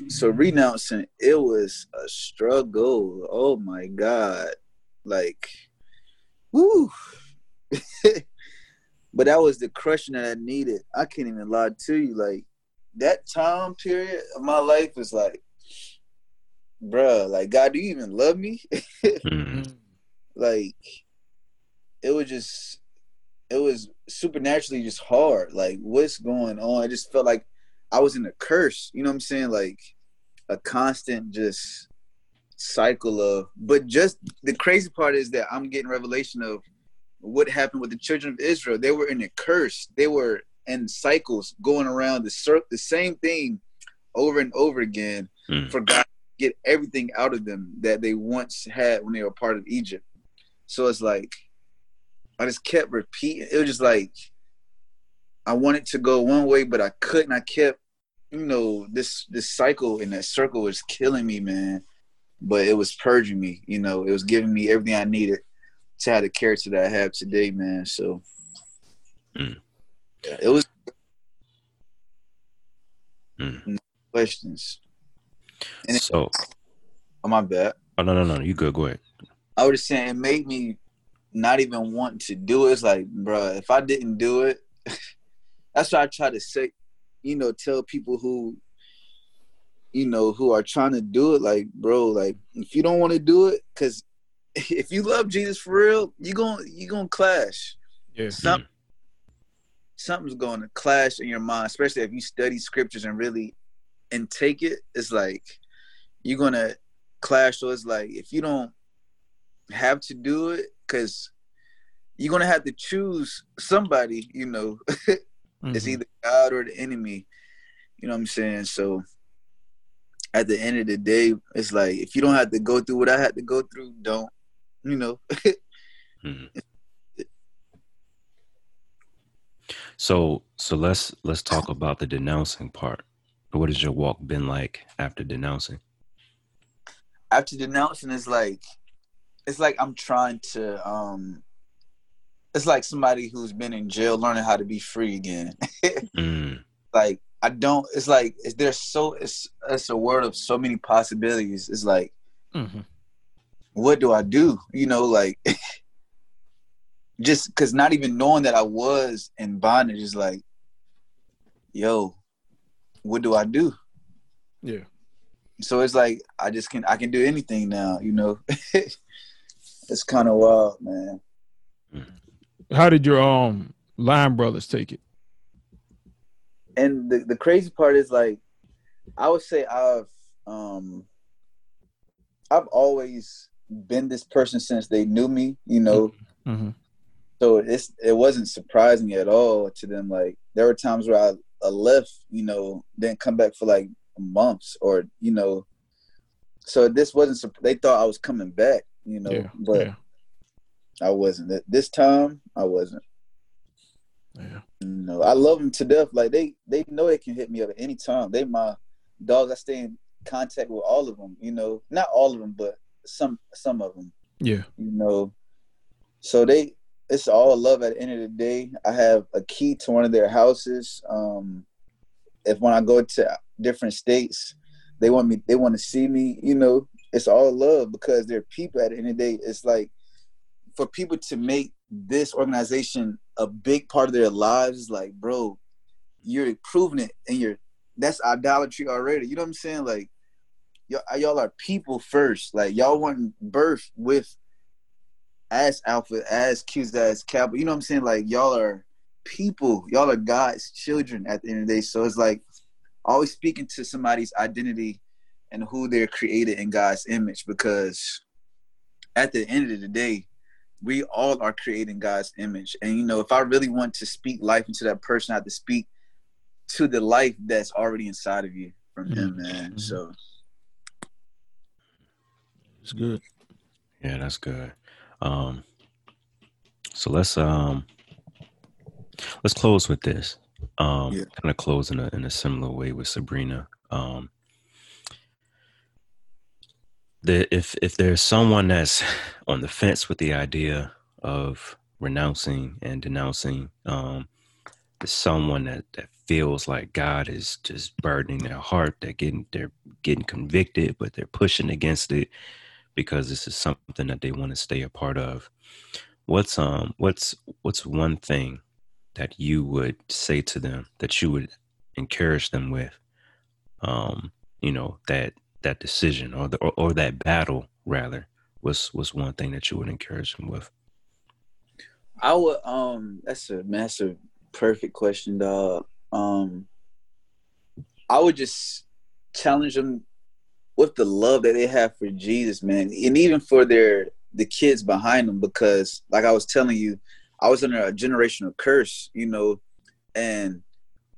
so 0.09 0.29
renouncing 0.29 1.07
it 1.19 1.41
was 1.41 1.87
a 2.05 2.09
struggle. 2.09 3.27
Oh 3.31 3.57
my 3.57 3.87
god, 3.89 4.51
like, 5.05 5.49
woo. 6.53 6.91
but 9.15 9.27
that 9.27 9.41
was 9.41 9.59
the 9.59 9.69
crushing 9.69 10.15
that 10.15 10.37
I 10.37 10.41
needed. 10.41 10.83
I 10.95 11.05
can't 11.05 11.29
even 11.29 11.49
lie 11.49 11.71
to 11.87 11.97
you. 11.97 12.15
Like 12.15 12.45
that 12.97 13.27
time 13.27 13.75
period 13.75 14.21
of 14.37 14.43
my 14.43 14.59
life 14.59 14.93
was 14.97 15.13
like, 15.13 15.43
bruh, 16.83 17.29
like 17.29 17.51
God, 17.51 17.73
do 17.73 17.79
you 17.79 17.91
even 17.91 18.17
love 18.17 18.39
me? 18.39 18.63
Mm, 19.25 19.75
like 20.37 20.77
it 22.03 22.11
was 22.11 22.29
just 22.29 22.81
it 23.51 23.59
was 23.59 23.89
supernaturally 24.09 24.83
just 24.83 25.01
hard 25.01 25.53
like 25.53 25.79
what's 25.81 26.19
going 26.19 26.59
on 26.59 26.83
i 26.83 26.87
just 26.87 27.11
felt 27.13 27.27
like 27.27 27.45
i 27.93 27.99
was 27.99 28.17
in 28.17 28.27
a 28.27 28.33
curse 28.39 28.91
you 28.95 29.03
know 29.03 29.11
what 29.11 29.15
i'm 29.15 29.21
saying 29.21 29.51
like 29.51 29.79
a 30.49 30.57
constant 30.57 31.31
just 31.31 31.89
cycle 32.57 33.21
of 33.21 33.49
but 33.57 33.87
just 33.87 34.19
the 34.43 34.55
crazy 34.55 34.89
part 34.91 35.15
is 35.15 35.31
that 35.31 35.47
i'm 35.51 35.69
getting 35.69 35.89
revelation 35.89 36.43
of 36.43 36.63
what 37.21 37.49
happened 37.49 37.81
with 37.81 37.91
the 37.91 37.97
children 37.97 38.33
of 38.33 38.41
israel 38.41 38.79
they 38.79 38.91
were 38.91 39.07
in 39.09 39.23
a 39.23 39.29
curse 39.37 39.89
they 39.97 40.07
were 40.07 40.41
in 40.67 40.87
cycles 40.87 41.55
going 41.63 41.87
around 41.87 42.23
the 42.23 42.31
cir- 42.31 42.63
the 42.71 42.79
same 42.79 43.17
thing 43.17 43.61
over 44.15 44.41
and 44.41 44.53
over 44.55 44.81
again 44.81 45.29
mm, 45.49 45.71
for 45.71 45.81
God 45.81 46.03
to 46.03 46.05
get 46.39 46.57
everything 46.65 47.11
out 47.17 47.33
of 47.33 47.45
them 47.45 47.73
that 47.81 48.01
they 48.01 48.15
once 48.15 48.67
had 48.71 49.03
when 49.03 49.15
they 49.15 49.23
were 49.23 49.31
part 49.31 49.57
of 49.57 49.67
Egypt. 49.67 50.05
So 50.67 50.87
it's 50.87 51.01
like 51.01 51.33
I 52.39 52.45
just 52.45 52.65
kept 52.65 52.91
repeating. 52.91 53.49
It 53.51 53.57
was 53.57 53.67
just 53.67 53.81
like 53.81 54.13
I 55.47 55.55
wanted 55.55 55.87
to 55.87 55.99
go 55.99 56.21
one 56.21 56.45
way, 56.47 56.65
but 56.65 56.81
I 56.81 56.91
couldn't. 57.01 57.33
I 57.33 57.41
kept, 57.41 57.79
you 58.31 58.45
know, 58.45 58.87
this 58.91 59.25
this 59.31 59.51
cycle 59.51 60.01
in 60.01 60.11
that 60.11 60.25
circle 60.25 60.63
was 60.63 60.83
killing 60.83 61.27
me, 61.27 61.41
man. 61.41 61.85
But 62.41 62.67
it 62.67 62.77
was 62.77 62.95
purging 62.95 63.41
me. 63.41 63.63
You 63.67 63.81
know, 63.81 64.05
it 64.05 64.11
was 64.11 64.25
giving 64.25 64.53
me 64.53 64.69
everything 64.69 64.95
I 64.95 65.05
needed 65.05 65.41
to 66.01 66.11
have 66.11 66.23
the 66.23 66.29
character 66.29 66.71
that 66.71 66.85
I 66.85 66.89
have 66.89 67.13
today, 67.13 67.51
man. 67.51 67.87
So 67.87 68.23
Mm. 69.37 69.61
yeah, 70.27 70.37
it 70.43 70.49
was 70.49 70.67
mm. 73.41 73.79
questions. 74.13 74.81
And 75.87 75.97
it- 75.97 76.03
So, 76.03 76.31
Oh 77.25 77.29
my 77.29 77.41
bad. 77.43 77.75
oh 77.99 78.03
no, 78.03 78.15
no, 78.15 78.25
no, 78.25 78.41
you 78.43 78.55
good. 78.55 78.73
Go 78.75 78.87
ahead. 78.87 79.01
I 79.57 79.67
was 79.67 79.81
just 79.81 79.89
saying 79.89 80.09
it 80.09 80.15
made 80.17 80.47
me 80.47 80.79
not 81.33 81.61
even 81.61 81.93
want 81.93 82.21
to 82.23 82.35
do 82.35 82.69
it. 82.69 82.73
It's 82.73 82.83
like, 82.83 83.07
bro, 83.07 83.49
if 83.49 83.71
I 83.71 83.81
didn't 83.81 84.19
do 84.19 84.43
it, 84.43 84.61
that's 85.75 85.93
why 85.93 86.03
I 86.03 86.07
try 86.07 86.31
to 86.31 86.41
say, 86.41 86.73
you 87.23 87.37
know, 87.37 87.53
tell 87.53 87.83
people 87.83 88.19
who, 88.19 88.57
you 89.93 90.07
know, 90.07 90.33
who 90.33 90.53
are 90.53 90.63
trying 90.63 90.93
to 90.93 91.01
do 91.01 91.35
it, 91.35 91.43
like, 91.43 91.67
bro, 91.75 92.07
like, 92.07 92.37
if 92.55 92.75
you 92.75 92.83
don't 92.83 93.01
want 93.01 93.13
to 93.13 93.19
do 93.19 93.49
it, 93.49 93.63
because 93.75 94.05
if 94.71 94.91
you 94.91 95.03
love 95.03 95.29
Jesus 95.29 95.59
for 95.59 95.75
real, 95.75 96.15
you 96.19 96.35
going 96.35 96.67
you 96.71 96.89
gonna 96.89 97.09
clash. 97.09 97.77
Yeah. 98.15 98.31
Some, 98.31 98.67
something's 99.97 100.35
going 100.35 100.61
to 100.61 100.71
clash 100.75 101.21
in 101.21 101.29
your 101.29 101.41
mind, 101.41 101.67
especially 101.67 102.03
if 102.03 102.13
you 102.13 102.21
study 102.21 102.59
scriptures 102.59 103.05
and 103.05 103.17
really 103.17 103.55
and 104.11 104.31
take 104.31 104.63
it. 104.63 104.81
It's 104.95 105.13
like 105.13 105.45
you're 106.23 106.39
gonna 106.39 106.75
clash. 107.21 107.59
So 107.59 107.69
it's 107.69 107.85
like 107.85 108.11
if 108.11 108.33
you 108.33 108.41
don't 108.41 108.73
have 109.71 110.01
to 110.01 110.15
do 110.15 110.51
it, 110.51 110.67
because 110.87 111.31
you're 112.17 112.33
gonna 112.33 112.47
have 112.47 112.65
to 112.65 112.73
choose 112.73 113.45
somebody. 113.59 114.29
You 114.33 114.47
know, 114.47 114.79
it's 115.07 115.85
Mhm. 115.85 115.89
either 115.89 116.07
God 116.23 116.53
or 116.53 116.65
the 116.65 116.77
enemy. 116.77 117.27
You 117.99 118.09
know 118.09 118.15
what 118.15 118.21
I'm 118.21 118.27
saying? 118.27 118.65
So 118.65 119.03
at 120.35 120.47
the 120.47 120.61
end 120.61 120.79
of 120.79 120.87
the 120.87 120.97
day, 120.97 121.35
it's 121.55 121.73
like 121.73 121.97
if 121.97 122.15
you 122.15 122.23
don't 122.23 122.35
have 122.35 122.51
to 122.51 122.59
go 122.59 122.81
through 122.81 122.97
what 122.97 123.09
I 123.09 123.21
had 123.21 123.35
to 123.35 123.43
go 123.43 123.63
through, 123.63 123.95
don't. 124.03 124.29
You 124.89 124.97
know. 124.97 125.21
Mhm. 126.25 126.49
So, 129.97 130.43
so 130.57 130.77
let's 130.77 131.15
let's 131.25 131.43
talk 131.43 131.69
about 131.69 131.99
the 131.99 132.07
denouncing 132.07 132.71
part. 132.71 133.03
What 133.53 133.69
has 133.69 133.83
your 133.83 133.93
walk 133.93 134.19
been 134.27 134.47
like 134.47 134.81
after 134.99 135.25
denouncing? 135.25 135.81
after 137.31 137.57
denouncing 137.59 138.11
is 138.11 138.27
like 138.27 138.63
it's 139.47 139.59
like 139.59 139.77
I'm 139.79 139.95
trying 139.95 140.41
to 140.53 140.89
um 140.89 141.43
it's 142.55 142.65
like 142.67 142.85
somebody 142.85 143.29
who's 143.29 143.53
been 143.53 143.75
in 143.75 143.91
jail 143.91 144.17
learning 144.19 144.45
how 144.45 144.57
to 144.57 144.65
be 144.65 144.79
free 144.79 145.17
again. 145.17 145.53
Mm, 146.17 146.65
like 146.93 147.21
I 147.43 147.51
don't 147.51 147.87
it's 147.95 148.09
like 148.09 148.35
it's 148.39 148.55
there's 148.55 148.81
so 148.81 149.13
it's 149.13 149.47
it's 149.69 149.91
a 149.91 149.97
world 149.97 150.25
of 150.25 150.35
so 150.35 150.57
many 150.59 150.77
possibilities. 150.77 151.69
It's 151.69 151.85
like 151.85 152.13
Mhm. 152.55 152.85
What 153.73 154.01
do 154.01 154.13
I 154.13 154.23
do? 154.23 154.59
You 154.73 154.87
know, 154.87 155.05
like 155.05 155.39
just 157.21 157.55
cause 157.55 157.75
not 157.75 157.93
even 157.93 158.17
knowing 158.17 158.43
that 158.45 158.55
I 158.55 158.63
was 158.63 159.31
in 159.39 159.59
bondage 159.59 160.01
is 160.01 160.15
like, 160.15 160.41
yo, 161.73 162.15
what 163.03 163.23
do 163.23 163.35
I 163.35 163.45
do? 163.45 163.75
Yeah. 164.63 164.85
So 165.61 165.81
it's 165.81 165.95
like 165.95 166.21
I 166.39 166.51
just 166.51 166.71
can 166.71 166.85
I 166.85 166.97
can 166.97 167.11
do 167.11 167.25
anything 167.25 167.69
now, 167.69 167.99
you 168.01 168.13
know. 168.13 168.39
it's 168.75 170.05
kind 170.05 170.29
of 170.29 170.35
wild, 170.35 170.77
man. 170.81 171.21
How 172.71 172.91
did 172.91 173.07
your 173.07 173.21
um 173.21 173.73
line 173.97 174.37
brothers 174.37 174.69
take 174.69 174.93
it? 174.93 175.01
and 176.79 177.11
the, 177.11 177.19
the 177.19 177.37
crazy 177.37 177.71
part 177.71 177.97
is 177.97 178.11
like 178.11 178.39
i 179.17 179.29
would 179.29 179.43
say 179.43 179.65
i've 179.67 180.07
um 180.47 181.05
i've 182.51 182.69
always 182.69 183.48
been 183.87 184.09
this 184.09 184.25
person 184.25 184.59
since 184.59 184.87
they 184.87 185.05
knew 185.05 185.29
me 185.29 185.57
you 185.67 185.81
know 185.81 186.13
Mm-hmm. 186.49 186.71
So 187.41 187.59
it's 187.59 187.93
it 188.03 188.17
wasn't 188.17 188.49
surprising 188.49 189.13
at 189.13 189.29
all 189.29 189.71
to 189.71 189.87
them. 189.87 190.09
Like 190.09 190.37
there 190.55 190.67
were 190.67 190.75
times 190.75 191.07
where 191.07 191.19
I, 191.19 191.33
I 191.65 191.69
left, 191.69 192.13
you 192.31 192.43
know, 192.43 192.85
didn't 192.99 193.21
come 193.21 193.37
back 193.37 193.55
for 193.55 193.67
like 193.67 193.89
months 194.19 194.77
or 194.81 195.05
you 195.21 195.33
know. 195.33 195.67
So 196.61 196.89
this 196.89 197.15
wasn't. 197.15 197.55
They 197.63 197.75
thought 197.75 198.03
I 198.03 198.07
was 198.07 198.19
coming 198.19 198.51
back, 198.51 198.83
you 199.05 199.21
know, 199.21 199.31
Yeah, 199.31 199.51
but 199.55 199.87
yeah. 199.87 199.95
I 201.01 201.11
wasn't. 201.11 201.63
This 201.69 201.89
time 201.89 202.41
I 202.57 202.65
wasn't. 202.65 203.03
Yeah. 204.35 204.61
You 204.81 204.89
know, 204.89 205.23
I 205.23 205.33
love 205.33 205.59
them 205.59 205.71
to 205.73 205.85
death. 205.85 206.09
Like 206.13 206.33
they 206.33 206.55
they 206.67 206.85
know 206.89 207.07
they 207.07 207.19
can 207.19 207.35
hit 207.35 207.51
me 207.51 207.63
up 207.63 207.71
at 207.71 207.77
any 207.79 207.95
time. 207.95 208.33
They 208.33 208.45
my 208.45 208.75
dogs. 209.25 209.53
I 209.53 209.55
stay 209.55 209.79
in 209.79 209.99
contact 210.25 210.71
with 210.71 210.83
all 210.85 211.09
of 211.09 211.17
them. 211.17 211.37
You 211.41 211.53
know, 211.53 211.83
not 211.89 212.09
all 212.13 212.35
of 212.35 212.41
them, 212.41 212.55
but 212.57 212.79
some 213.07 213.39
some 213.55 213.83
of 213.83 213.95
them. 213.95 214.13
Yeah. 214.41 214.63
You 214.77 214.93
know, 214.93 215.33
so 216.21 216.45
they 216.45 216.75
it's 217.11 217.29
all 217.29 217.57
love 217.57 217.83
at 217.83 217.95
the 217.95 218.01
end 218.01 218.13
of 218.13 218.21
the 218.21 218.29
day. 218.29 218.71
I 218.85 218.93
have 218.93 219.27
a 219.35 219.43
key 219.43 219.75
to 219.77 219.91
one 219.91 220.05
of 220.05 220.13
their 220.13 220.29
houses. 220.29 221.03
Um, 221.09 221.65
if 222.45 222.59
when 222.61 222.75
I 222.75 222.81
go 222.81 223.03
to 223.03 223.39
different 223.61 223.95
states, 223.95 224.55
they 225.01 225.11
want 225.11 225.29
me. 225.29 225.43
They 225.47 225.55
want 225.55 225.75
to 225.75 225.79
see 225.79 226.07
me. 226.07 226.39
You 226.43 226.55
know, 226.55 226.89
it's 227.13 227.29
all 227.29 227.53
love 227.53 227.93
because 227.93 228.27
they're 228.27 228.43
people. 228.43 228.81
At 228.81 228.91
the 228.91 228.99
end 228.99 229.09
of 229.09 229.17
the 229.17 229.23
day, 229.23 229.39
it's 229.43 229.65
like 229.65 229.91
for 230.77 230.87
people 230.87 231.17
to 231.17 231.37
make 231.37 231.73
this 231.91 232.35
organization 232.35 233.19
a 233.39 233.47
big 233.47 233.89
part 233.89 234.09
of 234.09 234.15
their 234.15 234.31
lives. 234.31 234.91
Like, 234.91 235.13
bro, 235.13 235.59
you're 236.23 236.55
proving 236.63 236.99
it, 237.01 237.13
and 237.27 237.39
you're 237.39 237.59
that's 237.97 238.21
idolatry 238.23 238.87
already. 238.87 239.27
You 239.27 239.37
know 239.37 239.43
what 239.43 239.49
I'm 239.49 239.55
saying? 239.55 239.85
Like, 239.85 240.11
y'all, 240.89 241.03
uh, 241.13 241.17
y'all 241.17 241.39
are 241.39 241.53
people 241.59 241.99
first. 241.99 242.55
Like, 242.55 242.75
y'all 242.75 242.99
want 242.99 243.35
birth 243.41 243.91
with 243.97 244.35
as 245.51 245.81
alpha, 245.87 246.23
as 246.31 246.63
Q's, 246.63 246.95
as 246.95 247.23
Kappa. 247.23 247.59
You 247.59 247.65
know 247.65 247.73
what 247.73 247.77
I'm 247.77 247.83
saying? 247.83 248.03
Like, 248.03 248.25
y'all 248.29 248.57
are 248.57 248.85
people. 249.25 249.85
Y'all 249.89 250.11
are 250.11 250.17
God's 250.17 250.71
children 250.71 251.27
at 251.29 251.43
the 251.43 251.51
end 251.51 251.63
of 251.63 251.69
the 251.69 251.75
day. 251.75 251.81
So 251.81 252.05
it's 252.05 252.17
like 252.17 252.43
always 253.05 253.33
speaking 253.33 253.69
to 253.75 253.85
somebody's 253.85 254.33
identity 254.39 255.01
and 255.51 255.65
who 255.65 255.89
they're 255.89 256.07
created 256.07 256.59
in 256.59 256.71
God's 256.71 257.07
image 257.09 257.47
because 257.47 258.21
at 259.17 259.33
the 259.33 259.49
end 259.49 259.71
of 259.71 259.81
the 259.81 259.89
day, 259.89 260.27
we 260.83 261.03
all 261.05 261.43
are 261.43 261.53
creating 261.53 261.99
God's 261.99 262.33
image. 262.39 262.77
And 262.83 262.97
you 262.97 263.05
know, 263.05 263.21
if 263.21 263.33
I 263.33 263.41
really 263.41 263.69
want 263.69 263.95
to 263.95 264.07
speak 264.07 264.39
life 264.41 264.67
into 264.69 264.85
that 264.85 265.03
person, 265.03 265.33
I 265.33 265.37
have 265.37 265.45
to 265.45 265.51
speak 265.51 265.89
to 266.69 266.87
the 266.87 267.01
life 267.01 267.35
that's 267.47 267.73
already 267.73 268.07
inside 268.07 268.45
of 268.45 268.55
you 268.55 268.73
from 268.95 269.11
him, 269.11 269.37
mm. 269.39 269.53
man. 269.53 269.79
So 269.79 270.13
It's 272.89 272.95
good. 272.95 273.21
Yeah, 274.03 274.17
that's 274.17 274.39
good. 274.39 274.73
Um, 275.21 275.63
so 276.95 277.11
let's 277.13 277.37
um 277.37 277.85
let's 279.45 279.53
close 279.53 279.91
with 279.91 280.01
this. 280.01 280.39
Um, 280.79 281.13
Yeah. 281.13 281.25
kind 281.43 281.51
of 281.51 281.59
close 281.59 281.91
in 281.91 282.01
a 282.01 282.09
in 282.15 282.25
a 282.25 282.31
similar 282.31 282.73
way 282.73 282.93
with 282.93 283.07
Sabrina. 283.07 283.69
Um, 283.91 284.31
the 287.23 287.55
if 287.55 287.75
if 287.83 287.99
there's 287.99 288.23
someone 288.23 288.69
that's 288.69 289.05
on 289.47 289.61
the 289.61 289.69
fence 289.69 290.09
with 290.09 290.17
the 290.17 290.33
idea 290.33 290.93
of 291.23 291.77
renouncing 292.01 292.77
and 292.81 293.03
denouncing, 293.03 293.69
um, 293.85 294.29
there's 294.99 295.13
someone 295.13 295.65
that 295.65 295.85
that 295.93 296.09
feels 296.27 296.67
like 296.67 296.95
God 296.95 297.29
is 297.29 297.59
just 297.65 297.99
burdening 297.99 298.39
their 298.39 298.57
heart. 298.57 298.97
They're 299.01 299.13
getting 299.13 299.45
they're 299.53 299.73
getting 300.03 300.25
convicted, 300.25 300.97
but 300.99 301.13
they're 301.13 301.27
pushing 301.27 301.69
against 301.69 302.13
it 302.13 302.31
because 302.99 303.29
this 303.29 303.47
is 303.47 303.55
something 303.55 304.09
that 304.09 304.21
they 304.23 304.33
want 304.33 304.51
to 304.51 304.57
stay 304.57 304.83
a 304.83 304.89
part 304.89 305.17
of. 305.17 305.49
What's 306.27 306.59
um 306.59 306.95
what's 306.99 307.33
what's 307.63 307.87
one 307.87 308.17
thing 308.17 308.59
that 309.15 309.39
you 309.39 309.63
would 309.63 309.95
say 310.09 310.43
to 310.43 310.59
them 310.59 310.89
that 310.99 311.23
you 311.23 311.31
would 311.31 311.51
encourage 311.95 312.51
them 312.51 312.73
with 312.73 312.99
um 313.83 314.33
you 314.61 314.73
know 314.73 314.99
that 315.07 315.35
that 315.63 315.79
decision 315.79 316.35
or 316.35 316.49
the 316.49 316.57
or, 316.59 316.73
or 316.77 316.93
that 316.93 317.21
battle 317.21 317.69
rather 317.87 318.27
was 318.63 318.93
was 318.93 319.15
one 319.15 319.33
thing 319.35 319.53
that 319.53 319.71
you 319.71 319.77
would 319.79 319.89
encourage 319.89 320.37
them 320.37 320.49
with 320.49 320.69
I 322.21 322.35
would 322.35 322.59
um 322.65 323.21
that's 323.23 323.49
a 323.51 323.63
massive 323.63 324.17
perfect 324.51 324.93
question, 324.93 325.39
dog. 325.39 325.87
Um 326.11 326.67
I 328.11 328.19
would 328.19 328.35
just 328.35 328.87
challenge 329.37 329.77
them 329.77 330.03
with 330.79 330.95
the 330.95 331.05
love 331.05 331.43
that 331.43 331.55
they 331.55 331.67
have 331.67 331.97
for 331.97 332.07
Jesus, 332.07 332.63
man, 332.63 332.83
and 332.83 333.19
even 333.19 333.41
for 333.41 333.65
their 333.65 334.11
the 334.33 334.47
kids 334.47 334.85
behind 334.85 335.29
them, 335.29 335.41
because 335.41 336.03
like 336.09 336.25
I 336.25 336.31
was 336.31 336.47
telling 336.47 336.77
you, 336.77 337.01
I 337.41 337.49
was 337.49 337.65
under 337.65 337.83
a 337.83 337.93
generational 337.93 338.57
curse, 338.57 339.11
you 339.13 339.27
know, 339.27 339.61
and 340.15 340.63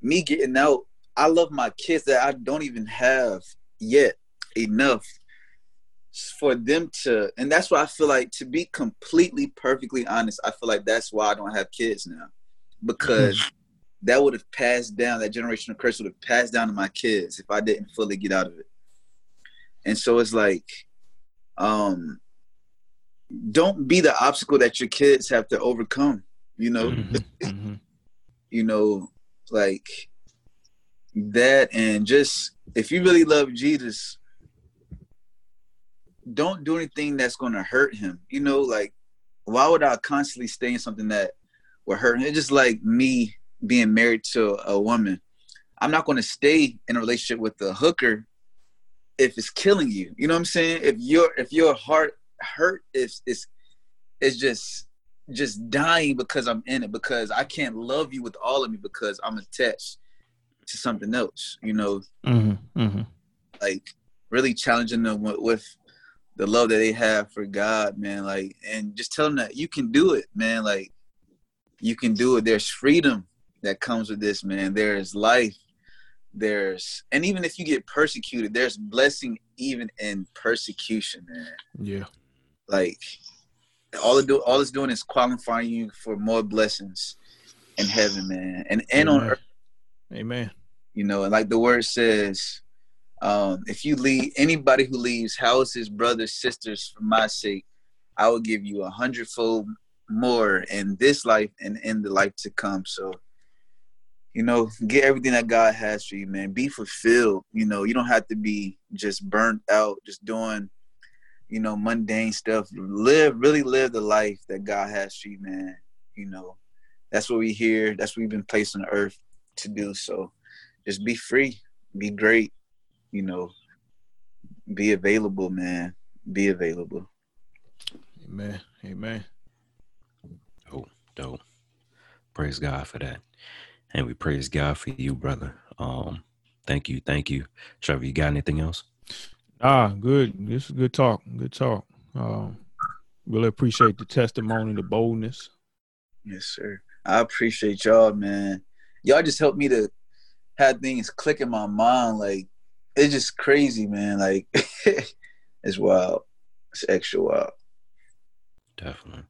me 0.01 0.23
getting 0.23 0.57
out, 0.57 0.87
I 1.15 1.27
love 1.27 1.51
my 1.51 1.69
kids 1.77 2.05
that 2.05 2.27
I 2.27 2.33
don't 2.33 2.63
even 2.63 2.87
have 2.87 3.43
yet 3.79 4.15
enough 4.57 5.05
for 6.39 6.55
them 6.55 6.91
to 7.03 7.31
and 7.37 7.53
that's 7.53 7.71
why 7.71 7.83
I 7.83 7.87
feel 7.87 8.09
like 8.09 8.31
to 8.33 8.47
be 8.47 8.65
completely 8.73 9.49
perfectly 9.57 10.07
honest, 10.07 10.41
I 10.43 10.53
feel 10.53 10.71
like 10.71 10.87
that's 10.87 11.13
why 11.13 11.27
I 11.27 11.35
don't 11.35 11.55
have 11.55 11.71
kids 11.71 12.07
now. 12.07 12.29
Because 12.83 13.39
mm. 13.39 13.51
that 14.05 14.25
would 14.25 14.33
have 14.33 14.51
passed 14.53 14.97
down, 14.97 15.21
that 15.21 15.35
generational 15.35 15.77
curse 15.77 15.99
would 15.99 16.07
have 16.07 16.21
passed 16.23 16.55
down 16.55 16.69
to 16.69 16.73
my 16.73 16.89
kids 16.89 17.39
if 17.39 17.51
I 17.51 17.61
didn't 17.61 17.91
fully 17.95 18.17
get 18.17 18.33
out 18.33 18.47
of 18.47 18.59
it. 18.59 18.70
And 19.85 19.97
so 19.97 20.19
it's 20.19 20.33
like, 20.33 20.65
um, 21.57 22.21
don't 23.51 23.87
be 23.87 24.01
the 24.01 24.19
obstacle 24.23 24.59
that 24.59 24.81
your 24.81 24.89
kids 24.89 25.29
have 25.29 25.49
to 25.49 25.61
overcome, 25.61 26.25
you 26.57 26.71
know? 26.71 26.91
Mhm, 26.91 27.25
mhm. 27.43 27.81
you 28.51 28.65
know, 28.65 29.09
like 29.51 29.89
that, 31.15 31.71
and 31.73 32.07
just 32.07 32.53
if 32.75 32.91
you 32.91 33.03
really 33.03 33.25
love 33.25 33.53
Jesus, 33.55 34.19
don't 36.33 36.65
do 36.65 36.77
anything 36.77 37.17
that's 37.17 37.37
going 37.37 37.53
to 37.53 37.63
hurt 37.63 37.95
him. 37.95 38.21
You 38.29 38.41
know, 38.41 38.61
like 38.61 38.93
why 39.45 39.69
would 39.69 39.83
I 39.83 39.97
constantly 39.97 40.47
stay 40.47 40.73
in 40.73 40.79
something 40.79 41.09
that 41.09 41.33
would 41.87 41.99
hurt 41.99 42.17
him? 42.21 42.27
It's 42.27 42.37
just 42.37 42.53
like 42.53 42.83
me 42.83 43.35
being 43.67 43.93
married 43.93 44.23
to 44.33 44.59
a 44.67 44.81
woman. 44.81 45.21
I'm 45.81 45.91
not 45.91 46.05
going 46.05 46.17
to 46.17 46.23
stay 46.23 46.77
in 46.89 46.97
a 46.97 47.01
relationship 47.01 47.41
with 47.41 47.61
a 47.63 47.73
hooker 47.73 48.27
if 49.21 49.37
it's 49.37 49.51
killing 49.51 49.91
you. 49.91 50.15
You 50.17 50.27
know 50.27 50.35
what 50.35 50.39
I'm 50.39 50.45
saying? 50.47 50.81
If 50.83 50.97
your 50.99 51.31
if 51.37 51.53
your 51.53 51.75
heart 51.75 52.19
hurt 52.41 52.83
is 52.95 53.23
is 53.27 53.47
is 54.21 54.39
just 54.39 54.87
just 55.31 55.71
dying 55.71 56.17
because 56.17 56.49
I'm 56.49 56.63
in 56.67 56.83
it 56.83 56.91
because 56.91 57.31
I 57.31 57.45
can't 57.45 57.77
love 57.77 58.13
you 58.13 58.23
with 58.23 58.37
all 58.43 58.65
of 58.65 58.71
me 58.71 58.79
because 58.79 59.21
I'm 59.23 59.39
attached 59.39 59.99
to 60.67 60.77
something 60.77 61.15
else. 61.15 61.59
You 61.63 61.75
know, 61.75 62.03
Mhm, 62.27 62.59
mhm. 62.77 63.07
like 63.61 63.95
really 64.31 64.55
challenging 64.55 65.03
them 65.03 65.23
with, 65.23 65.39
with 65.39 65.77
the 66.37 66.47
love 66.47 66.71
that 66.71 66.77
they 66.77 66.93
have 66.93 67.31
for 67.33 67.45
God, 67.45 67.99
man. 67.99 68.25
Like, 68.25 68.57
and 68.67 68.97
just 68.97 69.13
tell 69.13 69.27
them 69.27 69.37
that 69.37 69.57
you 69.57 69.69
can 69.69 69.93
do 69.93 70.15
it, 70.15 70.27
man. 70.35 70.65
Like, 70.65 70.93
you 71.81 71.95
can 71.97 72.15
do 72.15 72.37
it. 72.37 72.45
There's 72.45 72.69
freedom 72.69 73.27
that 73.63 73.81
comes 73.81 74.09
with 74.09 74.21
this, 74.21 74.43
man. 74.43 74.73
There's 74.73 75.15
life. 75.15 75.57
There's, 76.33 77.03
and 77.13 77.25
even 77.25 77.45
if 77.45 77.59
you 77.59 77.65
get 77.65 77.87
persecuted, 77.87 78.55
there's 78.55 78.77
blessing 78.77 79.39
even 79.57 79.91
in 79.99 80.27
persecution, 80.35 81.27
man. 81.29 81.53
Yeah. 81.79 82.05
Like, 82.69 83.01
all 84.03 84.19
it 84.19 84.27
do, 84.27 84.41
all 84.43 84.61
it's 84.61 84.71
doing 84.71 84.91
is 84.91 85.03
qualifying 85.03 85.69
you 85.69 85.91
for 85.91 86.17
more 86.17 86.43
blessings 86.43 87.17
in 87.79 87.87
heaven, 87.87 88.29
man, 88.29 88.65
and 88.71 88.85
and 88.93 89.09
on 89.09 89.17
Amen. 89.17 89.31
earth 89.31 89.41
Amen. 90.15 90.51
you 90.95 91.05
know 91.05 91.23
and 91.23 91.33
like 91.33 91.49
the 91.49 91.59
word 91.59 91.85
says 91.85 92.63
um 93.23 93.63
if 93.67 93.85
you 93.85 93.95
leave 93.97 94.33
anybody 94.37 94.85
who 94.85 94.97
leaves 94.97 95.37
houses 95.37 95.89
brothers 95.89 96.33
sisters 96.35 96.93
for 96.95 97.03
my 97.03 97.27
sake 97.27 97.65
i 98.17 98.29
will 98.29 98.41
give 98.41 98.65
you 98.65 98.83
a 98.83 98.91
hundredfold 98.91 99.69
more 100.09 100.59
in 100.71 100.97
this 100.97 101.25
life 101.25 101.51
and 101.61 101.79
in 101.85 102.03
the 102.03 102.11
life 102.11 102.35
to 102.37 102.51
come 102.51 102.83
so 102.85 103.13
you 104.35 104.43
know 104.43 104.71
get 104.87 105.05
everything 105.05 105.33
that 105.33 105.47
god 105.47 105.75
has 105.75 106.07
for 106.07 106.17
you 106.17 106.27
man 106.27 106.53
be 106.53 106.69
fulfilled 106.69 107.45
you 107.53 107.67
know 107.67 107.85
you 107.85 107.95
don't 107.95 108.07
have 108.07 108.27
to 108.29 108.37
be 108.37 108.79
just 108.93 109.29
burnt 109.29 109.61
out 109.71 109.97
just 110.07 110.25
doing 110.25 110.71
you 111.49 111.59
know 111.61 111.77
mundane 111.77 112.33
stuff 112.33 112.69
live 112.75 113.35
really 113.37 113.63
live 113.63 113.93
the 113.93 114.01
life 114.01 114.39
that 114.49 114.65
god 114.65 114.89
has 114.89 115.17
for 115.17 115.29
you 115.29 115.39
man 115.41 115.77
you 116.15 116.27
know 116.27 116.57
that's 117.11 117.29
what 117.29 117.41
we 117.41 117.53
here 117.53 117.97
that's 117.97 118.17
what 118.17 118.21
we've 118.21 118.31
been 118.31 118.45
placed 118.45 118.77
on 118.77 118.85
earth 118.93 119.19
to 119.57 119.69
do 119.69 119.93
so 119.93 120.31
just 120.87 121.05
be 121.05 121.15
free, 121.15 121.61
be 121.97 122.11
great, 122.11 122.53
you 123.13 123.23
know, 123.23 123.51
be 124.73 124.93
available, 124.93 125.51
man. 125.51 125.95
Be 126.33 126.49
available. 126.49 127.09
Amen. 128.25 128.61
Amen. 128.85 129.25
dope 130.71 130.89
dope 131.17 131.41
praise 132.33 132.59
god 132.59 132.87
for 132.87 132.99
that 132.99 133.19
and 133.93 134.07
we 134.07 134.15
praise 134.15 134.49
god 134.49 134.77
for 134.77 134.91
you 134.91 135.15
brother 135.15 135.55
um 135.79 136.23
thank 136.67 136.89
you 136.89 137.01
thank 137.05 137.31
you 137.31 137.45
trevor 137.81 138.05
you 138.05 138.13
got 138.13 138.29
anything 138.29 138.61
else 138.61 138.85
Ah, 139.63 139.89
good. 139.89 140.33
This 140.49 140.67
is 140.67 140.71
good 140.71 140.95
talk. 140.95 141.21
Good 141.37 141.53
talk. 141.53 141.85
Um, 142.15 142.57
really 143.27 143.49
appreciate 143.49 143.99
the 143.99 144.07
testimony, 144.07 144.73
the 144.73 144.83
boldness. 144.83 145.51
Yes, 146.25 146.47
sir. 146.47 146.81
I 147.05 147.21
appreciate 147.21 147.85
y'all, 147.85 148.15
man. 148.15 148.63
Y'all 149.03 149.23
just 149.23 149.39
helped 149.39 149.59
me 149.59 149.69
to 149.69 149.91
have 150.57 150.81
things 150.81 151.11
click 151.11 151.43
in 151.43 151.51
my 151.51 151.67
mind. 151.67 152.19
Like 152.19 152.49
it's 152.97 153.13
just 153.13 153.37
crazy, 153.37 153.87
man. 153.87 154.19
Like 154.19 154.47
it's 155.63 155.79
wild. 155.79 156.23
It's 156.73 156.87
extra 156.89 157.23
wild. 157.23 157.51
Definitely. 158.79 159.25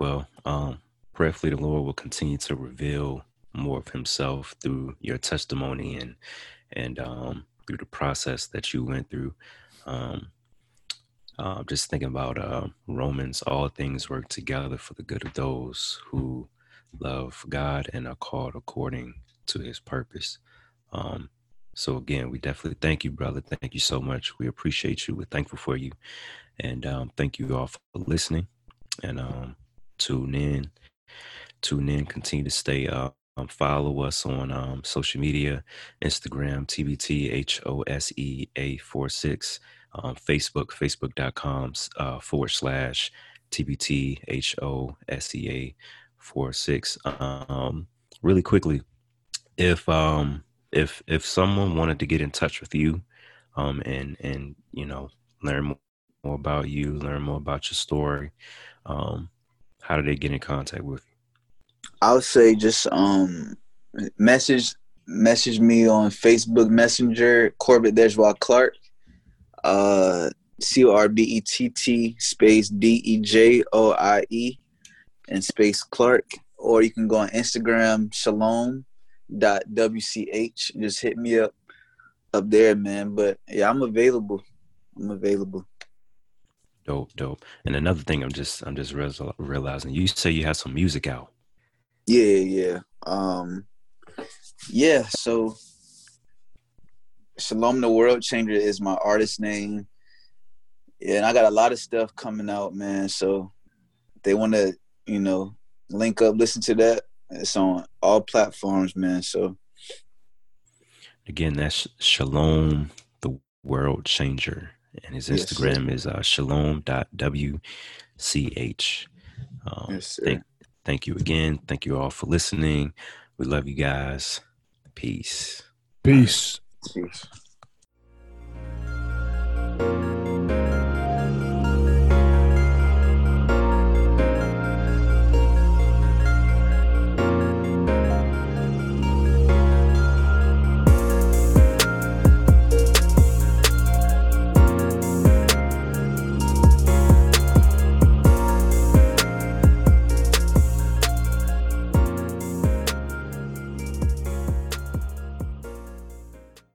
Well, 0.00 0.26
um, 0.44 0.80
prayerfully 1.14 1.50
the 1.50 1.60
Lord 1.60 1.84
will 1.84 1.92
continue 1.92 2.38
to 2.38 2.56
reveal 2.56 3.24
more 3.54 3.78
of 3.78 3.88
himself 3.88 4.54
through 4.62 4.96
your 5.00 5.18
testimony 5.18 5.96
and 5.96 6.16
and 6.72 6.98
um 7.00 7.46
through 7.66 7.78
the 7.78 7.86
process 7.86 8.46
that 8.48 8.74
you 8.74 8.84
went 8.84 9.10
through. 9.10 9.34
Um 9.86 10.28
uh, 11.38 11.64
just 11.64 11.90
thinking 11.90 12.08
about 12.08 12.38
uh, 12.38 12.68
Romans, 12.88 13.42
all 13.42 13.68
things 13.68 14.10
work 14.10 14.28
together 14.28 14.78
for 14.78 14.94
the 14.94 15.02
good 15.02 15.24
of 15.26 15.34
those 15.34 16.00
who 16.06 16.48
love 17.00 17.44
God 17.48 17.90
and 17.92 18.08
are 18.08 18.16
called 18.16 18.54
according 18.54 19.14
to 19.46 19.60
his 19.60 19.80
purpose. 19.80 20.38
Um, 20.92 21.30
so 21.74 21.96
again, 21.96 22.30
we 22.30 22.38
definitely 22.38 22.78
thank 22.80 23.04
you, 23.04 23.12
brother. 23.12 23.42
Thank 23.42 23.74
you 23.74 23.80
so 23.80 24.00
much. 24.00 24.38
We 24.38 24.48
appreciate 24.48 25.08
you. 25.08 25.16
We're 25.16 25.26
thankful 25.26 25.58
for 25.58 25.76
you. 25.76 25.92
And 26.60 26.86
um, 26.86 27.12
thank 27.16 27.38
you 27.38 27.56
all 27.56 27.68
for 27.68 27.80
listening 27.94 28.48
and 29.02 29.20
um, 29.20 29.56
tune 29.98 30.34
in. 30.34 30.70
Tune 31.62 31.88
in. 31.88 32.06
Continue 32.06 32.44
to 32.44 32.50
stay 32.50 32.88
up. 32.88 33.19
Um, 33.40 33.48
follow 33.48 34.02
us 34.02 34.26
on 34.26 34.52
um, 34.52 34.82
social 34.84 35.20
media, 35.20 35.64
Instagram, 36.02 36.66
TBT 36.66 37.32
H 37.32 37.60
O 37.64 37.82
S 37.82 38.12
E 38.16 38.48
A 38.56 38.76
46, 38.78 39.60
um, 39.94 40.14
Facebook, 40.14 40.68
facebook.com 40.68 41.72
uh, 41.96 42.20
forward 42.20 42.48
slash 42.48 43.10
TBT 43.50 44.20
H 44.28 44.56
O 44.60 44.96
S 45.08 45.34
E 45.34 45.48
A 45.50 45.74
46. 46.18 46.98
Um, 47.04 47.86
really 48.22 48.42
quickly, 48.42 48.82
if 49.56 49.88
um, 49.88 50.44
if 50.70 51.02
if 51.06 51.24
someone 51.24 51.76
wanted 51.76 51.98
to 52.00 52.06
get 52.06 52.20
in 52.20 52.30
touch 52.30 52.60
with 52.60 52.74
you 52.74 53.00
um, 53.56 53.82
and 53.86 54.16
and 54.20 54.54
you 54.72 54.84
know 54.84 55.08
learn 55.42 55.64
more, 55.64 55.78
more 56.24 56.34
about 56.34 56.68
you, 56.68 56.92
learn 56.92 57.22
more 57.22 57.38
about 57.38 57.70
your 57.70 57.76
story, 57.76 58.32
um, 58.84 59.30
how 59.80 59.96
do 59.96 60.02
they 60.02 60.16
get 60.16 60.32
in 60.32 60.40
contact 60.40 60.84
with 60.84 61.02
you? 61.06 61.09
I 62.02 62.14
would 62.14 62.24
say 62.24 62.54
just 62.54 62.86
um 62.90 63.56
message 64.18 64.74
message 65.06 65.60
me 65.60 65.88
on 65.88 66.10
Facebook 66.10 66.70
Messenger 66.70 67.54
Corbett 67.58 67.94
Dejoie 67.94 68.38
Clark. 68.38 68.74
Uh 69.64 70.30
C 70.60 70.84
O 70.84 70.92
R 70.94 71.08
B 71.08 71.22
E 71.22 71.40
T 71.40 71.68
T 71.70 72.16
space 72.18 72.68
D 72.68 73.02
E 73.04 73.18
J 73.20 73.62
O 73.72 73.92
I 73.92 74.24
E 74.30 74.58
and 75.28 75.44
space 75.44 75.82
Clark. 75.82 76.30
Or 76.58 76.82
you 76.82 76.90
can 76.90 77.08
go 77.08 77.16
on 77.16 77.28
Instagram 77.30 78.12
Shalom 78.12 78.84
dot 79.38 79.62
WCH. 79.72 80.78
Just 80.78 81.00
hit 81.00 81.16
me 81.16 81.38
up 81.38 81.54
up 82.34 82.48
there, 82.48 82.76
man. 82.76 83.14
But 83.14 83.38
yeah, 83.48 83.70
I'm 83.70 83.82
available. 83.82 84.42
I'm 84.96 85.10
available. 85.10 85.66
Dope, 86.86 87.12
dope. 87.14 87.44
And 87.64 87.76
another 87.76 88.02
thing, 88.02 88.22
I'm 88.22 88.32
just 88.32 88.62
I'm 88.62 88.76
just 88.76 88.92
realizing 88.92 89.94
you 89.94 90.06
say 90.06 90.30
you 90.30 90.44
have 90.44 90.56
some 90.56 90.74
music 90.74 91.06
out. 91.06 91.32
Yeah, 92.06 92.36
yeah. 92.36 92.78
Um, 93.06 93.66
yeah. 94.70 95.04
So, 95.08 95.56
Shalom 97.38 97.80
the 97.80 97.88
World 97.88 98.22
Changer 98.22 98.52
is 98.52 98.80
my 98.80 98.94
artist 98.94 99.40
name. 99.40 99.86
Yeah, 100.98 101.16
and 101.16 101.26
I 101.26 101.32
got 101.32 101.46
a 101.46 101.50
lot 101.50 101.72
of 101.72 101.78
stuff 101.78 102.14
coming 102.14 102.50
out, 102.50 102.74
man. 102.74 103.08
So, 103.08 103.52
they 104.22 104.34
want 104.34 104.52
to, 104.52 104.74
you 105.06 105.20
know, 105.20 105.56
link 105.90 106.20
up, 106.20 106.36
listen 106.36 106.62
to 106.62 106.74
that. 106.76 107.02
It's 107.30 107.56
on 107.56 107.84
all 108.02 108.20
platforms, 108.20 108.96
man. 108.96 109.22
So, 109.22 109.56
again, 111.26 111.54
that's 111.54 111.86
Shalom 111.98 112.90
the 113.20 113.38
World 113.62 114.04
Changer, 114.04 114.70
and 115.04 115.14
his 115.14 115.28
Instagram 115.28 115.86
yes, 115.86 116.00
is 116.00 116.06
uh, 116.06 116.22
shalom.wch. 116.22 116.84
Um, 119.66 119.86
yes, 119.90 120.06
sir. 120.06 120.24
Thank, 120.24 120.42
Thank 120.84 121.06
you 121.06 121.14
again. 121.14 121.60
Thank 121.66 121.86
you 121.86 121.98
all 121.98 122.10
for 122.10 122.26
listening. 122.26 122.92
We 123.38 123.46
love 123.46 123.66
you 123.66 123.74
guys. 123.74 124.40
Peace. 124.94 125.62
Peace. 126.02 126.60
Peace. 126.94 127.26